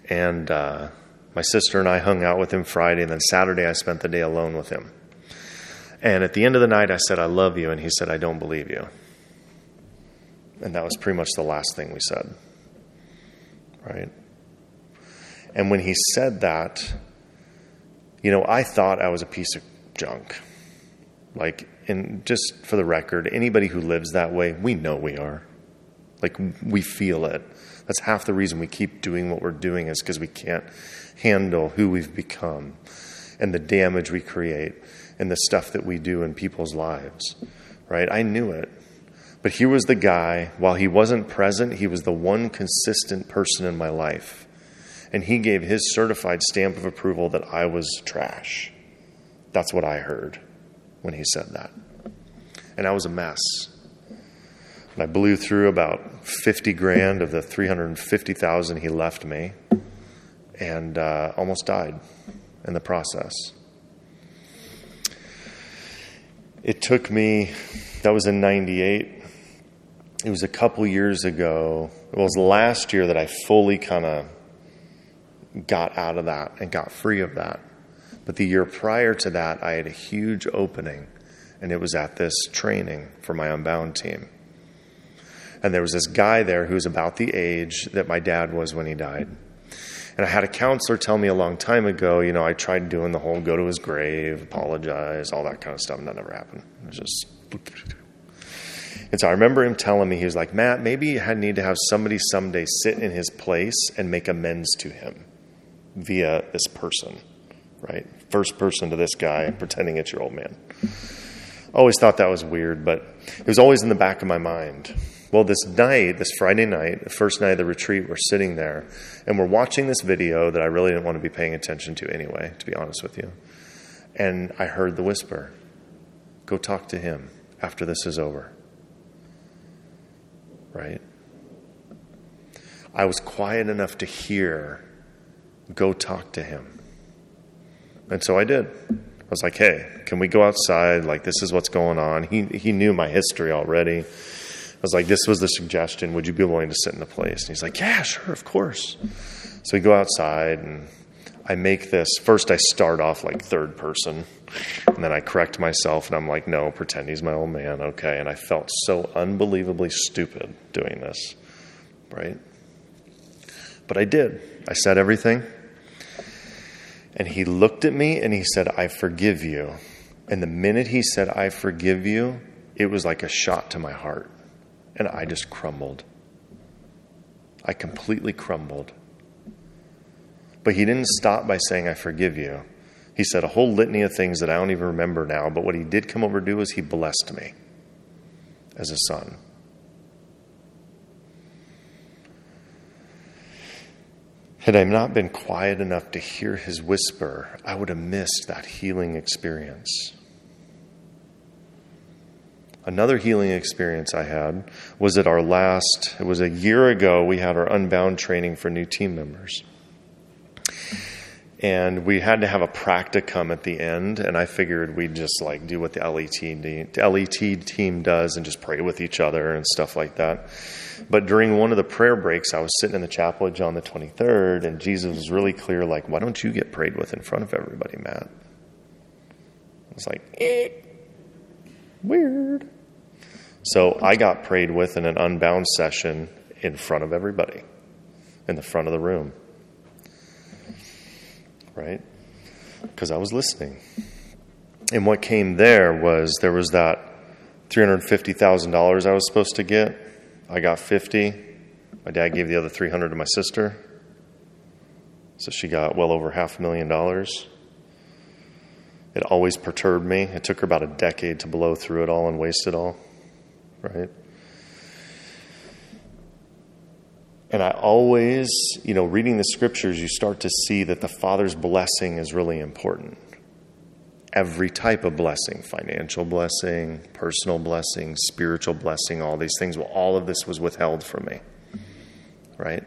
And 0.10 0.50
uh, 0.52 0.90
my 1.36 1.42
sister 1.42 1.80
and 1.80 1.90
I 1.90 2.00
hung 2.00 2.24
out 2.24 2.40
with 2.40 2.52
him 2.52 2.64
Friday. 2.64 3.02
And 3.02 3.12
then 3.12 3.20
Saturday, 3.20 3.66
I 3.66 3.74
spent 3.74 4.02
the 4.02 4.08
day 4.08 4.22
alone 4.22 4.56
with 4.56 4.70
him. 4.70 4.92
And 6.02 6.24
at 6.24 6.34
the 6.34 6.46
end 6.46 6.56
of 6.56 6.62
the 6.62 6.68
night, 6.68 6.92
I 6.92 6.98
said, 6.98 7.20
I 7.20 7.26
love 7.26 7.58
you. 7.58 7.72
And 7.72 7.82
he 7.82 7.90
said, 7.90 8.10
I 8.10 8.18
don't 8.18 8.40
believe 8.40 8.70
you. 8.70 8.88
And 10.62 10.76
that 10.76 10.84
was 10.84 10.96
pretty 10.98 11.18
much 11.18 11.30
the 11.36 11.44
last 11.44 11.76
thing 11.76 11.94
we 11.94 12.00
said. 12.00 12.36
Right? 13.86 14.12
And 15.56 15.72
when 15.72 15.80
he 15.80 15.96
said 16.14 16.42
that, 16.42 16.94
you 18.22 18.32
know, 18.32 18.44
I 18.48 18.64
thought 18.64 19.02
I 19.02 19.10
was 19.10 19.22
a 19.22 19.26
piece 19.26 19.56
of 19.56 19.64
junk. 19.96 20.40
Like, 21.36 21.68
and 21.88 22.26
just 22.26 22.54
for 22.64 22.76
the 22.76 22.86
record, 22.86 23.30
anybody 23.32 23.68
who 23.68 23.82
lives 23.82 24.14
that 24.14 24.34
way, 24.34 24.54
we 24.54 24.74
know 24.74 24.96
we 24.96 25.18
are. 25.18 25.44
Like, 26.22 26.38
we 26.64 26.82
feel 26.82 27.26
it. 27.26 27.42
That's 27.88 28.02
half 28.02 28.26
the 28.26 28.34
reason 28.34 28.60
we 28.60 28.68
keep 28.68 29.02
doing 29.02 29.30
what 29.30 29.42
we're 29.42 29.52
doing 29.52 29.88
is 29.88 30.02
because 30.02 30.20
we 30.20 30.28
can't 30.28 30.64
handle 31.22 31.70
who 31.70 31.90
we've 31.90 32.16
become 32.16 32.78
and 33.40 33.54
the 33.54 33.60
damage 33.60 34.12
we 34.12 34.22
create 34.22 34.74
and 35.20 35.30
the 35.30 35.38
stuff 35.38 35.72
that 35.72 35.86
we 35.86 35.98
do 35.98 36.24
in 36.24 36.34
people's 36.34 36.74
lives. 36.74 37.36
Right? 37.88 38.12
I 38.12 38.24
knew 38.24 38.52
it. 38.52 38.70
But 39.42 39.54
he 39.54 39.66
was 39.68 39.84
the 39.84 39.96
guy, 39.96 40.52
while 40.58 40.74
he 40.74 40.88
wasn't 40.88 41.28
present, 41.28 41.74
he 41.74 41.86
was 41.86 42.02
the 42.02 42.12
one 42.12 42.50
consistent 42.50 43.30
person 43.30 43.68
in 43.68 43.78
my 43.78 43.90
life. 43.90 44.48
And 45.14 45.24
he 45.24 45.38
gave 45.38 45.62
his 45.62 45.94
certified 45.94 46.42
stamp 46.42 46.78
of 46.78 46.86
approval 46.86 47.30
that 47.30 47.44
I 47.44 47.68
was 47.68 48.02
trash. 48.06 48.72
That's 49.52 49.72
what 49.72 49.84
I 49.84 50.00
heard 50.00 50.40
when 51.04 51.14
he 51.14 51.24
said 51.32 51.50
that. 51.52 51.72
And 52.76 52.88
I 52.88 52.92
was 52.92 53.06
a 53.06 53.10
mess. 53.10 53.38
And 54.96 55.04
I 55.04 55.06
blew 55.06 55.36
through 55.36 55.68
about 55.68 56.26
50 56.26 56.74
grand 56.74 57.22
of 57.22 57.32
the 57.32 57.42
350,000 57.42 58.78
he 58.78 58.90
left 58.90 59.24
me 59.24 59.52
and 60.60 60.98
uh, 60.98 61.34
almost 61.38 61.66
died 61.66 62.00
in 62.66 62.74
the 62.74 62.80
process. 62.80 63.34
It 66.64 66.82
took 66.82 67.12
me, 67.12 67.52
that 68.02 68.12
was 68.12 68.26
in 68.26 68.42
98 68.42 69.16
it 70.26 70.32
was 70.32 70.42
a 70.42 70.48
couple 70.48 70.88
years 70.88 71.24
ago. 71.24 71.92
It 72.12 72.18
was 72.18 72.36
last 72.36 72.94
year 72.94 73.06
that 73.06 73.16
I 73.16 73.28
fully 73.28 73.78
kind 73.78 74.06
of 74.06 74.26
got 75.68 75.96
out 76.00 76.18
of 76.18 76.26
that 76.26 76.60
and 76.60 76.72
got 76.72 76.92
free 76.92 77.22
of 77.22 77.36
that. 77.36 77.60
But 78.26 78.36
the 78.36 78.48
year 78.48 78.66
prior 78.66 79.14
to 79.14 79.30
that, 79.30 79.64
I 79.64 79.74
had 79.74 79.86
a 79.86 79.92
huge 79.92 80.48
opening, 80.52 81.06
and 81.62 81.72
it 81.72 81.80
was 81.80 81.94
at 81.94 82.16
this 82.16 82.34
training 82.52 83.10
for 83.22 83.36
my 83.36 83.50
Unbound 83.50 83.96
team. 83.96 84.28
And 85.66 85.74
there 85.74 85.82
was 85.82 85.94
this 85.94 86.06
guy 86.06 86.44
there 86.44 86.68
who 86.68 86.76
was 86.76 86.86
about 86.86 87.16
the 87.16 87.34
age 87.34 87.86
that 87.86 88.08
my 88.08 88.20
dad 88.20 88.54
was 88.54 88.76
when 88.76 88.86
he 88.86 88.94
died. 88.94 89.28
And 90.16 90.24
I 90.24 90.30
had 90.30 90.44
a 90.44 90.48
counselor 90.48 90.96
tell 90.96 91.18
me 91.18 91.28
a 91.28 91.34
long 91.34 91.58
time 91.58 91.88
ago, 91.88 92.20
you 92.20 92.34
know, 92.34 92.46
I 92.46 92.54
tried 92.54 92.88
doing 92.88 93.12
the 93.12 93.18
whole 93.18 93.42
go 93.42 93.58
to 93.58 93.66
his 93.66 93.80
grave, 93.80 94.44
apologize, 94.44 95.32
all 95.32 95.44
that 95.46 95.62
kind 95.62 95.74
of 95.74 95.82
stuff, 95.82 95.98
and 95.98 96.08
that 96.08 96.18
never 96.18 96.32
happened. 96.32 96.62
It 96.84 96.90
was 96.90 96.98
just 97.00 97.26
and 99.12 99.20
so 99.20 99.28
I 99.28 99.32
remember 99.32 99.64
him 99.64 99.74
telling 99.74 100.08
me, 100.08 100.18
he 100.18 100.26
was 100.26 100.36
like, 100.36 100.54
Matt, 100.54 100.82
maybe 100.82 101.08
you 101.08 101.34
need 101.34 101.56
to 101.56 101.64
have 101.64 101.78
somebody 101.90 102.20
someday 102.30 102.68
sit 102.84 103.00
in 103.00 103.10
his 103.10 103.32
place 103.32 103.90
and 103.98 104.12
make 104.12 104.28
amends 104.28 104.70
to 104.78 104.90
him 104.90 105.26
via 105.96 106.44
this 106.54 106.68
person, 106.68 107.18
right? 107.82 108.06
First 108.30 108.60
person 108.60 108.92
to 108.92 108.96
this 108.96 109.16
guy, 109.16 109.50
pretending 109.50 109.98
it's 109.98 110.12
your 110.12 110.22
old 110.22 110.34
man. 110.34 110.56
Always 111.74 111.96
thought 112.00 112.18
that 112.18 112.30
was 112.30 112.46
weird, 112.46 112.86
but 112.86 113.04
it 113.40 113.48
was 113.48 113.58
always 113.58 113.82
in 113.82 113.90
the 113.90 113.96
back 113.96 114.22
of 114.22 114.28
my 114.28 114.38
mind. 114.38 114.96
Well, 115.36 115.44
this 115.44 115.66
night, 115.66 116.18
this 116.18 116.32
Friday 116.38 116.66
night, 116.66 117.04
the 117.04 117.10
first 117.10 117.42
night 117.42 117.50
of 117.50 117.58
the 117.58 117.66
retreat, 117.66 118.08
we're 118.08 118.16
sitting 118.16 118.56
there 118.56 118.88
and 119.28 119.38
we're 119.38 119.46
watching 119.46 119.88
this 119.88 120.00
video 120.00 120.50
that 120.50 120.62
I 120.62 120.66
really 120.66 120.92
didn't 120.92 121.04
want 121.04 121.18
to 121.18 121.22
be 121.22 121.28
paying 121.28 121.54
attention 121.54 121.94
to 121.96 122.10
anyway, 122.10 122.54
to 122.58 122.66
be 122.66 122.74
honest 122.74 123.04
with 123.04 123.18
you. 123.18 123.34
And 124.16 124.54
I 124.58 124.68
heard 124.68 124.96
the 124.96 125.04
whisper 125.04 125.52
go 126.46 126.58
talk 126.58 126.88
to 126.88 127.00
him 127.00 127.32
after 127.62 127.86
this 127.86 128.06
is 128.06 128.18
over 128.18 128.54
right? 130.72 131.02
I 132.94 133.04
was 133.04 133.20
quiet 133.20 133.68
enough 133.68 133.98
to 133.98 134.06
hear, 134.06 134.86
go 135.74 135.92
talk 135.92 136.32
to 136.34 136.44
him. 136.44 136.80
And 138.10 138.24
so 138.24 138.40
I 138.40 138.46
did. 138.46 138.68
I 138.68 139.30
was 139.30 139.44
like, 139.44 139.58
hey, 139.58 140.02
can 140.06 140.20
we 140.20 140.30
go 140.30 140.44
outside? 140.44 141.04
Like, 141.04 141.26
this 141.26 141.44
is 141.44 141.52
what's 141.52 141.68
going 141.68 142.00
on. 142.00 142.24
He, 142.24 142.44
he 142.44 142.72
knew 142.72 142.94
my 142.94 143.10
history 143.10 143.52
already. 143.52 144.06
I 144.76 144.82
was 144.82 144.94
like, 144.94 145.08
this 145.08 145.28
was 145.28 145.40
the 145.40 145.48
suggestion. 145.48 146.14
Would 146.14 146.28
you 146.28 146.34
be 146.34 146.44
willing 146.44 146.70
to 146.70 146.76
sit 146.76 146.94
in 146.94 147.00
the 147.00 147.06
place? 147.06 147.42
And 147.44 147.50
he's 147.50 147.64
like, 147.64 147.80
yeah, 147.80 148.04
sure, 148.04 148.34
of 148.34 148.46
course. 148.46 148.98
So 149.64 149.78
we 149.78 149.80
go 149.80 149.94
outside 149.94 150.60
and 150.60 150.88
I 151.48 151.56
make 151.56 151.92
this. 151.92 152.08
First, 152.22 152.50
I 152.50 152.58
start 152.58 153.00
off 153.00 153.24
like 153.24 153.42
third 153.42 153.78
person, 153.78 154.26
and 154.88 155.04
then 155.04 155.12
I 155.12 155.20
correct 155.20 155.60
myself, 155.60 156.08
and 156.08 156.16
I'm 156.16 156.28
like, 156.28 156.48
no, 156.48 156.72
pretend 156.72 157.08
he's 157.08 157.22
my 157.22 157.34
old 157.34 157.52
man, 157.52 157.82
okay? 157.82 158.20
And 158.20 158.28
I 158.28 158.34
felt 158.34 158.70
so 158.86 159.10
unbelievably 159.16 159.92
stupid 159.92 160.56
doing 160.74 161.02
this, 161.02 161.36
right? 162.10 162.38
But 163.88 163.98
I 163.98 164.06
did. 164.06 164.42
I 164.68 164.74
said 164.74 164.98
everything. 164.98 165.44
And 167.16 167.28
he 167.28 167.46
looked 167.46 167.86
at 167.86 167.94
me 167.94 168.20
and 168.20 168.34
he 168.34 168.44
said, 168.44 168.68
I 168.70 168.88
forgive 168.88 169.44
you. 169.44 169.76
And 170.28 170.42
the 170.42 170.48
minute 170.48 170.88
he 170.88 171.04
said, 171.04 171.30
I 171.30 171.50
forgive 171.50 172.08
you, 172.08 172.42
it 172.76 172.88
was 172.88 173.06
like 173.06 173.22
a 173.22 173.30
shot 173.30 173.72
to 173.72 173.80
my 173.80 173.94
heart. 173.94 174.32
And 174.96 175.08
I 175.08 175.26
just 175.26 175.50
crumbled. 175.50 176.04
I 177.66 177.74
completely 177.74 178.34
crumbled. 178.34 178.94
But 180.64 180.76
he 180.76 180.86
didn't 180.86 181.08
stop 181.08 181.48
by 181.48 181.58
saying, 181.58 181.88
I 181.88 181.94
forgive 181.94 182.38
you. 182.38 182.64
He 183.16 183.24
said 183.24 183.44
a 183.44 183.50
whole 183.50 183.72
litany 183.72 184.02
of 184.02 184.14
things 184.14 184.40
that 184.40 184.50
I 184.50 184.56
don't 184.56 184.72
even 184.72 184.88
remember 184.88 185.26
now, 185.26 185.50
but 185.50 185.64
what 185.64 185.76
he 185.76 185.84
did 185.84 186.08
come 186.08 186.24
over 186.24 186.40
to 186.40 186.46
do 186.46 186.60
is 186.60 186.72
he 186.72 186.82
blessed 186.82 187.34
me 187.34 187.54
as 188.76 188.92
a 188.92 188.98
son. 189.08 189.38
Had 194.60 194.76
I 194.76 194.84
not 194.84 195.14
been 195.14 195.30
quiet 195.30 195.80
enough 195.80 196.10
to 196.12 196.20
hear 196.20 196.56
his 196.56 196.82
whisper, 196.82 197.60
I 197.64 197.76
would 197.76 197.90
have 197.90 198.00
missed 198.00 198.46
that 198.48 198.66
healing 198.66 199.16
experience. 199.16 200.14
Another 202.86 203.18
healing 203.18 203.50
experience 203.50 204.14
I 204.14 204.24
had 204.24 204.70
was 205.00 205.18
at 205.18 205.26
our 205.26 205.42
last, 205.42 206.16
it 206.20 206.26
was 206.26 206.40
a 206.40 206.50
year 206.50 206.88
ago, 206.90 207.24
we 207.24 207.40
had 207.40 207.58
our 207.58 207.66
Unbound 207.66 208.20
training 208.20 208.58
for 208.58 208.70
new 208.70 208.86
team 208.86 209.16
members. 209.16 209.64
And 211.60 212.06
we 212.06 212.20
had 212.20 212.42
to 212.42 212.48
have 212.48 212.62
a 212.62 212.68
practicum 212.68 213.52
at 213.52 213.64
the 213.64 213.80
end 213.80 214.20
and 214.20 214.38
i 214.38 214.46
figured 214.46 214.96
we'd 214.96 215.16
just 215.16 215.42
like 215.42 215.66
do 215.66 215.80
what 215.80 215.94
the 215.94 216.08
let 216.08 216.32
team, 216.32 216.62
let 216.62 217.32
team 217.66 218.04
does 218.04 218.36
and 218.36 218.46
just 218.46 218.62
pray 218.62 218.82
with 218.82 219.02
each 219.02 219.20
other 219.20 219.56
and 219.56 219.66
stuff 219.66 219.96
like 219.96 220.18
that. 220.18 220.50
But 221.10 221.26
during 221.26 221.58
one 221.58 221.72
of 221.72 221.78
the 221.78 221.84
prayer 221.84 222.16
breaks 222.16 222.54
i 222.54 222.60
was 222.60 222.70
sitting 222.80 222.96
in 222.96 223.02
the 223.02 223.08
chapel 223.08 223.48
at 223.48 223.54
john 223.54 223.74
the 223.74 223.82
23rd 223.82 224.64
and 224.64 224.80
jesus 224.80 225.16
was 225.16 225.32
really 225.32 225.54
clear 225.54 225.86
like 225.86 226.08
why 226.08 226.20
don't 226.20 226.44
you 226.44 226.52
get 226.52 226.72
prayed 226.72 226.96
with 226.98 227.14
in 227.14 227.22
front 227.22 227.44
of 227.44 227.54
everybody 227.54 227.98
matt? 227.98 228.30
I 229.90 229.94
was 229.96 230.08
like 230.08 230.22
eh, 230.40 230.70
weird 232.04 232.70
so 233.66 234.00
i 234.02 234.16
got 234.16 234.44
prayed 234.44 234.72
with 234.72 234.96
in 234.98 235.06
an 235.06 235.18
unbound 235.18 235.66
session 235.76 236.30
in 236.62 236.76
front 236.78 237.04
of 237.04 237.12
everybody 237.12 237.62
in 238.48 238.56
the 238.56 238.62
front 238.62 238.88
of 238.88 238.94
the 238.94 239.00
room 239.00 239.34
right? 241.76 242.02
Because 242.82 243.12
I 243.12 243.18
was 243.18 243.32
listening. 243.34 243.80
And 244.94 245.06
what 245.06 245.22
came 245.22 245.58
there 245.58 245.94
was 245.94 246.38
there 246.42 246.52
was 246.52 246.70
that 246.70 247.00
$350,000 247.70 249.06
I 249.06 249.12
was 249.12 249.28
supposed 249.28 249.56
to 249.56 249.64
get. 249.64 249.98
I 250.50 250.60
got 250.60 250.80
50. 250.80 251.34
My 252.06 252.12
dad 252.12 252.30
gave 252.30 252.48
the 252.48 252.56
other 252.56 252.70
300 252.70 253.10
to 253.10 253.16
my 253.16 253.26
sister. 253.26 253.78
So 255.38 255.52
she 255.52 255.68
got 255.68 255.96
well 255.96 256.12
over 256.12 256.32
half 256.32 256.60
a 256.60 256.62
million 256.62 256.88
dollars. 256.88 257.48
It 259.16 259.24
always 259.24 259.58
perturbed 259.58 260.06
me. 260.06 260.24
It 260.24 260.44
took 260.44 260.60
her 260.62 260.66
about 260.66 260.84
a 260.84 260.88
decade 260.88 261.40
to 261.42 261.48
blow 261.48 261.76
through 261.76 262.04
it 262.04 262.10
all 262.10 262.28
and 262.28 262.38
waste 262.38 262.68
it 262.68 262.76
all, 262.76 262.96
right? 263.94 264.10
And 267.52 267.62
I 267.62 267.72
always, 267.72 268.50
you 268.84 268.94
know, 268.94 269.06
reading 269.06 269.38
the 269.38 269.44
scriptures, 269.46 270.00
you 270.00 270.08
start 270.08 270.40
to 270.42 270.50
see 270.50 270.84
that 270.84 271.02
the 271.02 271.08
Father's 271.08 271.56
blessing 271.56 272.18
is 272.18 272.34
really 272.34 272.60
important. 272.60 273.18
Every 274.34 274.70
type 274.70 275.06
of 275.06 275.16
blessing 275.16 275.64
financial 275.64 276.26
blessing, 276.26 277.02
personal 277.14 277.60
blessing, 277.60 278.18
spiritual 278.18 278.74
blessing, 278.74 279.22
all 279.22 279.38
these 279.38 279.56
things. 279.58 279.78
Well, 279.78 279.88
all 279.88 280.18
of 280.18 280.26
this 280.26 280.46
was 280.46 280.60
withheld 280.60 281.04
from 281.04 281.26
me, 281.26 281.40
right? 282.58 282.84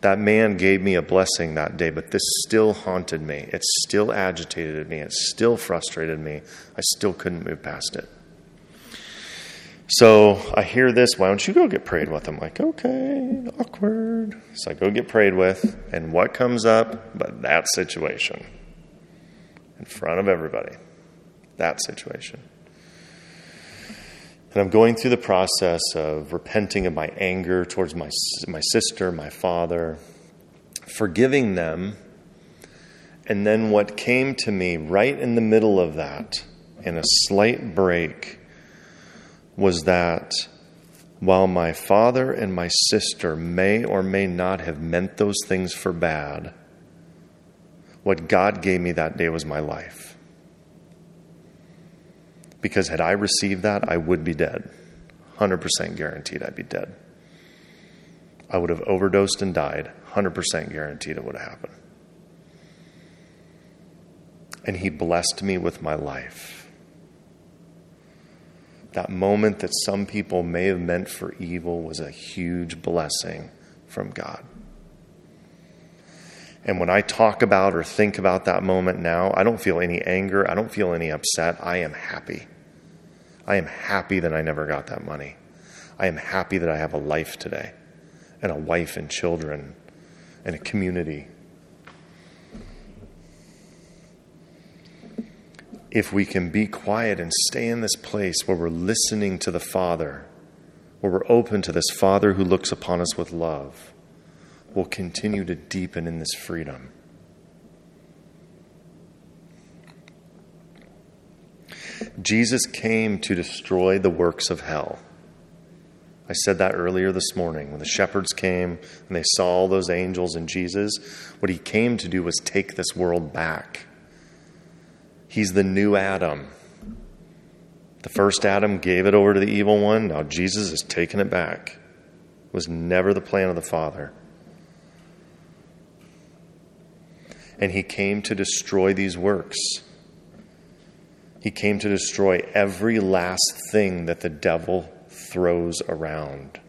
That 0.00 0.18
man 0.18 0.56
gave 0.56 0.80
me 0.80 0.94
a 0.94 1.02
blessing 1.02 1.54
that 1.56 1.76
day, 1.76 1.90
but 1.90 2.12
this 2.12 2.22
still 2.46 2.72
haunted 2.72 3.20
me. 3.20 3.48
It 3.52 3.62
still 3.80 4.12
agitated 4.12 4.88
me. 4.88 5.00
It 5.00 5.12
still 5.12 5.56
frustrated 5.56 6.20
me. 6.20 6.40
I 6.76 6.80
still 6.80 7.12
couldn't 7.12 7.44
move 7.44 7.62
past 7.62 7.96
it. 7.96 8.08
So 9.88 10.40
I 10.54 10.62
hear 10.62 10.92
this, 10.92 11.18
why 11.18 11.28
don't 11.28 11.46
you 11.46 11.52
go 11.52 11.68
get 11.68 11.84
prayed 11.84 12.10
with? 12.10 12.26
I'm 12.28 12.38
like, 12.38 12.60
okay, 12.60 13.46
awkward. 13.58 14.40
So 14.54 14.70
I 14.70 14.74
go 14.74 14.90
get 14.90 15.08
prayed 15.08 15.34
with, 15.34 15.76
and 15.92 16.12
what 16.12 16.32
comes 16.32 16.64
up 16.64 17.18
but 17.18 17.42
that 17.42 17.66
situation 17.74 18.46
in 19.78 19.84
front 19.84 20.20
of 20.20 20.28
everybody? 20.28 20.76
That 21.58 21.82
situation. 21.82 22.40
And 24.52 24.60
I'm 24.60 24.68
going 24.68 24.96
through 24.96 25.10
the 25.10 25.16
process 25.16 25.80
of 25.94 26.32
repenting 26.32 26.86
of 26.86 26.92
my 26.92 27.08
anger 27.16 27.64
towards 27.64 27.94
my, 27.94 28.10
my 28.46 28.60
sister, 28.60 29.10
my 29.10 29.30
father, 29.30 29.98
forgiving 30.86 31.54
them. 31.54 31.96
And 33.26 33.46
then 33.46 33.70
what 33.70 33.96
came 33.96 34.34
to 34.36 34.52
me 34.52 34.76
right 34.76 35.18
in 35.18 35.36
the 35.36 35.40
middle 35.40 35.80
of 35.80 35.94
that, 35.94 36.44
in 36.84 36.98
a 36.98 37.02
slight 37.04 37.74
break, 37.74 38.38
was 39.56 39.84
that 39.84 40.32
while 41.20 41.46
my 41.46 41.72
father 41.72 42.32
and 42.32 42.54
my 42.54 42.68
sister 42.68 43.36
may 43.36 43.84
or 43.84 44.02
may 44.02 44.26
not 44.26 44.60
have 44.60 44.80
meant 44.80 45.16
those 45.16 45.36
things 45.46 45.72
for 45.72 45.92
bad, 45.92 46.52
what 48.02 48.28
God 48.28 48.62
gave 48.62 48.80
me 48.80 48.92
that 48.92 49.16
day 49.16 49.28
was 49.28 49.44
my 49.44 49.60
life. 49.60 50.16
Because 52.60 52.88
had 52.88 53.00
I 53.00 53.12
received 53.12 53.62
that, 53.62 53.88
I 53.88 53.96
would 53.96 54.24
be 54.24 54.34
dead. 54.34 54.70
100% 55.38 55.96
guaranteed 55.96 56.42
I'd 56.42 56.54
be 56.54 56.62
dead. 56.62 56.94
I 58.50 58.58
would 58.58 58.70
have 58.70 58.82
overdosed 58.82 59.42
and 59.42 59.54
died. 59.54 59.92
100% 60.12 60.72
guaranteed 60.72 61.16
it 61.16 61.24
would 61.24 61.36
have 61.36 61.48
happened. 61.48 61.74
And 64.64 64.76
He 64.76 64.90
blessed 64.90 65.42
me 65.42 65.58
with 65.58 65.82
my 65.82 65.94
life 65.94 66.61
that 68.94 69.10
moment 69.10 69.60
that 69.60 69.70
some 69.84 70.06
people 70.06 70.42
may 70.42 70.66
have 70.66 70.80
meant 70.80 71.08
for 71.08 71.34
evil 71.34 71.82
was 71.82 72.00
a 72.00 72.10
huge 72.10 72.82
blessing 72.82 73.50
from 73.86 74.10
God. 74.10 74.44
And 76.64 76.78
when 76.78 76.90
I 76.90 77.00
talk 77.00 77.42
about 77.42 77.74
or 77.74 77.82
think 77.82 78.18
about 78.18 78.44
that 78.44 78.62
moment 78.62 79.00
now, 79.00 79.32
I 79.36 79.42
don't 79.42 79.60
feel 79.60 79.80
any 79.80 80.00
anger. 80.02 80.48
I 80.48 80.54
don't 80.54 80.70
feel 80.70 80.92
any 80.94 81.10
upset. 81.10 81.56
I 81.60 81.78
am 81.78 81.92
happy. 81.92 82.46
I 83.46 83.56
am 83.56 83.66
happy 83.66 84.20
that 84.20 84.32
I 84.32 84.42
never 84.42 84.66
got 84.66 84.86
that 84.86 85.04
money. 85.04 85.36
I 85.98 86.06
am 86.06 86.16
happy 86.16 86.58
that 86.58 86.68
I 86.68 86.76
have 86.76 86.94
a 86.94 86.98
life 86.98 87.38
today 87.38 87.72
and 88.40 88.52
a 88.52 88.56
wife 88.56 88.96
and 88.96 89.10
children 89.10 89.74
and 90.44 90.54
a 90.54 90.58
community 90.58 91.26
if 95.92 96.10
we 96.10 96.24
can 96.24 96.48
be 96.48 96.66
quiet 96.66 97.20
and 97.20 97.30
stay 97.48 97.68
in 97.68 97.82
this 97.82 97.96
place 97.96 98.46
where 98.46 98.56
we're 98.56 98.70
listening 98.70 99.38
to 99.38 99.50
the 99.50 99.60
Father, 99.60 100.26
where 101.00 101.12
we're 101.12 101.30
open 101.30 101.60
to 101.60 101.70
this 101.70 101.90
Father 101.90 102.32
who 102.32 102.42
looks 102.42 102.72
upon 102.72 103.02
us 103.02 103.18
with 103.18 103.30
love, 103.30 103.92
we'll 104.74 104.86
continue 104.86 105.44
to 105.44 105.54
deepen 105.54 106.06
in 106.06 106.18
this 106.18 106.32
freedom. 106.32 106.90
Jesus 112.22 112.64
came 112.64 113.18
to 113.18 113.34
destroy 113.34 113.98
the 113.98 114.10
works 114.10 114.48
of 114.48 114.62
hell. 114.62 114.98
I 116.26 116.32
said 116.32 116.56
that 116.56 116.74
earlier 116.74 117.12
this 117.12 117.36
morning 117.36 117.70
when 117.70 117.80
the 117.80 117.84
shepherds 117.84 118.32
came 118.32 118.78
and 119.08 119.16
they 119.16 119.24
saw 119.36 119.46
all 119.46 119.68
those 119.68 119.90
angels 119.90 120.36
and 120.36 120.48
Jesus. 120.48 120.96
What 121.40 121.50
he 121.50 121.58
came 121.58 121.98
to 121.98 122.08
do 122.08 122.22
was 122.22 122.36
take 122.42 122.76
this 122.76 122.96
world 122.96 123.34
back. 123.34 123.88
He's 125.32 125.54
the 125.54 125.64
new 125.64 125.96
Adam. 125.96 126.48
The 128.02 128.10
first 128.10 128.44
Adam 128.44 128.76
gave 128.76 129.06
it 129.06 129.14
over 129.14 129.32
to 129.32 129.40
the 129.40 129.46
evil 129.46 129.80
one. 129.80 130.08
Now 130.08 130.24
Jesus 130.24 130.70
is 130.70 130.82
taking 130.82 131.20
it 131.20 131.30
back. 131.30 131.78
It 132.48 132.52
was 132.52 132.68
never 132.68 133.14
the 133.14 133.22
plan 133.22 133.48
of 133.48 133.54
the 133.54 133.62
Father. 133.62 134.12
And 137.58 137.72
he 137.72 137.82
came 137.82 138.20
to 138.20 138.34
destroy 138.34 138.92
these 138.92 139.16
works. 139.16 139.56
He 141.40 141.50
came 141.50 141.78
to 141.78 141.88
destroy 141.88 142.40
every 142.52 143.00
last 143.00 143.58
thing 143.70 144.04
that 144.04 144.20
the 144.20 144.28
devil 144.28 144.92
throws 145.08 145.80
around. 145.88 146.60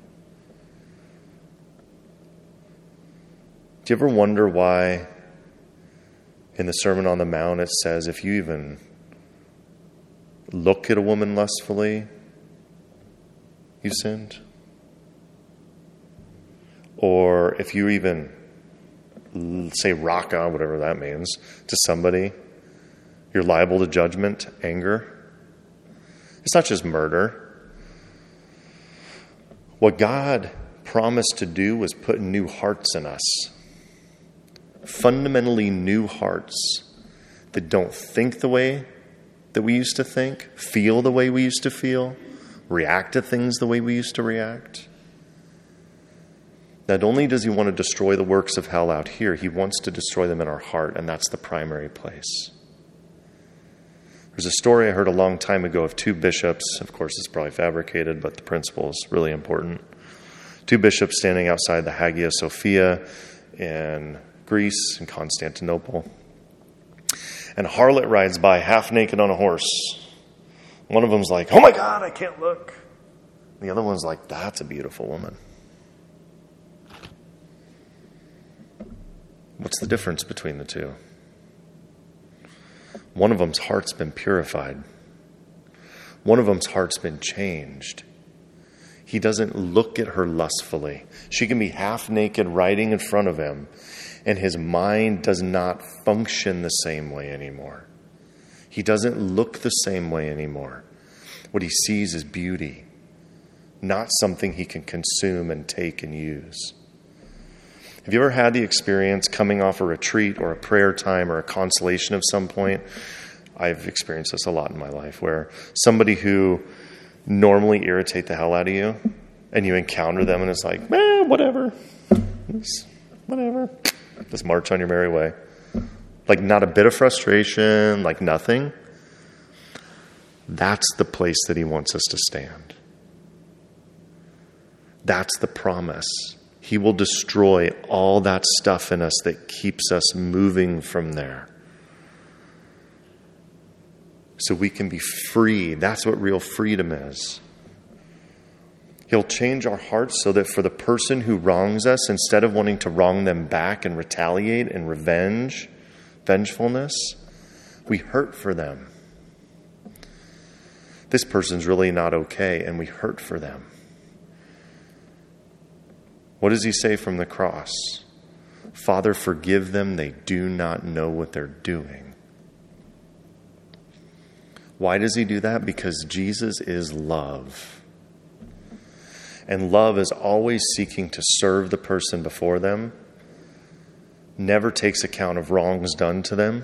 Do 3.84 3.94
you 3.94 3.98
ever 3.98 4.08
wonder 4.08 4.48
why 4.48 5.10
in 6.56 6.66
the 6.66 6.72
Sermon 6.72 7.08
on 7.08 7.18
the 7.18 7.26
Mount, 7.26 7.60
it 7.60 7.70
says 7.70 8.08
if 8.08 8.24
you 8.24 8.34
even 8.34 8.80
look 10.52 10.90
at 10.90 10.98
a 10.98 11.02
woman 11.02 11.36
lustfully, 11.36 12.08
you 13.82 13.92
sinned. 14.02 14.40
Or 16.98 17.56
if 17.56 17.74
you 17.76 17.90
even 17.90 18.32
say 19.74 19.94
raca, 19.94 20.48
whatever 20.50 20.80
that 20.80 20.98
means, 21.00 21.36
to 21.68 21.76
somebody, 21.86 22.32
you're 23.34 23.44
liable 23.44 23.80
to 23.80 23.88
judgment, 23.88 24.48
anger. 24.62 25.10
It's 26.44 26.54
not 26.54 26.66
just 26.66 26.86
murder. 26.86 27.40
What 29.80 29.98
God 29.98 30.52
promised 30.84 31.38
to 31.38 31.46
do 31.46 31.76
was 31.76 31.94
put 31.94 32.22
new 32.22 32.48
hearts 32.48 32.96
in 32.96 33.06
us 33.06 33.22
fundamentally 34.88 35.70
new 35.70 36.08
hearts 36.08 36.84
that 37.54 37.70
don't 37.70 37.94
think 37.94 38.40
the 38.40 38.50
way 38.50 38.86
that 39.54 39.62
we 39.62 39.76
used 39.76 39.96
to 39.96 40.04
think, 40.04 40.50
feel 40.58 41.02
the 41.02 41.12
way 41.12 41.30
we 41.30 41.44
used 41.44 41.64
to 41.64 41.72
feel, 41.72 42.16
react 42.70 43.14
to 43.14 43.22
things 43.22 43.58
the 43.58 43.68
way 43.68 43.80
we 43.80 43.94
used 43.94 44.16
to 44.16 44.24
react. 44.24 44.88
Not 46.88 47.04
only 47.04 47.28
does 47.28 47.44
he 47.44 47.50
want 47.50 47.68
to 47.68 47.72
destroy 47.72 48.16
the 48.16 48.24
works 48.24 48.58
of 48.58 48.68
hell 48.68 48.92
out 48.92 49.08
here, 49.08 49.36
he 49.36 49.48
wants 49.48 49.80
to 49.82 49.92
destroy 49.92 50.28
them 50.28 50.42
in 50.42 50.48
our 50.48 50.60
heart, 50.60 50.98
and 50.98 51.08
that's 51.08 51.30
the 51.30 51.38
primary 51.38 51.88
place. 51.88 52.52
There's 54.32 54.48
a 54.48 54.52
story 54.52 54.90
I 54.90 54.92
heard 54.92 55.08
a 55.08 55.12
long 55.12 55.38
time 55.38 55.64
ago 55.64 55.84
of 55.84 55.96
two 55.96 56.16
bishops. 56.16 56.64
Of 56.82 56.92
course, 56.92 57.14
it's 57.20 57.28
probably 57.28 57.52
fabricated, 57.52 58.20
but 58.20 58.36
the 58.36 58.42
principle 58.42 58.90
is 58.90 59.08
really 59.12 59.32
important. 59.32 59.82
Two 60.66 60.80
bishops 60.80 61.20
standing 61.20 61.48
outside 61.48 61.82
the 61.86 61.92
Hagia 61.92 62.32
Sophia 62.32 63.08
in 63.58 64.18
Greece 64.54 65.00
and 65.00 65.08
Constantinople. 65.08 66.06
And 67.58 67.66
a 67.66 67.70
harlot 67.72 68.08
rides 68.08 68.38
by 68.38 68.60
half 68.60 68.92
naked 68.92 69.20
on 69.20 69.32
a 69.32 69.36
horse. 69.36 69.66
One 70.90 71.04
of 71.04 71.10
them's 71.10 71.32
like, 71.32 71.52
Oh 71.52 71.60
my 71.60 71.72
God, 71.72 72.04
I 72.04 72.12
can't 72.12 72.40
look. 72.40 72.72
The 73.62 73.72
other 73.72 73.82
one's 73.82 74.04
like, 74.06 74.28
That's 74.28 74.62
a 74.62 74.64
beautiful 74.64 75.08
woman. 75.08 75.38
What's 79.58 79.80
the 79.80 79.88
difference 79.88 80.24
between 80.24 80.60
the 80.60 80.66
two? 80.66 80.94
One 83.16 83.32
of 83.32 83.40
them's 83.40 83.58
heart's 83.58 83.94
been 83.94 84.12
purified. 84.12 84.84
One 86.24 86.38
of 86.38 86.46
them's 86.46 86.68
heart's 86.68 87.00
been 87.00 87.20
changed. 87.20 88.04
He 89.04 89.18
doesn't 89.18 89.56
look 89.56 89.98
at 89.98 90.10
her 90.10 90.28
lustfully. 90.28 91.06
She 91.32 91.48
can 91.48 91.58
be 91.58 91.70
half 91.70 92.08
naked 92.08 92.48
riding 92.48 92.92
in 92.92 93.00
front 93.00 93.28
of 93.28 93.38
him, 93.38 93.68
and 94.26 94.38
his 94.38 94.58
mind 94.58 95.24
does 95.24 95.42
not 95.42 95.82
function 96.06 96.62
the 96.62 96.70
same 96.70 97.12
way 97.12 97.32
anymore. 97.32 97.86
He 98.70 98.82
doesn't 98.82 99.20
look 99.20 99.60
the 99.60 99.70
same 99.70 100.10
way 100.10 100.30
anymore. 100.30 100.84
What 101.52 101.62
he 101.62 101.70
sees 101.70 102.16
is 102.16 102.24
beauty, 102.24 102.86
not 103.82 104.08
something 104.20 104.54
he 104.54 104.66
can 104.66 104.82
consume 104.82 105.52
and 105.52 105.68
take 105.68 106.02
and 106.02 106.16
use. 106.16 106.74
Have 108.06 108.14
you 108.14 108.20
ever 108.20 108.32
had 108.32 108.54
the 108.54 108.64
experience 108.64 109.28
coming 109.28 109.62
off 109.62 109.80
a 109.80 109.86
retreat 109.86 110.40
or 110.40 110.52
a 110.52 110.56
prayer 110.56 110.92
time 110.92 111.32
or 111.32 111.38
a 111.38 111.44
consolation 111.44 112.16
of 112.16 112.24
some 112.32 112.48
point? 112.48 112.82
I've 113.56 113.88
experienced 113.88 114.32
this 114.32 114.46
a 114.46 114.52
lot 114.52 114.72
in 114.72 114.80
my 114.80 114.90
life 114.90 115.22
where 115.22 115.50
somebody 115.76 116.16
who 116.16 116.62
normally 117.26 117.86
irritate 117.86 118.26
the 118.26 118.36
hell 118.36 118.54
out 118.54 118.68
of 118.68 118.74
you 118.74 118.96
and 119.52 119.66
you 119.66 119.76
encounter 119.76 120.26
them 120.26 120.42
and 120.42 120.50
it's 120.50 120.64
like, 120.64 120.82
eh, 120.92 121.22
whatever. 121.22 121.72
Whatever. 123.28 123.70
Just 124.30 124.46
march 124.46 124.72
on 124.72 124.80
your 124.80 124.88
merry 124.88 125.10
way. 125.10 125.34
like 126.28 126.42
not 126.42 126.64
a 126.64 126.68
bit 126.68 126.86
of 126.86 126.96
frustration, 126.96 128.04
like 128.04 128.22
nothing, 128.22 128.72
that's 130.48 130.86
the 130.98 131.06
place 131.06 131.38
that 131.48 131.58
He 131.58 131.64
wants 131.64 131.96
us 131.96 132.04
to 132.10 132.18
stand. 132.18 132.76
That's 135.06 135.38
the 135.40 135.48
promise. 135.48 136.08
He 136.62 136.78
will 136.78 136.94
destroy 136.94 137.70
all 137.90 138.22
that 138.22 138.46
stuff 138.60 138.92
in 138.92 139.02
us 139.02 139.14
that 139.26 139.50
keeps 139.50 139.92
us 139.92 140.16
moving 140.16 140.80
from 140.82 141.14
there. 141.14 141.50
So 144.38 144.56
we 144.56 144.70
can 144.70 144.90
be 144.90 145.00
free. 145.00 145.74
That's 145.74 146.06
what 146.06 146.20
real 146.22 146.40
freedom 146.40 146.92
is. 146.92 147.42
He'll 149.14 149.22
change 149.22 149.68
our 149.68 149.78
hearts 149.78 150.24
so 150.24 150.32
that 150.32 150.48
for 150.48 150.64
the 150.64 150.72
person 150.72 151.22
who 151.22 151.38
wrongs 151.38 151.86
us, 151.86 152.10
instead 152.10 152.44
of 152.44 152.56
wanting 152.56 152.80
to 152.80 152.90
wrong 152.90 153.26
them 153.26 153.46
back 153.46 153.86
and 153.86 153.96
retaliate 153.96 154.72
and 154.72 154.90
revenge, 154.90 155.70
vengefulness, 156.26 156.96
we 157.88 158.00
hurt 158.00 158.34
for 158.34 158.56
them. 158.56 158.92
This 161.12 161.24
person's 161.24 161.68
really 161.68 161.92
not 161.92 162.16
okay, 162.16 162.66
and 162.66 162.80
we 162.80 162.88
hurt 162.88 163.22
for 163.22 163.38
them. 163.38 163.68
What 166.40 166.50
does 166.50 166.64
he 166.64 166.72
say 166.72 166.96
from 166.96 167.18
the 167.18 167.28
cross? 167.28 167.72
Father, 168.74 169.14
forgive 169.14 169.74
them. 169.74 169.96
They 169.96 170.16
do 170.26 170.50
not 170.50 170.86
know 170.86 171.12
what 171.12 171.34
they're 171.34 171.46
doing. 171.46 172.16
Why 174.80 174.98
does 174.98 175.16
he 175.16 175.24
do 175.24 175.40
that? 175.42 175.68
Because 175.68 176.04
Jesus 176.10 176.60
is 176.62 176.92
love. 176.94 177.83
And 179.48 179.72
love 179.72 179.98
is 179.98 180.12
always 180.12 180.64
seeking 180.76 181.10
to 181.10 181.22
serve 181.22 181.70
the 181.70 181.78
person 181.78 182.24
before 182.24 182.60
them 182.60 182.94
never 184.38 184.72
takes 184.72 185.04
account 185.04 185.38
of 185.38 185.52
wrongs 185.52 185.94
done 185.96 186.24
to 186.24 186.36
them, 186.36 186.64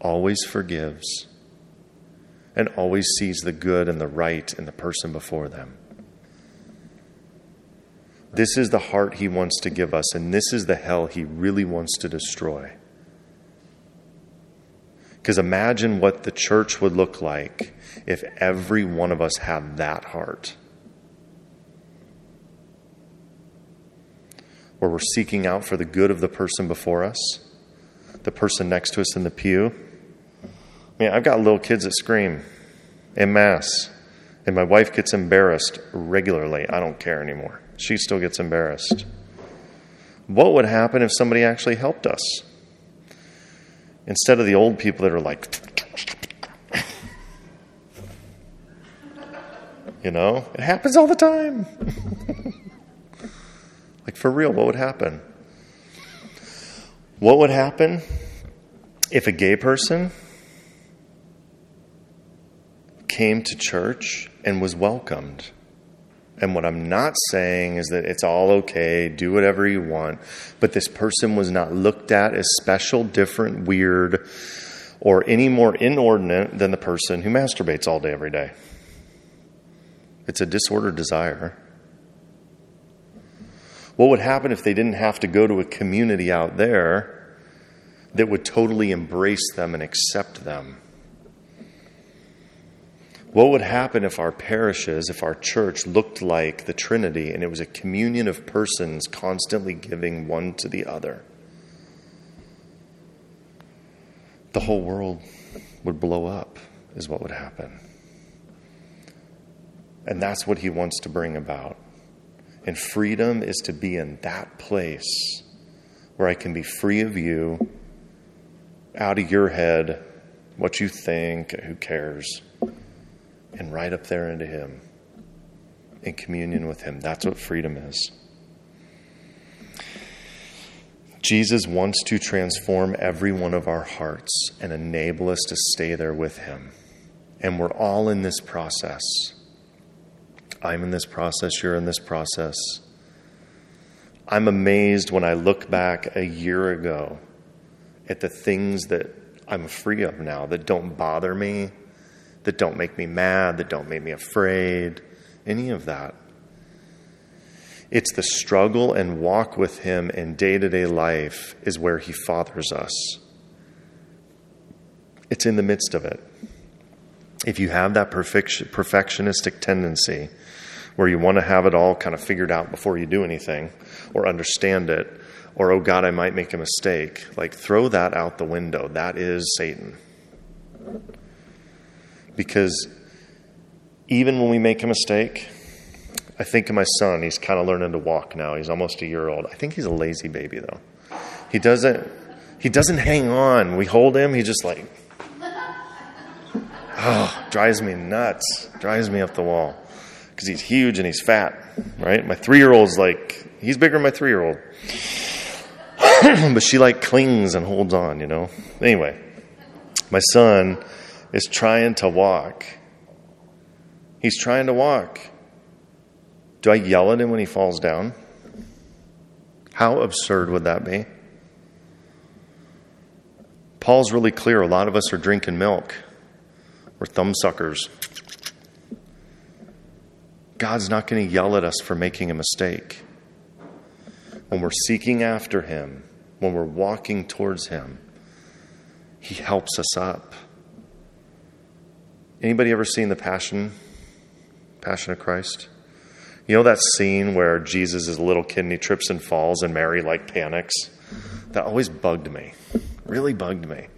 always 0.00 0.44
forgives, 0.44 1.26
and 2.54 2.68
always 2.76 3.06
sees 3.18 3.38
the 3.38 3.52
good 3.52 3.88
and 3.88 4.00
the 4.00 4.08
right 4.08 4.52
in 4.54 4.64
the 4.64 4.72
person 4.72 5.12
before 5.12 5.48
them. 5.48 5.76
This 8.32 8.56
is 8.58 8.70
the 8.70 8.78
heart 8.78 9.14
he 9.14 9.28
wants 9.28 9.58
to 9.60 9.70
give 9.70 9.94
us, 9.94 10.14
and 10.14 10.32
this 10.32 10.52
is 10.52 10.66
the 10.66 10.76
hell 10.76 11.06
he 11.06 11.24
really 11.24 11.64
wants 11.64 11.96
to 11.98 12.08
destroy. 12.08 12.72
Because 15.14 15.38
imagine 15.38 16.00
what 16.00 16.22
the 16.22 16.30
church 16.30 16.80
would 16.80 16.92
look 16.92 17.20
like 17.20 17.74
if 18.06 18.22
every 18.36 18.84
one 18.84 19.12
of 19.12 19.20
us 19.20 19.38
had 19.38 19.76
that 19.78 20.06
heart. 20.06 20.56
Where 24.78 24.90
we're 24.90 24.98
seeking 24.98 25.46
out 25.46 25.64
for 25.64 25.76
the 25.76 25.84
good 25.84 26.10
of 26.10 26.20
the 26.20 26.28
person 26.28 26.68
before 26.68 27.04
us, 27.04 27.16
the 28.22 28.32
person 28.32 28.68
next 28.68 28.94
to 28.94 29.00
us 29.00 29.16
in 29.16 29.24
the 29.24 29.30
pew. 29.30 29.74
I 30.44 30.48
mean, 31.02 31.10
I've 31.12 31.24
got 31.24 31.38
little 31.40 31.58
kids 31.58 31.84
that 31.84 31.92
scream 31.92 32.42
in 33.16 33.32
mass, 33.32 33.90
and 34.46 34.54
my 34.54 34.64
wife 34.64 34.92
gets 34.92 35.12
embarrassed 35.12 35.78
regularly. 35.92 36.68
I 36.68 36.80
don't 36.80 36.98
care 36.98 37.22
anymore. 37.22 37.60
She 37.76 37.96
still 37.96 38.18
gets 38.20 38.38
embarrassed. 38.38 39.04
What 40.26 40.52
would 40.54 40.64
happen 40.64 41.02
if 41.02 41.10
somebody 41.16 41.42
actually 41.42 41.76
helped 41.76 42.06
us? 42.06 42.20
Instead 44.06 44.40
of 44.40 44.46
the 44.46 44.54
old 44.54 44.78
people 44.78 45.02
that 45.04 45.12
are 45.12 45.20
like, 45.20 45.60
you 50.04 50.10
know, 50.10 50.46
it 50.54 50.60
happens 50.60 50.96
all 50.96 51.06
the 51.06 51.14
time. 51.14 51.66
Like, 54.08 54.16
for 54.16 54.30
real, 54.30 54.50
what 54.50 54.64
would 54.64 54.74
happen? 54.74 55.20
What 57.18 57.36
would 57.40 57.50
happen 57.50 58.00
if 59.10 59.26
a 59.26 59.32
gay 59.32 59.54
person 59.54 60.12
came 63.06 63.42
to 63.42 63.54
church 63.54 64.30
and 64.46 64.62
was 64.62 64.74
welcomed? 64.74 65.50
And 66.38 66.54
what 66.54 66.64
I'm 66.64 66.88
not 66.88 67.16
saying 67.30 67.76
is 67.76 67.88
that 67.88 68.06
it's 68.06 68.24
all 68.24 68.50
okay, 68.52 69.10
do 69.10 69.30
whatever 69.30 69.68
you 69.68 69.82
want, 69.82 70.20
but 70.58 70.72
this 70.72 70.88
person 70.88 71.36
was 71.36 71.50
not 71.50 71.74
looked 71.74 72.10
at 72.10 72.32
as 72.32 72.48
special, 72.62 73.04
different, 73.04 73.66
weird, 73.68 74.26
or 75.00 75.22
any 75.28 75.50
more 75.50 75.74
inordinate 75.76 76.58
than 76.58 76.70
the 76.70 76.78
person 76.78 77.20
who 77.20 77.28
masturbates 77.28 77.86
all 77.86 78.00
day, 78.00 78.12
every 78.12 78.30
day. 78.30 78.52
It's 80.26 80.40
a 80.40 80.46
disordered 80.46 80.96
desire. 80.96 81.58
What 83.98 84.10
would 84.10 84.20
happen 84.20 84.52
if 84.52 84.62
they 84.62 84.74
didn't 84.74 84.92
have 84.92 85.18
to 85.18 85.26
go 85.26 85.48
to 85.48 85.58
a 85.58 85.64
community 85.64 86.30
out 86.30 86.56
there 86.56 87.36
that 88.14 88.28
would 88.28 88.44
totally 88.44 88.92
embrace 88.92 89.52
them 89.56 89.74
and 89.74 89.82
accept 89.82 90.44
them? 90.44 90.80
What 93.32 93.48
would 93.48 93.60
happen 93.60 94.04
if 94.04 94.20
our 94.20 94.30
parishes, 94.30 95.10
if 95.10 95.24
our 95.24 95.34
church 95.34 95.84
looked 95.84 96.22
like 96.22 96.66
the 96.66 96.72
Trinity 96.72 97.32
and 97.32 97.42
it 97.42 97.48
was 97.48 97.58
a 97.58 97.66
communion 97.66 98.28
of 98.28 98.46
persons 98.46 99.08
constantly 99.08 99.74
giving 99.74 100.28
one 100.28 100.54
to 100.58 100.68
the 100.68 100.86
other? 100.86 101.24
The 104.52 104.60
whole 104.60 104.82
world 104.82 105.20
would 105.82 105.98
blow 105.98 106.26
up, 106.26 106.60
is 106.94 107.08
what 107.08 107.20
would 107.20 107.32
happen. 107.32 107.80
And 110.06 110.22
that's 110.22 110.46
what 110.46 110.58
he 110.58 110.70
wants 110.70 111.00
to 111.00 111.08
bring 111.08 111.36
about. 111.36 111.76
And 112.68 112.76
freedom 112.76 113.42
is 113.42 113.56
to 113.64 113.72
be 113.72 113.96
in 113.96 114.18
that 114.20 114.58
place 114.58 115.42
where 116.16 116.28
I 116.28 116.34
can 116.34 116.52
be 116.52 116.62
free 116.62 117.00
of 117.00 117.16
you, 117.16 117.66
out 118.94 119.18
of 119.18 119.30
your 119.30 119.48
head, 119.48 120.04
what 120.58 120.78
you 120.78 120.90
think, 120.90 121.58
who 121.62 121.74
cares, 121.76 122.42
and 123.54 123.72
right 123.72 123.90
up 123.90 124.08
there 124.08 124.28
into 124.28 124.44
Him, 124.44 124.82
in 126.02 126.12
communion 126.12 126.68
with 126.68 126.82
Him. 126.82 127.00
That's 127.00 127.24
what 127.24 127.38
freedom 127.38 127.78
is. 127.78 128.10
Jesus 131.22 131.66
wants 131.66 132.02
to 132.02 132.18
transform 132.18 132.94
every 132.98 133.32
one 133.32 133.54
of 133.54 133.66
our 133.66 133.84
hearts 133.84 134.50
and 134.60 134.74
enable 134.74 135.30
us 135.30 135.40
to 135.48 135.56
stay 135.72 135.94
there 135.94 136.12
with 136.12 136.36
Him. 136.36 136.68
And 137.40 137.58
we're 137.58 137.72
all 137.72 138.10
in 138.10 138.20
this 138.20 138.40
process. 138.40 139.00
I'm 140.62 140.82
in 140.82 140.90
this 140.90 141.06
process, 141.06 141.62
you're 141.62 141.76
in 141.76 141.84
this 141.84 141.98
process. 141.98 142.56
I'm 144.26 144.48
amazed 144.48 145.10
when 145.10 145.24
I 145.24 145.34
look 145.34 145.70
back 145.70 146.16
a 146.16 146.24
year 146.24 146.70
ago 146.72 147.18
at 148.08 148.20
the 148.20 148.28
things 148.28 148.86
that 148.86 149.14
I'm 149.46 149.68
free 149.68 150.02
of 150.02 150.18
now 150.20 150.46
that 150.46 150.66
don't 150.66 150.96
bother 150.96 151.34
me, 151.34 151.70
that 152.44 152.58
don't 152.58 152.76
make 152.76 152.98
me 152.98 153.06
mad, 153.06 153.56
that 153.58 153.70
don't 153.70 153.88
make 153.88 154.02
me 154.02 154.10
afraid, 154.10 155.00
any 155.46 155.70
of 155.70 155.86
that. 155.86 156.14
It's 157.90 158.12
the 158.12 158.22
struggle 158.22 158.92
and 158.92 159.20
walk 159.20 159.56
with 159.56 159.78
Him 159.78 160.10
in 160.10 160.34
day 160.34 160.58
to 160.58 160.68
day 160.68 160.84
life 160.84 161.54
is 161.62 161.78
where 161.78 161.98
He 161.98 162.12
fathers 162.12 162.70
us. 162.70 163.18
It's 165.30 165.46
in 165.46 165.56
the 165.56 165.62
midst 165.62 165.94
of 165.94 166.04
it. 166.04 166.22
If 167.46 167.58
you 167.58 167.70
have 167.70 167.94
that 167.94 168.10
perfectionistic 168.10 169.60
tendency, 169.60 170.28
where 170.98 171.06
you 171.06 171.16
want 171.16 171.36
to 171.36 171.42
have 171.42 171.64
it 171.64 171.76
all 171.76 171.94
kind 171.94 172.12
of 172.12 172.20
figured 172.20 172.50
out 172.50 172.72
before 172.72 172.98
you 172.98 173.06
do 173.06 173.22
anything 173.22 173.70
or 174.14 174.26
understand 174.26 174.90
it, 174.90 175.08
or, 175.54 175.70
oh 175.70 175.78
God, 175.78 176.04
I 176.04 176.10
might 176.10 176.34
make 176.34 176.52
a 176.52 176.56
mistake. 176.56 177.24
Like, 177.36 177.54
throw 177.54 177.88
that 177.90 178.14
out 178.14 178.38
the 178.38 178.44
window. 178.44 178.88
That 178.88 179.16
is 179.16 179.54
Satan. 179.56 179.96
Because 182.34 182.88
even 184.08 184.40
when 184.40 184.50
we 184.50 184.58
make 184.58 184.82
a 184.82 184.88
mistake, 184.88 185.46
I 186.36 186.42
think 186.42 186.68
of 186.68 186.74
my 186.74 186.82
son. 186.98 187.22
He's 187.22 187.38
kind 187.38 187.60
of 187.60 187.66
learning 187.68 187.92
to 187.92 187.98
walk 187.98 188.34
now. 188.34 188.56
He's 188.56 188.68
almost 188.68 189.00
a 189.00 189.06
year 189.06 189.28
old. 189.28 189.46
I 189.46 189.54
think 189.54 189.74
he's 189.74 189.84
a 189.84 189.94
lazy 189.94 190.26
baby, 190.26 190.58
though. 190.58 190.80
He 191.52 191.60
doesn't. 191.60 192.10
He 192.58 192.70
doesn't 192.70 192.98
hang 192.98 193.28
on. 193.28 193.76
We 193.76 193.86
hold 193.86 194.16
him. 194.16 194.34
He 194.34 194.42
just 194.42 194.64
like, 194.64 194.84
oh, 196.96 197.46
drives 197.52 197.80
me 197.82 197.94
nuts. 197.94 198.68
Drives 198.80 199.08
me 199.10 199.20
up 199.20 199.34
the 199.34 199.44
wall 199.44 199.76
because 200.38 200.46
he's 200.46 200.60
huge 200.60 201.00
and 201.00 201.06
he's 201.06 201.20
fat, 201.20 201.60
right? 201.98 202.24
My 202.24 202.36
three 202.36 202.58
year 202.58 202.72
old's 202.72 202.96
like, 202.96 203.44
he's 203.60 203.76
bigger 203.76 203.94
than 203.94 204.04
my 204.04 204.12
three 204.12 204.30
year 204.30 204.44
old. 204.44 204.56
but 206.54 206.62
she 206.62 206.78
like 206.78 207.02
clings 207.02 207.56
and 207.56 207.66
holds 207.66 207.92
on, 207.92 208.20
you 208.20 208.28
know? 208.28 208.48
Anyway, 208.80 209.20
my 210.12 210.20
son 210.20 210.80
is 211.32 211.44
trying 211.46 211.96
to 211.96 212.08
walk. 212.08 212.64
He's 214.20 214.40
trying 214.40 214.66
to 214.66 214.72
walk. 214.72 215.18
Do 216.62 216.70
I 216.70 216.76
yell 216.76 217.10
at 217.10 217.20
him 217.20 217.30
when 217.30 217.40
he 217.40 217.46
falls 217.46 217.80
down? 217.80 218.12
How 219.72 220.02
absurd 220.02 220.50
would 220.50 220.62
that 220.64 220.84
be? 220.84 221.04
Paul's 223.80 224.12
really 224.12 224.30
clear. 224.30 224.62
A 224.62 224.68
lot 224.68 224.86
of 224.86 224.94
us 224.94 225.12
are 225.12 225.18
drinking 225.18 225.58
milk. 225.58 225.96
We're 227.00 227.06
thumb 227.06 227.34
suckers. 227.34 227.88
God's 230.58 230.90
not 230.90 231.06
going 231.06 231.26
to 231.26 231.32
yell 231.32 231.56
at 231.56 231.64
us 231.64 231.80
for 231.82 231.94
making 231.94 232.30
a 232.30 232.34
mistake. 232.34 233.02
When 234.48 234.60
we're 234.60 234.70
seeking 234.70 235.22
after 235.22 235.62
Him, 235.62 236.02
when 236.40 236.52
we're 236.52 236.64
walking 236.64 237.26
towards 237.26 237.68
Him, 237.68 237.98
He 239.20 239.36
helps 239.36 239.78
us 239.78 239.96
up. 239.96 240.34
Anybody 242.42 242.70
ever 242.70 242.84
seen 242.84 243.08
the 243.08 243.16
Passion 243.16 243.72
Passion 244.80 245.12
of 245.12 245.18
Christ? 245.18 245.68
You 246.46 246.56
know 246.56 246.62
that 246.62 246.78
scene 246.94 247.34
where 247.34 247.58
Jesus 247.58 248.08
is 248.08 248.16
a 248.16 248.22
little 248.22 248.44
kid 248.44 248.60
and 248.60 248.72
he 248.72 248.78
trips 248.78 249.10
and 249.10 249.22
falls 249.22 249.62
and 249.62 249.74
Mary 249.74 250.02
like 250.02 250.32
panics? 250.32 250.72
That 251.48 251.64
always 251.64 251.88
bugged 251.88 252.30
me. 252.30 252.54
Really 253.04 253.34
bugged 253.34 253.68
me. 253.68 253.88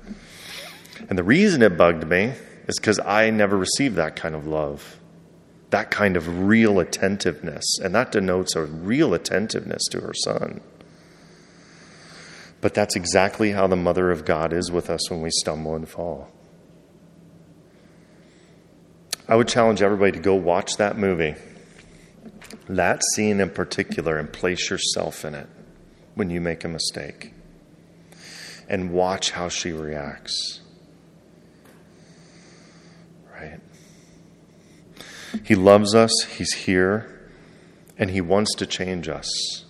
And 1.08 1.18
the 1.18 1.22
reason 1.22 1.62
it 1.62 1.76
bugged 1.76 2.08
me 2.08 2.32
is 2.66 2.78
because 2.78 2.98
I 2.98 3.30
never 3.30 3.56
received 3.56 3.96
that 3.96 4.16
kind 4.16 4.34
of 4.34 4.46
love, 4.46 4.99
that 5.70 5.90
kind 5.90 6.16
of 6.16 6.46
real 6.46 6.80
attentiveness. 6.80 7.78
And 7.78 7.94
that 7.94 8.12
denotes 8.12 8.54
a 8.54 8.64
real 8.64 9.14
attentiveness 9.14 9.84
to 9.90 10.00
her 10.00 10.12
son. 10.14 10.60
But 12.60 12.74
that's 12.74 12.96
exactly 12.96 13.52
how 13.52 13.66
the 13.66 13.76
Mother 13.76 14.10
of 14.10 14.24
God 14.24 14.52
is 14.52 14.70
with 14.70 14.90
us 14.90 15.10
when 15.10 15.22
we 15.22 15.30
stumble 15.30 15.74
and 15.74 15.88
fall. 15.88 16.30
I 19.26 19.36
would 19.36 19.48
challenge 19.48 19.80
everybody 19.80 20.12
to 20.12 20.18
go 20.18 20.34
watch 20.34 20.76
that 20.76 20.98
movie, 20.98 21.36
that 22.68 23.00
scene 23.14 23.40
in 23.40 23.50
particular, 23.50 24.18
and 24.18 24.30
place 24.30 24.68
yourself 24.68 25.24
in 25.24 25.34
it 25.34 25.48
when 26.14 26.30
you 26.30 26.40
make 26.40 26.64
a 26.64 26.68
mistake. 26.68 27.32
And 28.68 28.92
watch 28.92 29.30
how 29.30 29.48
she 29.48 29.72
reacts. 29.72 30.59
He 35.44 35.54
loves 35.54 35.94
us, 35.94 36.12
He's 36.36 36.52
here, 36.52 37.30
and 37.96 38.10
He 38.10 38.20
wants 38.20 38.54
to 38.56 38.66
change 38.66 39.08
us. 39.08 39.64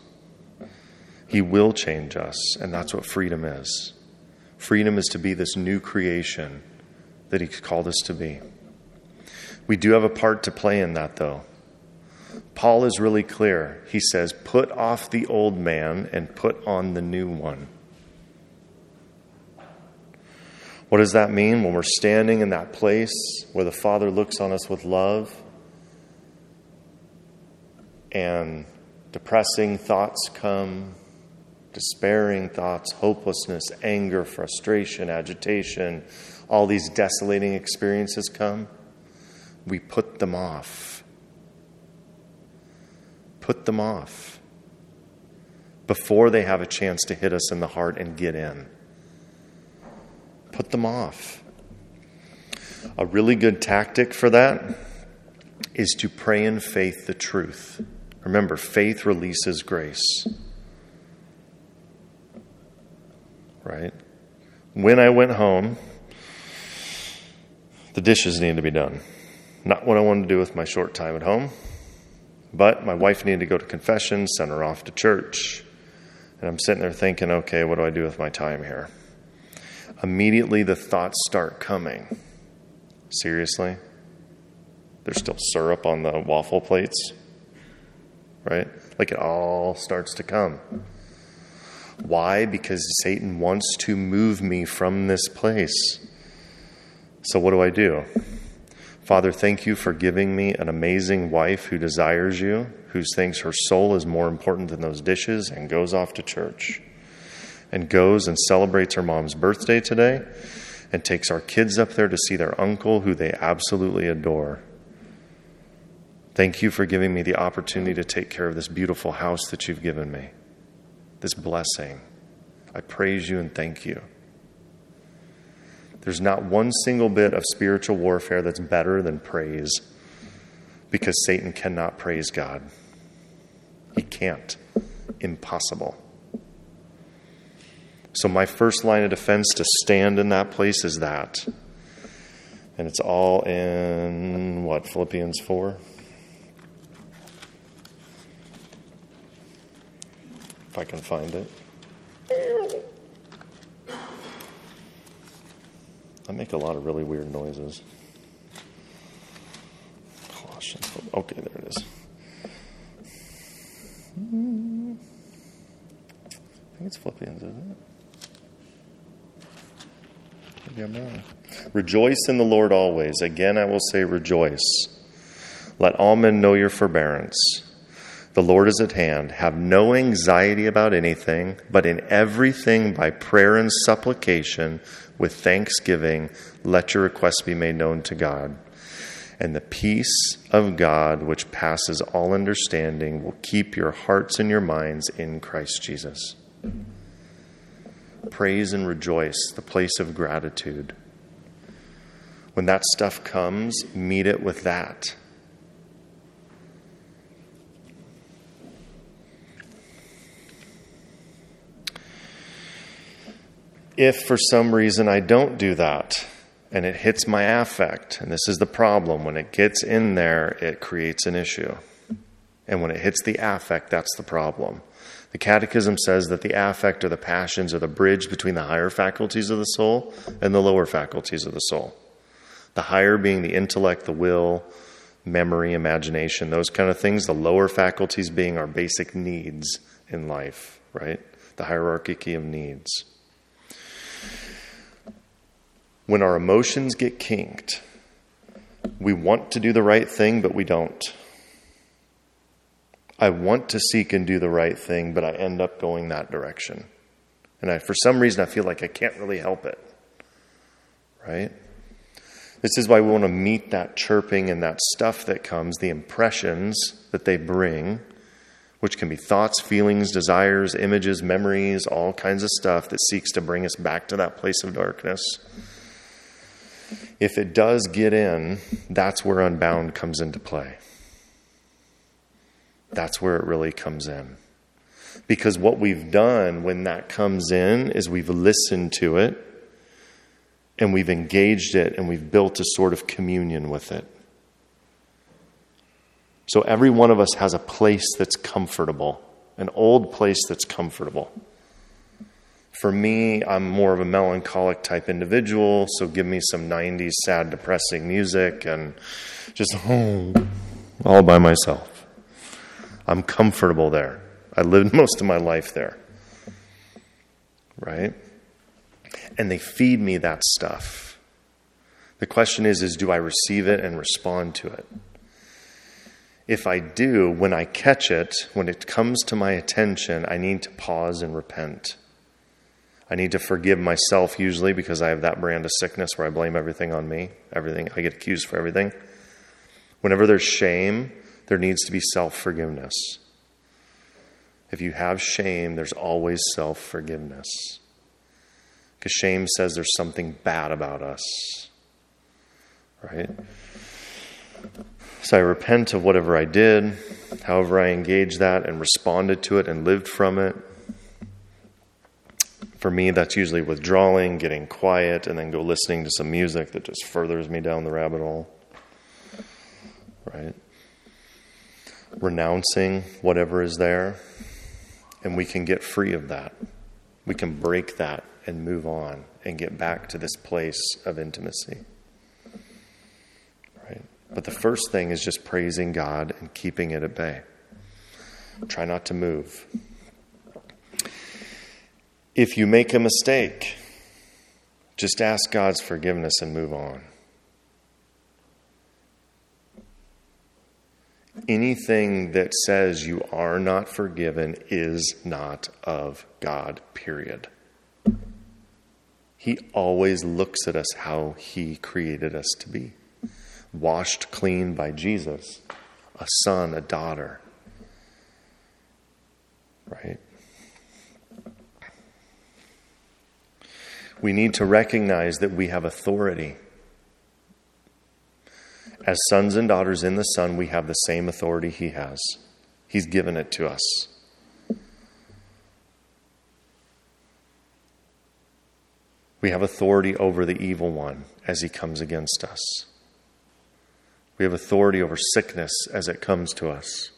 He 1.27 1.41
will 1.41 1.73
change 1.73 2.17
us, 2.17 2.57
and 2.57 2.73
that's 2.73 2.95
what 2.95 3.07
freedom 3.07 3.45
is. 3.45 3.93
Freedom 4.57 4.99
is 4.99 5.07
to 5.07 5.19
be 5.19 5.35
this 5.35 5.57
new 5.57 5.81
creation 5.81 6.63
that 7.29 7.41
He 7.41 7.47
called 7.47 7.87
us 7.87 7.99
to 8.05 8.15
be. 8.15 8.41
We 9.67 9.77
do 9.77 9.93
have 9.93 10.05
a 10.05 10.09
part 10.09 10.43
to 10.45 10.51
play 10.51 10.81
in 10.81 10.95
that, 10.95 11.17
though. 11.17 11.43
Paul 12.55 12.85
is 12.85 12.99
really 12.99 13.23
clear. 13.23 13.83
He 13.89 14.01
says, 14.01 14.33
Put 14.33 14.71
off 14.73 15.11
the 15.11 15.27
old 15.27 15.57
man 15.57 16.09
and 16.13 16.35
put 16.35 16.67
on 16.67 16.95
the 16.95 17.03
new 17.03 17.29
one. 17.29 17.69
What 20.89 20.99
does 20.99 21.13
that 21.13 21.31
mean 21.31 21.63
when 21.63 21.73
we're 21.73 21.83
standing 21.85 22.41
in 22.41 22.51
that 22.51 22.73
place 22.73 23.13
where 23.53 23.65
the 23.65 23.71
Father 23.71 24.11
looks 24.11 24.41
on 24.41 24.51
us 24.51 24.69
with 24.69 24.85
love 24.85 25.35
and 28.13 28.67
depressing 29.13 29.79
thoughts 29.79 30.29
come, 30.33 30.95
despairing 31.73 32.49
thoughts, 32.49 32.93
hopelessness, 32.93 33.63
anger, 33.83 34.25
frustration, 34.25 35.11
agitation, 35.11 36.05
all 36.49 36.67
these 36.67 36.89
desolating 36.91 37.55
experiences 37.55 38.29
come, 38.29 38.69
we 39.67 39.79
put 39.79 40.19
them 40.19 40.35
off. 40.35 41.05
Put 43.41 43.67
them 43.67 43.81
off 43.81 44.41
before 45.87 46.31
they 46.31 46.43
have 46.43 46.61
a 46.61 46.67
chance 46.67 47.03
to 47.03 47.17
hit 47.17 47.33
us 47.33 47.51
in 47.51 47.59
the 47.59 47.67
heart 47.67 47.99
and 47.99 48.17
get 48.17 48.35
in. 48.37 48.69
Put 50.53 50.71
them 50.71 50.87
off. 50.87 51.43
A 52.97 53.05
really 53.05 53.35
good 53.35 53.61
tactic 53.61 54.15
for 54.15 54.31
that 54.31 54.77
is 55.75 55.95
to 55.99 56.09
pray 56.09 56.45
in 56.45 56.61
faith 56.61 57.07
the 57.07 57.15
truth. 57.15 57.85
Remember, 58.23 58.57
faith 58.57 59.07
releases 59.07 59.63
grace. 59.63 60.27
right? 63.71 63.93
When 64.75 64.99
I 64.99 65.11
went 65.11 65.33
home, 65.33 65.77
the 67.95 68.01
dishes 68.01 68.41
needed 68.41 68.57
to 68.57 68.63
be 68.63 68.71
done. 68.71 69.01
Not 69.65 69.87
what 69.87 69.97
I 69.97 70.01
wanted 70.01 70.23
to 70.23 70.29
do 70.29 70.39
with 70.39 70.55
my 70.55 70.65
short 70.65 70.95
time 70.95 71.17
at 71.17 71.23
home, 71.23 71.51
but 72.53 72.85
my 72.85 72.95
wife 72.95 73.25
needed 73.25 73.41
to 73.41 73.47
go 73.47 73.59
to 73.59 73.65
confession, 73.65 74.27
send 74.27 74.51
her 74.51 74.65
off 74.65 74.85
to 74.85 74.93
church. 74.93 75.65
And 76.41 76.49
I'm 76.49 76.59
sitting 76.59 76.81
there 76.81 76.93
thinking, 76.93 77.31
okay, 77.31 77.65
what 77.65 77.77
do 77.77 77.85
I 77.85 77.91
do 77.91 78.03
with 78.03 78.19
my 78.19 78.31
time 78.31 78.63
here? 78.63 78.89
Immediately 80.03 80.63
the 80.63 80.77
thoughts 80.77 81.17
start 81.27 81.61
coming. 81.61 82.19
Seriously? 83.11 83.77
There's 85.05 85.19
still 85.19 85.37
syrup 85.39 85.85
on 85.85 86.03
the 86.03 86.19
waffle 86.19 86.61
plates, 86.61 87.13
right? 88.45 88.69
Like 88.99 89.13
it 89.13 89.19
all 89.19 89.75
starts 89.75 90.15
to 90.15 90.23
come. 90.23 90.61
Why? 92.03 92.47
Because 92.47 92.83
Satan 93.03 93.41
wants 93.41 93.77
to 93.81 93.97
move 93.97 94.41
me 94.41 94.65
from 94.65 95.07
this 95.07 95.29
place. 95.29 96.01
So, 97.23 97.39
what 97.39 97.51
do 97.51 97.61
I 97.61 97.71
do? 97.71 98.05
Father, 99.03 99.33
thank 99.33 99.67
you 99.67 99.75
for 99.75 99.93
giving 99.93 100.35
me 100.37 100.55
an 100.55 100.69
amazing 100.69 101.31
wife 101.31 101.67
who 101.67 101.79
desires 101.79 102.41
you, 102.41 102.73
who 102.89 103.03
thinks 103.15 103.41
her 103.41 103.53
soul 103.53 103.95
is 103.95 104.07
more 104.07 104.29
important 104.29 104.69
than 104.69 104.81
those 104.81 105.01
dishes, 105.01 105.51
and 105.51 105.69
goes 105.69 105.93
off 105.93 106.15
to 106.15 106.23
church. 106.23 106.81
And 107.73 107.89
goes 107.89 108.27
and 108.27 108.39
celebrates 108.39 108.95
her 108.95 109.03
mom's 109.03 109.35
birthday 109.35 109.81
today, 109.81 110.23
and 110.93 111.05
takes 111.05 111.31
our 111.31 111.41
kids 111.41 111.79
up 111.79 111.91
there 111.91 112.09
to 112.09 112.17
see 112.17 112.37
their 112.37 112.59
uncle, 112.61 113.01
who 113.01 113.15
they 113.15 113.33
absolutely 113.41 114.09
adore. 114.09 114.63
Thank 116.35 116.63
you 116.63 116.71
for 116.71 116.87
giving 116.87 117.13
me 117.13 117.23
the 117.23 117.37
opportunity 117.37 117.95
to 117.95 118.05
take 118.05 118.31
care 118.31 118.49
of 118.49 118.55
this 118.55 118.69
beautiful 118.69 119.13
house 119.13 119.49
that 119.51 119.67
you've 119.69 119.83
given 119.83 120.11
me 120.11 120.31
this 121.21 121.35
blessing. 121.35 122.01
I 122.75 122.81
praise 122.81 123.29
you 123.29 123.39
and 123.39 123.55
thank 123.55 123.85
you. 123.85 124.01
There's 126.03 126.21
not 126.21 126.45
one 126.45 126.73
single 126.85 127.09
bit 127.09 127.35
of 127.35 127.45
spiritual 127.53 127.97
warfare 127.97 128.43
that's 128.43 128.61
better 128.61 129.03
than 129.03 129.21
praise 129.21 129.71
because 130.91 131.15
Satan 131.27 131.53
cannot 131.53 131.99
praise 131.99 132.31
God. 132.31 132.63
He 133.95 134.03
can't. 134.03 134.57
Impossible. 135.21 135.97
So, 138.13 138.29
my 138.29 138.47
first 138.47 138.85
line 138.85 139.03
of 139.03 139.11
defense 139.11 139.49
to 139.55 139.65
stand 139.83 140.19
in 140.19 140.31
that 140.31 140.51
place 140.51 140.85
is 140.85 140.99
that. 141.01 141.47
And 142.79 142.89
it's 142.89 143.01
all 143.01 143.43
in 143.43 144.65
what? 144.65 144.89
Philippians 144.89 145.39
4? 145.41 145.77
If 150.71 150.79
I 150.79 150.85
can 150.85 151.01
find 151.01 151.35
it. 151.35 151.51
I 156.29 156.33
make 156.33 156.53
a 156.53 156.57
lot 156.57 156.77
of 156.77 156.87
really 156.87 157.03
weird 157.03 157.33
noises. 157.33 157.83
Colossians. 160.33 160.93
Okay, 161.13 161.35
there 161.41 161.59
it 161.63 161.77
is. 161.77 161.85
I 164.17 164.21
think 166.79 166.87
it's 166.87 166.97
Philippians, 166.99 167.43
isn't 167.43 167.71
it? 167.73 167.77
Maybe 170.69 170.83
I'm 170.83 170.95
wrong. 170.95 171.23
Rejoice 171.73 172.29
in 172.29 172.39
the 172.39 172.45
Lord 172.45 172.73
always. 172.73 173.21
Again, 173.23 173.59
I 173.59 173.65
will 173.65 173.81
say 173.91 174.05
rejoice. 174.05 174.61
Let 175.81 175.97
all 175.97 176.15
men 176.15 176.41
know 176.41 176.55
your 176.55 176.71
forbearance. 176.71 177.37
The 178.35 178.43
Lord 178.43 178.69
is 178.69 178.81
at 178.81 178.93
hand. 178.93 179.33
Have 179.33 179.57
no 179.57 179.95
anxiety 179.95 180.67
about 180.67 180.95
anything, 180.95 181.59
but 181.71 181.85
in 181.85 182.01
everything 182.09 182.95
by 182.95 183.11
prayer 183.11 183.57
and 183.57 183.71
supplication 183.85 184.81
with 185.19 185.35
thanksgiving, 185.35 186.31
let 186.63 186.95
your 186.95 187.03
requests 187.03 187.43
be 187.43 187.55
made 187.55 187.75
known 187.75 188.03
to 188.03 188.15
God. 188.15 188.57
And 189.41 189.57
the 189.57 189.61
peace 189.61 190.39
of 190.53 190.77
God, 190.77 191.23
which 191.23 191.51
passes 191.51 192.01
all 192.13 192.33
understanding, 192.33 193.25
will 193.25 193.37
keep 193.43 193.75
your 193.75 193.91
hearts 193.91 194.39
and 194.39 194.49
your 194.49 194.61
minds 194.61 195.09
in 195.09 195.41
Christ 195.41 195.83
Jesus. 195.83 196.37
Praise 198.31 198.73
and 198.73 198.87
rejoice, 198.87 199.51
the 199.57 199.63
place 199.63 199.99
of 199.99 200.15
gratitude. 200.15 200.95
When 202.55 202.67
that 202.67 202.85
stuff 202.85 203.25
comes, 203.25 203.75
meet 203.95 204.27
it 204.27 204.43
with 204.43 204.63
that. 204.63 205.17
If 213.97 214.23
for 214.23 214.37
some 214.37 214.75
reason 214.75 215.09
I 215.09 215.21
don't 215.21 215.59
do 215.59 215.75
that 215.75 216.27
and 216.73 216.87
it 216.87 216.97
hits 216.97 217.27
my 217.27 217.43
affect, 217.43 218.21
and 218.21 218.31
this 218.31 218.47
is 218.49 218.59
the 218.59 218.67
problem, 218.67 219.25
when 219.25 219.37
it 219.37 219.53
gets 219.53 219.83
in 219.83 220.15
there, 220.15 220.57
it 220.61 220.81
creates 220.81 221.27
an 221.27 221.35
issue. 221.35 221.75
And 222.69 222.81
when 222.81 222.93
it 222.93 223.01
hits 223.01 223.23
the 223.23 223.37
affect, 223.41 223.91
that's 223.91 224.15
the 224.17 224.23
problem. 224.23 224.83
The 225.33 225.39
Catechism 225.39 225.99
says 225.99 226.27
that 226.27 226.43
the 226.43 226.53
affect 226.53 227.05
or 227.05 227.09
the 227.09 227.17
passions 227.17 227.75
are 227.75 227.79
the 227.81 227.89
bridge 227.89 228.31
between 228.31 228.55
the 228.55 228.63
higher 228.63 228.91
faculties 228.91 229.51
of 229.51 229.59
the 229.59 229.65
soul 229.65 230.15
and 230.41 230.55
the 230.55 230.63
lower 230.63 230.87
faculties 230.87 231.45
of 231.45 231.53
the 231.53 231.61
soul. 231.61 231.97
The 232.75 232.83
higher 232.83 233.19
being 233.19 233.43
the 233.43 233.55
intellect, 233.55 234.05
the 234.05 234.13
will, 234.13 234.65
memory, 235.25 235.73
imagination, 235.73 236.51
those 236.51 236.71
kind 236.71 236.89
of 236.89 236.99
things. 236.99 237.27
The 237.27 237.35
lower 237.35 237.69
faculties 237.69 238.31
being 238.31 238.57
our 238.57 238.67
basic 238.67 239.15
needs 239.15 239.81
in 240.09 240.29
life, 240.29 240.81
right? 240.93 241.21
The 241.57 241.65
hierarchy 241.65 242.35
of 242.35 242.45
needs. 242.45 243.05
When 246.11 246.23
our 246.23 246.35
emotions 246.35 246.97
get 246.97 247.21
kinked, 247.21 247.81
we 248.99 249.13
want 249.13 249.53
to 249.53 249.61
do 249.61 249.73
the 249.73 249.83
right 249.83 250.11
thing, 250.11 250.43
but 250.43 250.53
we 250.53 250.65
don't. 250.65 251.15
I 253.17 253.31
want 253.31 253.69
to 253.69 253.79
seek 253.79 254.13
and 254.13 254.27
do 254.27 254.41
the 254.41 254.49
right 254.49 254.77
thing, 254.77 255.15
but 255.15 255.23
I 255.23 255.31
end 255.31 255.61
up 255.61 255.81
going 255.81 256.09
that 256.09 256.33
direction. 256.33 256.87
And 257.63 257.71
I, 257.71 257.79
for 257.79 257.95
some 257.95 258.19
reason, 258.19 258.43
I 258.43 258.47
feel 258.47 258.65
like 258.65 258.83
I 258.83 258.89
can't 258.89 259.17
really 259.19 259.39
help 259.39 259.65
it. 259.65 259.79
Right? 261.25 261.53
This 262.61 262.77
is 262.77 262.89
why 262.89 263.01
we 263.01 263.09
want 263.09 263.23
to 263.23 263.29
meet 263.29 263.71
that 263.71 263.97
chirping 263.97 264.51
and 264.51 264.65
that 264.65 264.81
stuff 264.81 265.27
that 265.27 265.45
comes, 265.45 265.77
the 265.77 265.91
impressions 265.91 267.07
that 267.13 267.25
they 267.25 267.37
bring, 267.37 268.01
which 268.81 268.99
can 268.99 269.09
be 269.09 269.17
thoughts, 269.17 269.61
feelings, 269.61 270.11
desires, 270.11 270.75
images, 270.75 271.23
memories, 271.23 271.87
all 271.87 272.13
kinds 272.13 272.43
of 272.43 272.49
stuff 272.51 272.89
that 272.89 273.01
seeks 273.11 273.31
to 273.33 273.41
bring 273.41 273.65
us 273.65 273.77
back 273.77 274.09
to 274.09 274.17
that 274.17 274.39
place 274.39 274.65
of 274.65 274.75
darkness. 274.75 275.23
If 277.19 277.39
it 277.39 277.55
does 277.55 277.87
get 277.87 278.13
in, 278.13 278.59
that's 278.89 279.25
where 279.25 279.41
unbound 279.41 279.95
comes 279.95 280.21
into 280.21 280.39
play. 280.39 280.77
That's 282.93 283.21
where 283.23 283.37
it 283.37 283.45
really 283.45 283.73
comes 283.73 284.09
in. 284.09 284.37
Because 285.27 285.59
what 285.59 285.79
we've 285.79 286.11
done 286.11 286.63
when 286.65 286.85
that 286.85 287.09
comes 287.09 287.53
in 287.53 287.93
is 287.93 288.09
we've 288.09 288.29
listened 288.29 288.93
to 288.95 289.17
it 289.17 289.39
and 290.79 290.93
we've 290.93 291.11
engaged 291.11 291.75
it 291.77 291.97
and 291.97 292.09
we've 292.09 292.31
built 292.31 292.59
a 292.59 292.65
sort 292.65 292.93
of 292.93 293.07
communion 293.07 293.71
with 293.71 293.93
it. 293.93 294.05
So 296.47 296.63
every 296.63 296.91
one 296.91 297.13
of 297.13 297.21
us 297.21 297.35
has 297.35 297.55
a 297.55 297.61
place 297.61 298.05
that's 298.19 298.35
comfortable, 298.35 299.23
an 299.57 299.69
old 299.75 300.13
place 300.13 300.41
that's 300.49 300.65
comfortable. 300.65 301.31
For 302.81 302.91
me, 302.91 303.45
I'm 303.45 303.69
more 303.69 303.93
of 303.93 304.01
a 304.01 304.07
melancholic 304.07 304.83
type 304.83 305.11
individual, 305.11 305.87
so 305.99 306.09
give 306.09 306.25
me 306.25 306.41
some 306.51 306.67
90s 306.67 307.13
sad, 307.27 307.51
depressing 307.51 308.09
music 308.09 308.65
and 308.65 308.95
just 309.53 309.77
oh, 309.87 310.33
all 311.05 311.23
by 311.23 311.37
myself. 311.37 312.07
I'm 313.07 313.23
comfortable 313.23 313.91
there. 313.91 314.23
I 314.57 314.63
lived 314.63 314.95
most 314.95 315.21
of 315.21 315.27
my 315.27 315.37
life 315.37 315.75
there. 315.75 315.99
Right? 317.79 318.15
And 319.37 319.51
they 319.51 319.59
feed 319.59 320.01
me 320.01 320.17
that 320.17 320.43
stuff. 320.43 321.19
The 322.19 322.27
question 322.27 322.65
is 322.65 322.83
is 322.83 322.97
do 322.97 323.11
I 323.11 323.17
receive 323.17 323.69
it 323.69 323.81
and 323.81 323.99
respond 323.99 324.55
to 324.55 324.69
it? 324.69 324.87
If 326.49 326.67
I 326.67 326.79
do, 326.79 327.31
when 327.31 327.53
I 327.53 327.67
catch 327.67 328.11
it, 328.11 328.35
when 328.55 328.71
it 328.71 328.87
comes 328.87 329.23
to 329.25 329.37
my 329.37 329.53
attention, 329.53 330.25
I 330.29 330.39
need 330.39 330.63
to 330.63 330.71
pause 330.71 331.21
and 331.21 331.37
repent. 331.37 331.97
I 333.11 333.17
need 333.17 333.33
to 333.33 333.41
forgive 333.41 333.79
myself 333.79 334.39
usually 334.39 334.73
because 334.73 335.03
I 335.03 335.09
have 335.09 335.23
that 335.23 335.41
brand 335.41 335.65
of 335.65 335.73
sickness 335.81 336.11
where 336.17 336.29
I 336.29 336.31
blame 336.31 336.55
everything 336.55 336.93
on 336.93 337.09
me. 337.09 337.31
Everything 337.53 337.89
I 337.97 338.03
get 338.03 338.15
accused 338.15 338.47
for 338.47 338.57
everything. 338.57 338.93
Whenever 340.01 340.27
there's 340.27 340.43
shame, 340.43 341.13
there 341.49 341.59
needs 341.59 341.83
to 341.87 341.93
be 341.93 342.01
self 342.01 342.37
forgiveness. 342.37 342.95
If 344.71 344.81
you 344.81 344.93
have 344.93 345.21
shame, 345.21 345.75
there's 345.75 345.93
always 345.93 346.41
self 346.55 346.79
forgiveness. 346.79 347.49
Because 348.99 349.13
shame 349.13 349.49
says 349.57 349.75
there's 349.75 349.97
something 349.97 350.37
bad 350.45 350.71
about 350.71 351.03
us. 351.03 351.69
Right? 353.03 353.31
So 355.23 355.37
I 355.37 355.41
repent 355.41 355.95
of 355.95 356.05
whatever 356.05 356.37
I 356.37 356.45
did, 356.45 356.97
however 357.45 357.81
I 357.81 357.91
engaged 357.91 358.39
that 358.39 358.69
and 358.69 358.79
responded 358.79 359.43
to 359.45 359.59
it 359.59 359.67
and 359.67 359.85
lived 359.85 360.07
from 360.07 360.39
it. 360.39 360.55
For 362.81 362.91
me, 362.91 363.11
that's 363.11 363.37
usually 363.37 363.63
withdrawing, 363.63 364.39
getting 364.39 364.67
quiet, 364.67 365.27
and 365.27 365.39
then 365.39 365.51
go 365.51 365.61
listening 365.61 366.05
to 366.05 366.11
some 366.17 366.31
music 366.31 366.73
that 366.73 366.85
just 366.85 367.05
furthers 367.05 367.49
me 367.49 367.61
down 367.61 367.85
the 367.85 367.93
rabbit 367.93 368.21
hole. 368.21 368.49
Right? 370.25 370.55
renouncing 372.19 373.03
whatever 373.23 373.63
is 373.63 373.77
there, 373.77 374.17
and 375.23 375.37
we 375.37 375.45
can 375.45 375.65
get 375.65 375.83
free 375.83 376.13
of 376.13 376.29
that. 376.29 376.55
We 377.27 377.35
can 377.35 377.61
break 377.61 377.97
that 377.99 378.25
and 378.47 378.65
move 378.65 378.87
on 378.87 379.25
and 379.45 379.59
get 379.59 379.79
back 379.79 380.09
to 380.11 380.19
this 380.19 380.35
place 380.37 380.81
of 381.05 381.19
intimacy. 381.19 381.85
Right? 383.89 384.03
But 384.31 384.45
the 384.45 384.51
first 384.51 384.91
thing 384.91 385.11
is 385.11 385.23
just 385.23 385.45
praising 385.45 385.93
God 385.93 386.35
and 386.41 386.53
keeping 386.55 386.91
it 386.91 387.03
at 387.03 387.15
bay. 387.15 387.43
Try 388.69 388.85
not 388.85 389.05
to 389.07 389.15
move. 389.15 389.67
If 392.35 392.57
you 392.57 392.67
make 392.67 392.95
a 392.95 392.99
mistake, 392.99 393.77
just 394.97 395.21
ask 395.21 395.51
God's 395.51 395.81
forgiveness 395.81 396.35
and 396.41 396.55
move 396.55 396.73
on. 396.73 397.03
anything 401.49 402.33
that 402.33 402.53
says 402.67 403.07
you 403.07 403.23
are 403.33 403.59
not 403.59 403.89
forgiven 403.89 404.57
is 404.69 405.15
not 405.25 405.69
of 405.85 406.27
God, 406.41 406.81
period. 406.95 407.49
He 409.37 409.59
always 409.73 410.25
looks 410.25 410.67
at 410.67 410.77
us 410.77 410.93
how 410.99 411.35
He 411.39 411.77
created 411.77 412.35
us 412.35 412.49
to 412.59 412.69
be 412.69 412.93
washed 413.73 414.31
clean 414.31 414.75
by 414.75 414.91
Jesus, 414.91 415.61
a 416.19 416.27
son, 416.45 416.75
a 416.75 416.81
daughter. 416.81 417.41
Right? 419.89 420.19
We 424.23 424.33
need 424.33 424.55
to 424.55 424.65
recognize 424.65 425.37
that 425.39 425.53
we 425.53 425.69
have 425.69 425.85
authority. 425.85 426.57
As 429.07 429.19
sons 429.31 429.57
and 429.57 429.69
daughters 429.69 430.05
in 430.05 430.17
the 430.17 430.23
Son, 430.23 430.57
we 430.57 430.67
have 430.67 430.87
the 430.87 430.95
same 430.95 431.29
authority 431.29 431.71
He 431.71 431.91
has. 431.91 432.21
He's 432.87 433.07
given 433.07 433.37
it 433.37 433.51
to 433.53 433.67
us. 433.67 434.09
We 439.41 439.51
have 439.51 439.63
authority 439.63 440.15
over 440.17 440.45
the 440.45 440.61
evil 440.61 440.91
one 440.91 441.25
as 441.47 441.63
he 441.63 441.69
comes 441.69 442.01
against 442.01 442.45
us. 442.45 442.61
We 444.37 444.45
have 444.45 444.53
authority 444.53 445.03
over 445.03 445.17
sickness 445.17 445.73
as 445.93 446.09
it 446.09 446.21
comes 446.21 446.53
to 446.55 446.69
us. 446.71 447.11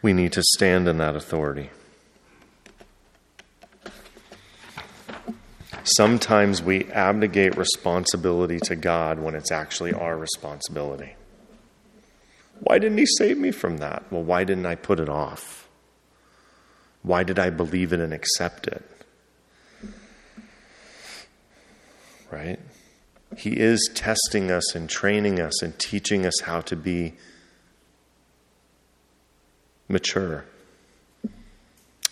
We 0.00 0.12
need 0.12 0.32
to 0.32 0.42
stand 0.42 0.86
in 0.86 0.98
that 0.98 1.16
authority. 1.16 1.70
Sometimes 5.84 6.62
we 6.62 6.90
abnegate 6.92 7.58
responsibility 7.58 8.58
to 8.60 8.74
God 8.74 9.18
when 9.18 9.34
it's 9.34 9.52
actually 9.52 9.92
our 9.92 10.16
responsibility. 10.16 11.14
Why 12.60 12.78
didn't 12.78 12.98
He 12.98 13.06
save 13.06 13.36
me 13.36 13.50
from 13.50 13.76
that? 13.78 14.04
Well, 14.10 14.22
why 14.22 14.44
didn't 14.44 14.64
I 14.66 14.76
put 14.76 14.98
it 14.98 15.10
off? 15.10 15.68
Why 17.02 17.22
did 17.22 17.38
I 17.38 17.50
believe 17.50 17.92
it 17.92 18.00
and 18.00 18.14
accept 18.14 18.66
it? 18.66 18.82
Right? 22.30 22.58
He 23.36 23.50
is 23.60 23.90
testing 23.94 24.50
us 24.50 24.74
and 24.74 24.88
training 24.88 25.38
us 25.38 25.62
and 25.62 25.78
teaching 25.78 26.24
us 26.24 26.40
how 26.42 26.62
to 26.62 26.76
be 26.76 27.14
mature. 29.88 30.46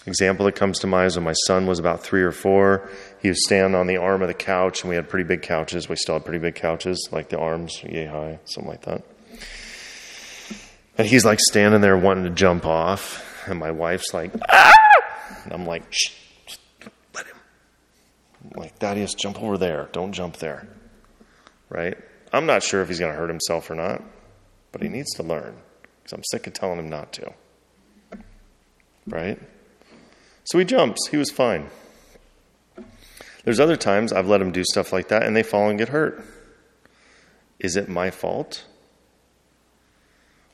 Example 0.04 0.46
that 0.46 0.56
comes 0.56 0.80
to 0.80 0.86
mind 0.86 1.06
is 1.06 1.16
when 1.16 1.24
my 1.24 1.32
son 1.46 1.66
was 1.66 1.78
about 1.78 2.02
three 2.02 2.22
or 2.22 2.32
four. 2.32 2.88
He 3.22 3.28
was 3.28 3.44
standing 3.44 3.76
on 3.76 3.86
the 3.86 3.98
arm 3.98 4.20
of 4.22 4.28
the 4.28 4.34
couch, 4.34 4.82
and 4.82 4.90
we 4.90 4.96
had 4.96 5.08
pretty 5.08 5.22
big 5.22 5.42
couches. 5.42 5.88
We 5.88 5.94
still 5.94 6.16
had 6.16 6.24
pretty 6.24 6.40
big 6.40 6.56
couches, 6.56 7.08
like 7.12 7.28
the 7.28 7.38
arms 7.38 7.80
yay 7.84 8.06
high, 8.06 8.40
something 8.46 8.68
like 8.68 8.82
that. 8.82 9.04
And 10.98 11.06
he's 11.06 11.24
like 11.24 11.38
standing 11.38 11.80
there 11.80 11.96
wanting 11.96 12.24
to 12.24 12.30
jump 12.30 12.66
off, 12.66 13.46
and 13.46 13.60
my 13.60 13.70
wife's 13.70 14.12
like, 14.12 14.32
ah! 14.50 14.72
And 15.44 15.52
I'm 15.52 15.64
like, 15.64 15.84
shh, 15.90 16.10
let 17.14 17.26
him. 17.26 17.36
I'm 18.44 18.60
like, 18.60 18.76
Thaddeus, 18.78 19.14
jump 19.14 19.40
over 19.40 19.56
there. 19.56 19.88
Don't 19.92 20.12
jump 20.12 20.38
there. 20.38 20.66
Right? 21.68 21.96
I'm 22.32 22.46
not 22.46 22.64
sure 22.64 22.82
if 22.82 22.88
he's 22.88 22.98
going 22.98 23.12
to 23.12 23.18
hurt 23.18 23.30
himself 23.30 23.70
or 23.70 23.76
not, 23.76 24.02
but 24.72 24.82
he 24.82 24.88
needs 24.88 25.12
to 25.14 25.22
learn 25.22 25.56
because 26.02 26.12
I'm 26.12 26.24
sick 26.24 26.48
of 26.48 26.54
telling 26.54 26.80
him 26.80 26.88
not 26.88 27.12
to. 27.12 27.32
Right? 29.06 29.38
So 30.42 30.58
he 30.58 30.64
jumps. 30.64 31.06
He 31.08 31.16
was 31.16 31.30
fine. 31.30 31.70
There's 33.44 33.60
other 33.60 33.76
times 33.76 34.12
I've 34.12 34.28
let 34.28 34.40
him 34.40 34.52
do 34.52 34.64
stuff 34.64 34.92
like 34.92 35.08
that 35.08 35.24
and 35.24 35.36
they 35.36 35.42
fall 35.42 35.68
and 35.68 35.78
get 35.78 35.88
hurt. 35.88 36.24
Is 37.58 37.76
it 37.76 37.88
my 37.88 38.10
fault? 38.10 38.64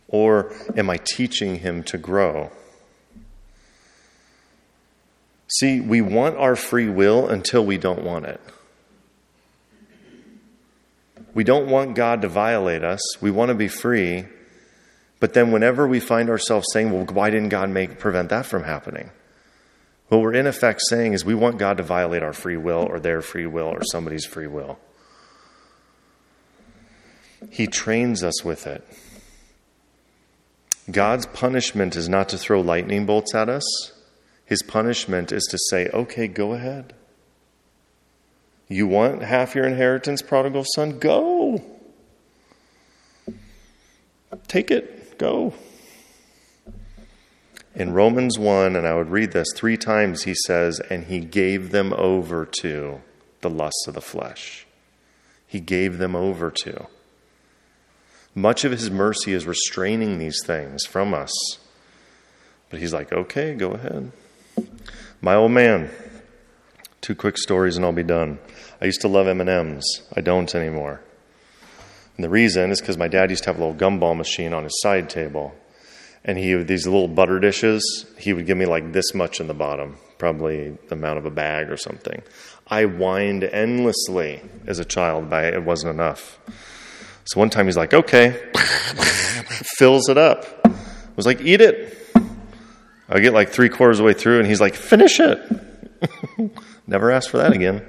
Or 0.09 0.53
am 0.77 0.89
I 0.89 0.99
teaching 0.99 1.57
him 1.57 1.83
to 1.85 1.99
grow? 1.99 2.51
See, 5.59 5.81
we 5.81 6.01
want 6.01 6.37
our 6.37 6.57
free 6.57 6.89
will 6.89 7.29
until 7.29 7.65
we 7.65 7.79
don't 7.79 8.03
want 8.03 8.27
it. 8.27 8.41
We 11.35 11.45
don't 11.45 11.69
want 11.69 11.95
God 11.95 12.23
to 12.23 12.29
violate 12.29 12.83
us. 12.83 13.01
We 13.23 13.31
want 13.31 13.51
to 13.51 13.55
be 13.55 13.69
free. 13.69 14.27
But 15.21 15.35
then, 15.35 15.53
whenever 15.53 15.87
we 15.87 16.01
find 16.01 16.31
ourselves 16.31 16.67
saying, 16.73 16.91
well, 16.91 17.05
why 17.05 17.31
didn't 17.31 17.49
God 17.49 17.71
make, 17.71 17.99
prevent 17.99 18.29
that 18.31 18.47
from 18.47 18.65
happening? 18.65 19.11
What 20.09 20.23
we're 20.23 20.35
in 20.35 20.47
effect 20.47 20.81
saying 20.89 21.13
is 21.13 21.25
we 21.25 21.35
want 21.35 21.59
God 21.59 21.77
to 21.77 21.83
violate 21.83 22.23
our 22.23 22.33
free 22.33 22.57
will 22.57 22.87
or 22.89 22.99
their 22.99 23.21
free 23.21 23.47
will 23.47 23.67
or 23.67 23.83
somebody's 23.85 24.25
free 24.25 24.47
will. 24.47 24.79
He 27.51 27.67
trains 27.67 28.23
us 28.23 28.45
with 28.45 28.67
it. 28.67 28.87
God's 30.91 31.27
punishment 31.27 31.95
is 31.97 32.09
not 32.09 32.31
to 32.31 32.39
throw 32.39 32.61
lightning 32.61 33.05
bolts 33.05 33.35
at 33.35 33.49
us. 33.49 33.65
His 34.47 34.63
punishment 34.63 35.31
is 35.31 35.45
to 35.51 35.59
say, 35.69 35.89
okay, 35.89 36.27
go 36.27 36.55
ahead. 36.55 36.95
You 38.69 38.87
want 38.87 39.23
half 39.23 39.55
your 39.55 39.67
inheritance, 39.67 40.23
prodigal 40.23 40.65
son? 40.75 40.99
Go. 40.99 41.63
Take 44.47 44.71
it. 44.71 45.19
Go. 45.19 45.53
In 47.79 47.93
Romans 47.93 48.41
1, 48.41 48.75
and 48.75 48.89
I 48.89 48.97
would 48.97 49.11
read 49.11 49.31
this 49.31 49.47
three 49.55 49.77
times, 49.77 50.25
he 50.25 50.35
says, 50.47 50.81
and 50.91 51.05
he 51.05 51.21
gave 51.21 51.71
them 51.71 51.93
over 51.93 52.45
to 52.61 53.01
the 53.41 53.49
lusts 53.49 53.87
of 53.87 53.95
the 53.95 54.01
flesh. 54.01 54.67
He 55.47 55.61
gave 55.61 55.99
them 55.99 56.17
over 56.17 56.51
to. 56.65 56.89
Much 58.35 58.65
of 58.65 58.73
his 58.73 58.91
mercy 58.91 59.33
is 59.33 59.47
restraining 59.47 60.19
these 60.19 60.43
things 60.45 60.87
from 60.87 61.15
us. 61.15 61.33
But 62.69 62.81
he's 62.81 62.93
like, 62.93 63.13
okay, 63.13 63.55
go 63.55 63.71
ahead. 63.71 64.11
My 65.21 65.37
old 65.37 65.53
man. 65.53 65.89
Two 67.01 67.15
quick 67.15 67.39
stories 67.39 67.77
and 67.77 67.87
I'll 67.87 67.93
be 67.93 68.03
done. 68.03 68.41
I 68.83 68.87
used 68.87 69.03
to 69.03 69.09
love 69.09 69.29
M&Ms. 69.29 70.03
I 70.17 70.21
don't 70.21 70.53
anymore. 70.53 71.01
And 72.17 72.25
the 72.25 72.29
reason 72.29 72.73
is 72.73 72.81
because 72.81 72.99
my 72.99 73.07
dad 73.07 73.31
used 73.31 73.45
to 73.45 73.51
have 73.51 73.61
a 73.61 73.65
little 73.65 73.79
gumball 73.79 74.17
machine 74.17 74.53
on 74.53 74.65
his 74.65 74.81
side 74.83 75.09
table. 75.09 75.55
And 76.29 76.37
he 76.37 76.55
these 76.63 76.87
little 76.87 77.09
butter 77.09 77.41
dishes, 77.41 78.05
he 78.19 78.35
would 78.35 78.45
give 78.45 78.59
me 78.59 78.67
like 78.67 78.93
this 78.93 79.15
much 79.15 79.41
in 79.41 79.47
the 79.47 79.55
bottom, 79.55 79.97
probably 80.19 80.77
the 80.89 80.95
amount 80.95 81.19
of 81.19 81.25
a 81.25 81.31
bag 81.31 81.71
or 81.71 81.79
something. 81.79 82.23
I 82.67 82.85
whined 82.85 83.45
endlessly 83.45 84.43
as 84.67 84.79
a 84.79 84.85
child, 84.85 85.31
but 85.31 85.55
it 85.55 85.65
wasn't 85.65 85.95
enough. 85.95 86.39
So 87.25 87.41
one 87.41 87.49
time 87.49 87.65
he's 87.65 87.79
like, 87.79 87.95
okay, 87.95 88.51
fills 89.79 90.11
it 90.11 90.19
up. 90.19 90.45
I 90.67 90.71
was 91.17 91.25
like, 91.25 91.41
eat 91.41 91.63
it. 91.63 91.97
I 93.09 93.21
get 93.21 93.33
like 93.33 93.49
three 93.49 93.71
quarters 93.71 93.99
of 93.99 94.05
the 94.05 94.07
way 94.09 94.13
through, 94.13 94.39
and 94.39 94.47
he's 94.47 94.61
like, 94.61 94.75
finish 94.75 95.19
it. 95.19 95.41
Never 96.87 97.11
asked 97.11 97.31
for 97.31 97.39
that 97.39 97.55
again. 97.55 97.83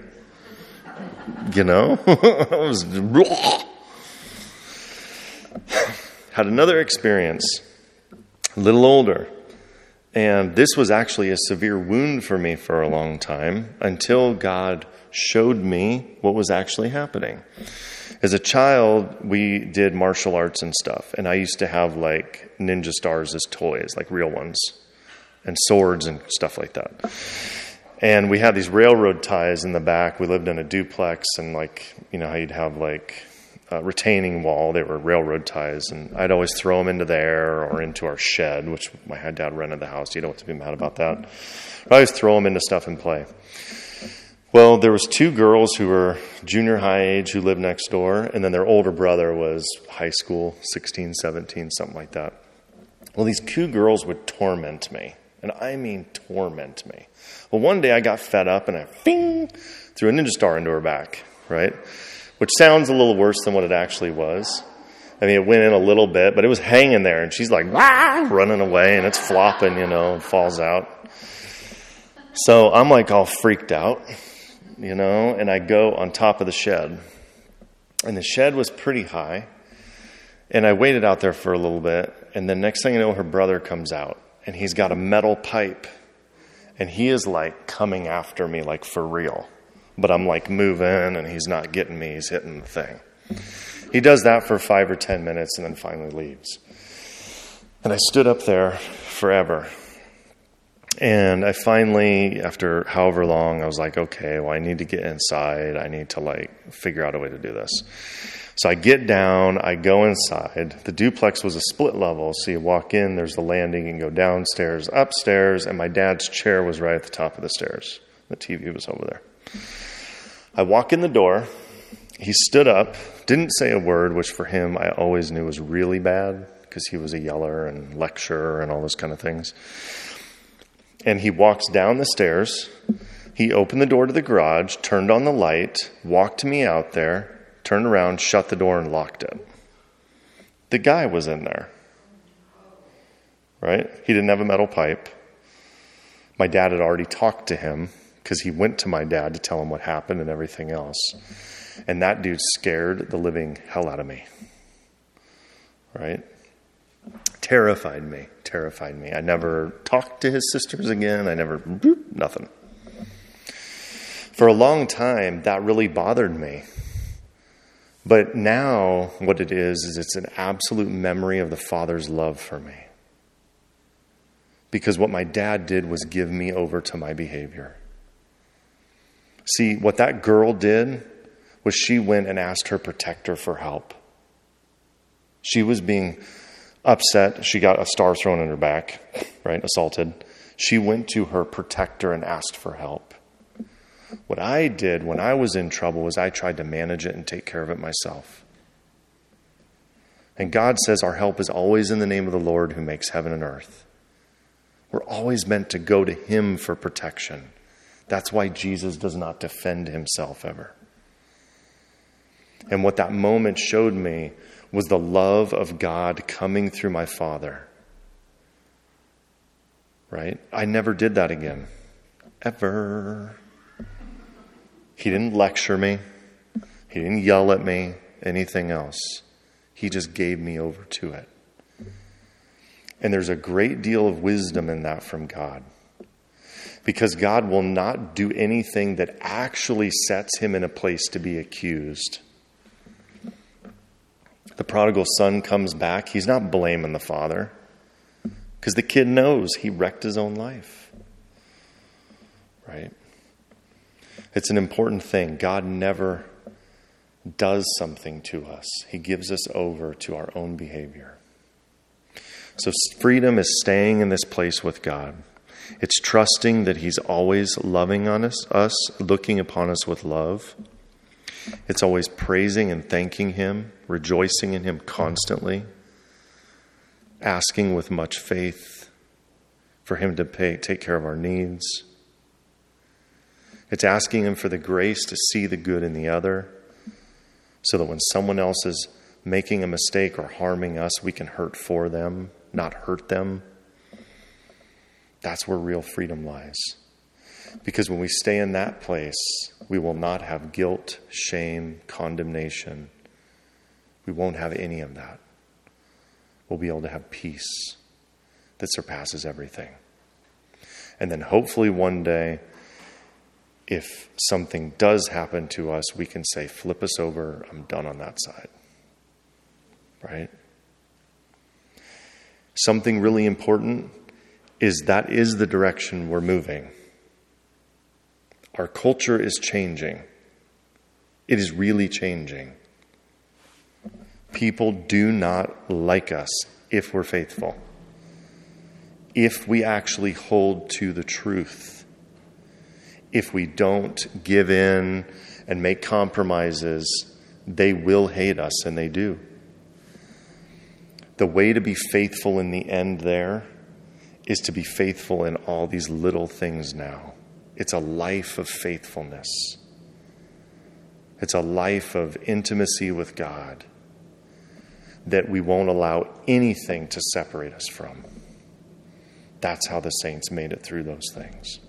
You 1.54 1.66
know? 1.66 2.00
I 2.08 2.56
was 2.56 2.84
had 6.32 6.48
another 6.48 6.80
experience, 6.80 7.44
a 8.60 8.62
little 8.62 8.86
older. 8.86 9.30
And 10.14 10.56
this 10.56 10.76
was 10.76 10.92
actually 10.92 11.30
a 11.30 11.38
severe 11.38 11.80
wound 11.80 12.26
for 12.26 12.38
me 12.38 12.56
for 12.56 12.82
a 12.82 12.90
long 12.90 13.20
time 13.20 13.76
until 13.80 14.34
God 14.34 14.86
showed 15.12 15.58
me 15.58 16.18
what 16.22 16.34
was 16.34 16.50
actually 16.50 16.90
happening. 16.90 17.42
As 18.22 18.34
a 18.34 18.40
child, 18.40 19.16
we 19.24 19.60
did 19.60 19.94
martial 19.94 20.36
arts 20.36 20.62
and 20.62 20.74
stuff, 20.76 21.14
and 21.14 21.28
I 21.28 21.36
used 21.36 21.60
to 21.60 21.68
have 21.68 21.96
like 21.96 22.52
ninja 22.60 22.92
stars 22.92 23.34
as 23.34 23.44
toys, 23.50 23.96
like 23.96 24.12
real 24.12 24.30
ones, 24.30 24.60
and 25.46 25.56
swords 25.58 26.06
and 26.06 26.20
stuff 26.28 26.58
like 26.58 26.74
that. 26.74 27.12
And 28.02 28.30
we 28.30 28.40
had 28.40 28.56
these 28.56 28.68
railroad 28.68 29.24
ties 29.24 29.64
in 29.64 29.72
the 29.72 29.80
back. 29.80 30.20
We 30.20 30.28
lived 30.28 30.50
in 30.50 30.60
a 30.60 30.64
duplex, 30.66 31.26
and 31.38 31.54
like, 31.54 31.96
you 32.12 32.20
know, 32.20 32.28
how 32.28 32.36
you'd 32.36 32.52
have 32.52 32.76
like 32.76 33.14
a 33.72 33.84
retaining 33.84 34.44
wall. 34.44 34.74
They 34.74 34.84
were 34.84 34.98
railroad 34.98 35.46
ties, 35.46 35.90
and 35.92 36.16
I'd 36.16 36.32
always 36.32 36.54
throw 36.56 36.80
them 36.80 36.88
into 36.88 37.06
there 37.06 37.64
or 37.66 37.82
into 37.82 38.06
our 38.06 38.18
shed, 38.18 38.68
which 38.68 38.92
my 39.06 39.18
dad 39.32 39.56
rented 39.56 39.80
the 39.80 39.88
house. 39.88 40.16
You 40.16 40.22
don't 40.22 40.32
have 40.32 40.38
to 40.40 40.46
be 40.46 40.54
mad 40.54 40.74
about 40.74 40.96
that. 40.98 41.22
But 41.84 41.92
I 41.92 41.96
always 41.96 42.12
throw 42.12 42.36
them 42.36 42.46
into 42.46 42.60
stuff 42.60 42.88
and 42.88 43.00
play. 43.00 43.26
Well, 44.52 44.80
there 44.80 44.92
was 44.92 45.06
two 45.06 45.32
girls 45.32 45.76
who 45.76 45.88
were 45.88 46.18
junior 46.44 46.78
high 46.78 47.02
age 47.02 47.32
who 47.32 47.42
lived 47.42 47.62
next 47.62 47.90
door, 47.92 48.24
and 48.24 48.44
then 48.44 48.52
their 48.52 48.66
older 48.66 48.92
brother 48.92 49.32
was 49.32 49.64
high 49.90 50.10
school, 50.10 50.58
16, 50.62 51.14
17, 51.14 51.70
something 51.70 51.96
like 51.96 52.12
that. 52.14 52.34
Well, 53.16 53.26
these 53.26 53.40
two 53.40 53.68
girls 53.68 54.08
would 54.08 54.26
torment 54.26 54.92
me, 54.92 55.14
and 55.44 55.52
I 55.52 55.76
mean 55.76 56.06
torment 56.06 56.84
me. 56.88 57.08
Well, 57.52 57.62
one 57.62 57.82
day 57.82 57.92
I 57.92 58.00
got 58.00 58.20
fed 58.20 58.48
up 58.48 58.68
and 58.68 58.76
I 58.76 58.88
bing, 59.04 59.50
threw 59.96 60.10
a 60.10 60.12
ninja 60.12 60.30
star 60.30 60.58
into 60.58 60.72
her 60.72 60.82
back, 60.82 61.24
right? 61.48 61.76
Which 62.40 62.50
sounds 62.58 62.90
a 62.90 62.94
little 62.94 63.16
worse 63.16 63.38
than 63.46 63.54
what 63.54 63.64
it 63.64 63.72
actually 63.72 64.12
was. 64.12 64.64
I 65.22 65.26
mean, 65.26 65.36
it 65.36 65.46
went 65.46 65.62
in 65.62 65.74
a 65.74 65.80
little 65.80 66.08
bit, 66.08 66.36
but 66.36 66.44
it 66.44 66.48
was 66.48 66.60
hanging 66.60 67.04
there, 67.04 67.22
and 67.22 67.34
she's 67.34 67.52
like 67.52 67.68
ah, 67.74 68.28
running 68.32 68.62
away, 68.62 68.98
and 68.98 69.06
it's 69.06 69.18
flopping, 69.18 69.78
you 69.78 69.88
know, 69.88 70.14
and 70.14 70.24
falls 70.24 70.60
out. 70.60 70.88
So 72.34 72.72
I'm 72.74 72.90
like 72.90 73.12
all 73.12 73.26
freaked 73.26 73.72
out 73.72 74.02
you 74.80 74.96
know, 74.96 75.36
and 75.36 75.52
I 75.52 75.60
go 75.60 75.94
on 75.94 76.12
top 76.12 76.40
of 76.40 76.46
the 76.46 76.52
shed. 76.52 77.00
And 78.06 78.16
the 78.16 78.24
shed 78.24 78.56
was 78.56 78.70
pretty 78.70 79.04
high. 79.04 79.48
And 80.50 80.66
I 80.66 80.74
waited 80.74 81.04
out 81.04 81.20
there 81.20 81.34
for 81.34 81.54
a 81.54 81.58
little 81.58 81.82
bit. 81.82 82.14
And 82.34 82.50
the 82.50 82.56
next 82.56 82.82
thing 82.82 82.96
I 82.96 83.00
know, 83.00 83.14
her 83.14 83.24
brother 83.24 83.60
comes 83.60 83.92
out 83.92 84.20
and 84.46 84.56
he's 84.56 84.74
got 84.74 84.92
a 84.92 84.96
metal 84.96 85.36
pipe. 85.36 85.86
And 86.80 86.90
he 86.90 87.10
is 87.10 87.28
like 87.28 87.68
coming 87.68 88.08
after 88.08 88.48
me, 88.48 88.64
like 88.64 88.86
for 88.86 89.06
real. 89.06 89.48
But 90.00 90.12
I'm 90.12 90.26
like 90.26 90.50
moving 90.50 91.16
and 91.16 91.28
he's 91.28 91.48
not 91.48 91.72
getting 91.72 91.98
me. 91.98 92.14
He's 92.14 92.30
hitting 92.30 92.60
the 92.60 92.66
thing. 92.66 93.00
He 93.92 94.02
does 94.02 94.24
that 94.24 94.44
for 94.44 94.60
five 94.60 94.90
or 94.90 94.96
ten 94.96 95.24
minutes 95.24 95.58
and 95.58 95.66
then 95.66 95.76
finally 95.76 96.12
leaves. 96.12 96.60
And 97.84 97.92
I 97.92 97.98
stood 97.98 98.28
up 98.28 98.46
there 98.46 98.72
forever 98.72 99.68
and 101.00 101.46
I 101.46 101.54
finally, 101.54 102.42
after 102.42 102.84
however 102.84 103.26
long, 103.26 103.62
I 103.62 103.66
was 103.66 103.80
like, 103.80 103.98
okay, 103.98 104.40
well, 104.40 104.50
I 104.50 104.60
need 104.60 104.80
to 104.80 104.86
get 104.86 105.00
inside. 105.00 105.78
I 105.78 105.88
need 105.88 106.10
to 106.10 106.20
like 106.20 106.74
figure 106.74 107.06
out 107.06 107.16
a 107.16 107.20
way 107.20 107.30
to 107.30 107.38
do 107.38 107.54
this. 107.54 107.70
So 108.58 108.68
I 108.68 108.76
get 108.76 109.08
down, 109.08 109.58
I 109.60 109.76
go 109.76 110.04
inside. 110.04 110.82
The 110.84 110.92
duplex 110.92 111.46
was 111.46 111.56
a 111.56 111.62
split 111.62 111.96
level, 111.96 112.34
so 112.34 112.52
you 112.52 112.60
walk 112.60 112.94
in, 112.94 113.16
there's 113.16 113.36
the 113.36 113.42
landing, 113.42 113.88
and 113.88 114.02
go 114.02 114.10
downstairs, 114.10 114.90
upstairs, 114.92 115.66
and 115.66 115.78
my 115.78 115.88
dad's 115.88 116.28
chair 116.28 116.62
was 116.62 116.82
right 116.82 116.96
at 116.96 117.04
the 117.04 117.10
top 117.10 117.38
of 117.38 117.44
the 117.44 117.50
stairs. 117.50 118.02
The 118.28 118.36
TV 118.36 118.74
was 118.74 118.90
over 118.90 119.06
there. 119.06 119.22
I 120.56 120.64
walk 120.64 120.92
in 120.92 121.02
the 121.02 121.08
door. 121.08 121.48
He 122.20 122.34
stood 122.34 122.68
up, 122.68 122.96
didn't 123.26 123.52
say 123.52 123.72
a 123.72 123.80
word, 123.80 124.14
which 124.14 124.30
for 124.30 124.46
him 124.46 124.78
I 124.78 124.90
always 124.90 125.32
knew 125.32 125.46
was 125.46 125.60
really 125.60 126.00
bad 126.00 126.48
because 126.64 126.86
he 126.88 126.98
was 126.98 127.14
a 127.14 127.20
yeller 127.20 127.66
and 127.66 127.98
lecturer 127.98 128.62
and 128.62 128.72
all 128.72 128.82
those 128.82 128.96
kind 128.96 129.14
of 129.14 129.20
things. 129.20 129.54
And 131.06 131.22
he 131.22 131.32
walks 131.32 131.68
down 131.70 131.98
the 131.98 132.06
stairs. 132.06 132.70
He 133.34 133.54
opened 133.54 133.82
the 133.82 133.86
door 133.86 134.06
to 134.06 134.14
the 134.14 134.22
garage, 134.22 134.76
turned 134.82 135.10
on 135.10 135.24
the 135.24 135.32
light, 135.32 135.92
walked 136.04 136.44
me 136.44 136.64
out 136.64 136.92
there, 136.92 137.40
turned 137.64 137.86
around, 137.86 138.20
shut 138.20 138.50
the 138.50 138.56
door, 138.56 138.80
and 138.80 138.92
locked 138.92 139.24
it. 139.24 139.48
The 140.72 140.78
guy 140.78 141.06
was 141.06 141.28
in 141.28 141.46
there. 141.46 141.70
Right? 143.62 143.90
He 144.06 144.14
didn't 144.14 144.30
have 144.30 144.42
a 144.42 144.46
metal 144.46 144.68
pipe. 144.68 145.10
My 146.38 146.48
dad 146.48 146.72
had 146.72 146.82
already 146.82 147.06
talked 147.06 147.48
to 147.48 147.56
him 147.56 147.90
because 148.24 148.42
he 148.42 148.52
went 148.52 148.78
to 148.80 148.90
my 148.90 149.04
dad 149.04 149.34
to 149.34 149.40
tell 149.40 149.62
him 149.62 149.70
what 149.70 149.82
happened 149.82 150.22
and 150.22 150.30
everything 150.30 150.72
else. 150.72 150.98
And 151.88 152.02
that 152.02 152.22
dude 152.22 152.42
scared 152.42 153.10
the 153.10 153.18
living 153.18 153.58
hell 153.68 153.88
out 153.88 154.00
of 154.00 154.06
me. 154.06 154.26
Right? 155.94 156.24
Terrified 157.42 158.04
me 158.04 158.28
terrified 158.50 158.98
me. 158.98 159.12
I 159.12 159.22
never 159.22 159.74
talked 159.84 160.22
to 160.22 160.32
his 160.32 160.52
sisters 160.52 160.90
again. 160.90 161.28
I 161.28 161.36
never, 161.36 161.62
nothing. 162.12 162.50
For 164.34 164.48
a 164.48 164.54
long 164.54 164.88
time, 164.88 165.44
that 165.44 165.62
really 165.64 165.88
bothered 165.88 166.38
me. 166.38 166.64
But 168.06 168.36
now, 168.36 169.12
what 169.20 169.40
it 169.40 169.52
is, 169.52 169.84
is 169.84 169.98
it's 169.98 170.16
an 170.16 170.28
absolute 170.36 170.88
memory 170.90 171.40
of 171.40 171.50
the 171.50 171.58
Father's 171.58 172.10
love 172.10 172.40
for 172.40 172.60
me. 172.60 172.74
Because 174.72 174.98
what 174.98 175.10
my 175.10 175.24
dad 175.24 175.66
did 175.66 175.86
was 175.86 176.04
give 176.06 176.32
me 176.32 176.52
over 176.52 176.82
to 176.82 176.98
my 176.98 177.14
behavior. 177.14 177.76
See, 179.56 179.76
what 179.76 179.98
that 179.98 180.22
girl 180.22 180.54
did 180.54 181.06
was 181.64 181.76
she 181.76 182.00
went 182.00 182.28
and 182.28 182.40
asked 182.40 182.70
her 182.70 182.78
protector 182.78 183.36
for 183.36 183.56
help. 183.56 183.94
She 185.42 185.64
was 185.64 185.82
being 185.82 186.22
upset. 186.86 187.46
She 187.46 187.60
got 187.60 187.80
a 187.80 187.86
star 187.86 188.16
thrown 188.16 188.40
in 188.40 188.50
her 188.50 188.58
back, 188.58 189.02
right? 189.44 189.64
Assaulted. 189.64 190.14
She 190.58 190.78
went 190.78 191.08
to 191.10 191.26
her 191.26 191.46
protector 191.46 192.12
and 192.12 192.24
asked 192.24 192.56
for 192.56 192.74
help. 192.74 193.14
What 194.28 194.40
I 194.40 194.68
did 194.68 195.04
when 195.04 195.20
I 195.20 195.34
was 195.34 195.56
in 195.56 195.70
trouble 195.70 196.02
was 196.02 196.18
I 196.18 196.30
tried 196.30 196.58
to 196.58 196.64
manage 196.64 197.06
it 197.06 197.16
and 197.16 197.26
take 197.26 197.46
care 197.46 197.62
of 197.62 197.70
it 197.70 197.80
myself. 197.80 198.44
And 200.38 200.52
God 200.52 200.80
says 200.80 201.04
our 201.04 201.16
help 201.16 201.40
is 201.40 201.50
always 201.50 201.92
in 201.92 202.00
the 202.00 202.08
name 202.08 202.26
of 202.26 202.32
the 202.32 202.40
Lord 202.40 202.74
who 202.74 202.82
makes 202.82 203.10
heaven 203.10 203.34
and 203.34 203.44
earth. 203.44 203.86
We're 204.92 205.04
always 205.04 205.46
meant 205.46 205.70
to 205.72 205.80
go 205.80 206.04
to 206.06 206.14
Him 206.14 206.58
for 206.58 206.76
protection. 206.76 207.50
That's 208.10 208.34
why 208.34 208.50
Jesus 208.50 208.98
does 208.98 209.16
not 209.16 209.40
defend 209.40 209.88
Himself 209.88 210.44
ever. 210.44 210.74
And 212.70 212.84
what 212.84 212.98
that 212.98 213.12
moment 213.12 213.58
showed 213.58 213.94
me 213.94 214.32
was 214.72 214.86
the 214.86 215.00
love 215.00 215.54
of 215.54 215.80
God 215.80 216.28
coming 216.28 216.70
through 216.70 216.92
my 216.92 217.06
father. 217.06 217.68
Right? 220.12 220.40
I 220.52 220.66
never 220.66 220.94
did 220.94 221.16
that 221.16 221.32
again. 221.32 221.68
ever. 222.42 223.36
He 224.96 225.10
didn't 225.10 225.34
lecture 225.34 225.78
me, 225.78 226.00
he 226.90 227.00
didn't 227.00 227.24
yell 227.24 227.52
at 227.52 227.64
me, 227.64 227.94
anything 228.22 228.70
else. 228.72 229.00
He 229.74 229.90
just 229.90 230.14
gave 230.14 230.40
me 230.40 230.60
over 230.60 230.84
to 230.84 231.14
it. 231.14 231.30
And 233.02 233.14
there's 233.14 233.30
a 233.30 233.36
great 233.36 233.82
deal 233.82 234.08
of 234.08 234.22
wisdom 234.22 234.70
in 234.70 234.84
that 234.84 235.04
from 235.04 235.26
God. 235.26 235.64
Because 236.86 237.16
God 237.16 237.50
will 237.50 237.64
not 237.64 238.16
do 238.16 238.32
anything 238.32 238.96
that 238.96 239.18
actually 239.22 239.92
sets 240.08 240.40
him 240.40 240.56
in 240.56 240.64
a 240.64 240.70
place 240.70 241.08
to 241.10 241.20
be 241.20 241.38
accused. 241.38 242.20
The 244.56 244.64
prodigal 244.64 245.06
son 245.18 245.42
comes 245.42 245.74
back. 245.74 246.10
He's 246.10 246.28
not 246.28 246.52
blaming 246.52 246.94
the 246.94 247.00
father 247.00 247.52
because 248.60 248.74
the 248.74 248.82
kid 248.82 249.08
knows 249.08 249.56
he 249.56 249.70
wrecked 249.70 250.04
his 250.04 250.18
own 250.18 250.36
life. 250.36 250.92
Right? 252.68 252.92
It's 254.36 254.50
an 254.50 254.58
important 254.58 255.04
thing. 255.04 255.38
God 255.38 255.64
never 255.66 256.26
does 257.38 257.66
something 257.78 258.22
to 258.22 258.46
us, 258.46 258.68
He 258.90 258.98
gives 258.98 259.32
us 259.32 259.48
over 259.54 259.94
to 259.94 260.16
our 260.16 260.30
own 260.36 260.56
behavior. 260.56 261.18
So, 262.58 262.72
freedom 263.00 263.40
is 263.40 263.60
staying 263.62 264.02
in 264.02 264.10
this 264.10 264.24
place 264.26 264.64
with 264.64 264.82
God. 264.82 265.16
It's 265.82 266.00
trusting 266.00 266.64
that 266.66 266.78
He's 266.78 266.98
always 266.98 267.58
loving 267.60 268.08
on 268.08 268.24
us, 268.24 268.50
us, 268.52 269.00
looking 269.00 269.40
upon 269.40 269.70
us 269.70 269.88
with 269.88 270.04
love. 270.04 270.56
It's 271.68 271.84
always 271.84 272.08
praising 272.08 272.72
and 272.72 272.88
thanking 272.88 273.34
Him, 273.34 273.72
rejoicing 273.88 274.54
in 274.54 274.64
Him 274.64 274.80
constantly, 274.80 275.64
asking 277.22 277.76
with 277.76 277.92
much 277.92 278.18
faith 278.18 278.90
for 279.84 279.98
Him 279.98 280.16
to 280.16 280.26
pay, 280.26 280.58
take 280.58 280.82
care 280.82 280.96
of 280.96 281.06
our 281.06 281.16
needs. 281.16 281.66
It's 283.72 283.84
asking 283.84 284.26
Him 284.26 284.36
for 284.36 284.50
the 284.50 284.58
grace 284.58 285.06
to 285.06 285.16
see 285.32 285.46
the 285.46 285.58
good 285.58 285.84
in 285.84 285.94
the 285.94 286.08
other 286.08 286.50
so 287.62 287.78
that 287.78 287.86
when 287.86 288.00
someone 288.12 288.40
else 288.40 288.66
is 288.66 288.88
making 289.26 289.64
a 289.64 289.68
mistake 289.68 290.18
or 290.18 290.28
harming 290.28 290.78
us, 290.78 291.04
we 291.04 291.12
can 291.12 291.28
hurt 291.28 291.56
for 291.56 291.90
them, 291.90 292.32
not 292.54 292.74
hurt 292.74 293.10
them. 293.10 293.44
That's 295.22 295.48
where 295.48 295.58
real 295.58 295.82
freedom 295.82 296.26
lies. 296.26 296.58
Because 297.64 297.90
when 297.90 298.00
we 298.00 298.08
stay 298.08 298.38
in 298.38 298.52
that 298.54 298.82
place, 298.82 299.16
we 299.68 299.80
will 299.80 299.94
not 299.94 300.22
have 300.22 300.52
guilt, 300.52 301.00
shame, 301.10 301.82
condemnation. 301.88 302.90
We 304.06 304.14
won't 304.14 304.36
have 304.36 304.54
any 304.54 304.82
of 304.82 304.96
that. 304.96 305.20
We'll 306.48 306.60
be 306.60 306.68
able 306.68 306.82
to 306.84 306.90
have 306.90 307.10
peace 307.10 307.76
that 308.60 308.72
surpasses 308.72 309.26
everything. 309.26 309.70
And 311.00 311.12
then 311.12 311.22
hopefully 311.22 311.70
one 311.70 312.04
day, 312.04 312.40
if 313.68 314.10
something 314.18 314.74
does 314.78 315.08
happen 315.08 315.48
to 315.50 315.72
us, 315.72 315.96
we 315.96 316.06
can 316.06 316.24
say, 316.26 316.48
flip 316.48 316.84
us 316.84 317.00
over, 317.00 317.46
I'm 317.52 317.64
done 317.64 317.86
on 317.86 318.00
that 318.00 318.20
side. 318.20 318.50
Right? 320.02 320.30
Something 322.56 323.00
really 323.00 323.26
important 323.26 323.92
is 324.60 324.84
that 324.88 325.12
is 325.12 325.38
the 325.38 325.48
direction 325.48 326.10
we're 326.10 326.22
moving. 326.22 326.70
Our 328.56 328.68
culture 328.68 329.20
is 329.20 329.40
changing. 329.42 330.04
It 331.28 331.40
is 331.40 331.52
really 331.52 331.88
changing. 331.88 332.54
People 334.34 334.72
do 334.72 335.12
not 335.12 335.72
like 335.72 336.12
us 336.12 336.30
if 336.70 336.94
we're 336.94 337.04
faithful, 337.04 337.58
if 339.16 339.48
we 339.48 339.64
actually 339.64 340.14
hold 340.14 340.70
to 340.72 340.94
the 340.94 341.04
truth 341.04 341.80
if 343.12 343.34
we 343.34 343.46
don't 343.46 344.24
give 344.24 344.50
in 344.50 345.06
and 345.48 345.64
make 345.64 345.82
compromises, 345.82 347.18
they 347.48 347.74
will 347.74 348.08
hate 348.08 348.40
us, 348.40 348.66
and 348.66 348.78
they 348.78 348.88
do. 348.88 349.20
The 351.18 351.26
way 351.26 351.54
to 351.54 351.62
be 351.62 351.74
faithful 351.74 352.40
in 352.40 352.52
the 352.52 352.70
end 352.70 353.02
there 353.02 353.46
is 354.30 354.40
to 354.40 354.52
be 354.54 354.64
faithful 354.64 355.26
in 355.26 355.36
all 355.48 355.68
these 355.68 355.90
little 355.90 356.28
things 356.28 356.74
now. 356.74 357.14
It's 357.58 357.74
a 357.74 357.80
life 357.80 358.38
of 358.38 358.48
faithfulness, 358.48 359.28
it's 361.20 361.34
a 361.34 361.42
life 361.42 361.96
of 361.96 362.16
intimacy 362.24 362.92
with 362.92 363.16
God 363.16 363.66
that 365.06 365.28
we 365.28 365.42
won't 365.42 365.68
allow 365.68 366.08
anything 366.28 366.88
to 366.88 367.02
separate 367.14 367.54
us 367.54 367.68
from. 367.68 368.06
That's 369.42 369.68
how 369.68 369.80
the 369.80 369.90
saints 369.90 370.32
made 370.32 370.54
it 370.54 370.62
through 370.62 370.84
those 370.84 371.12
things. 371.14 371.60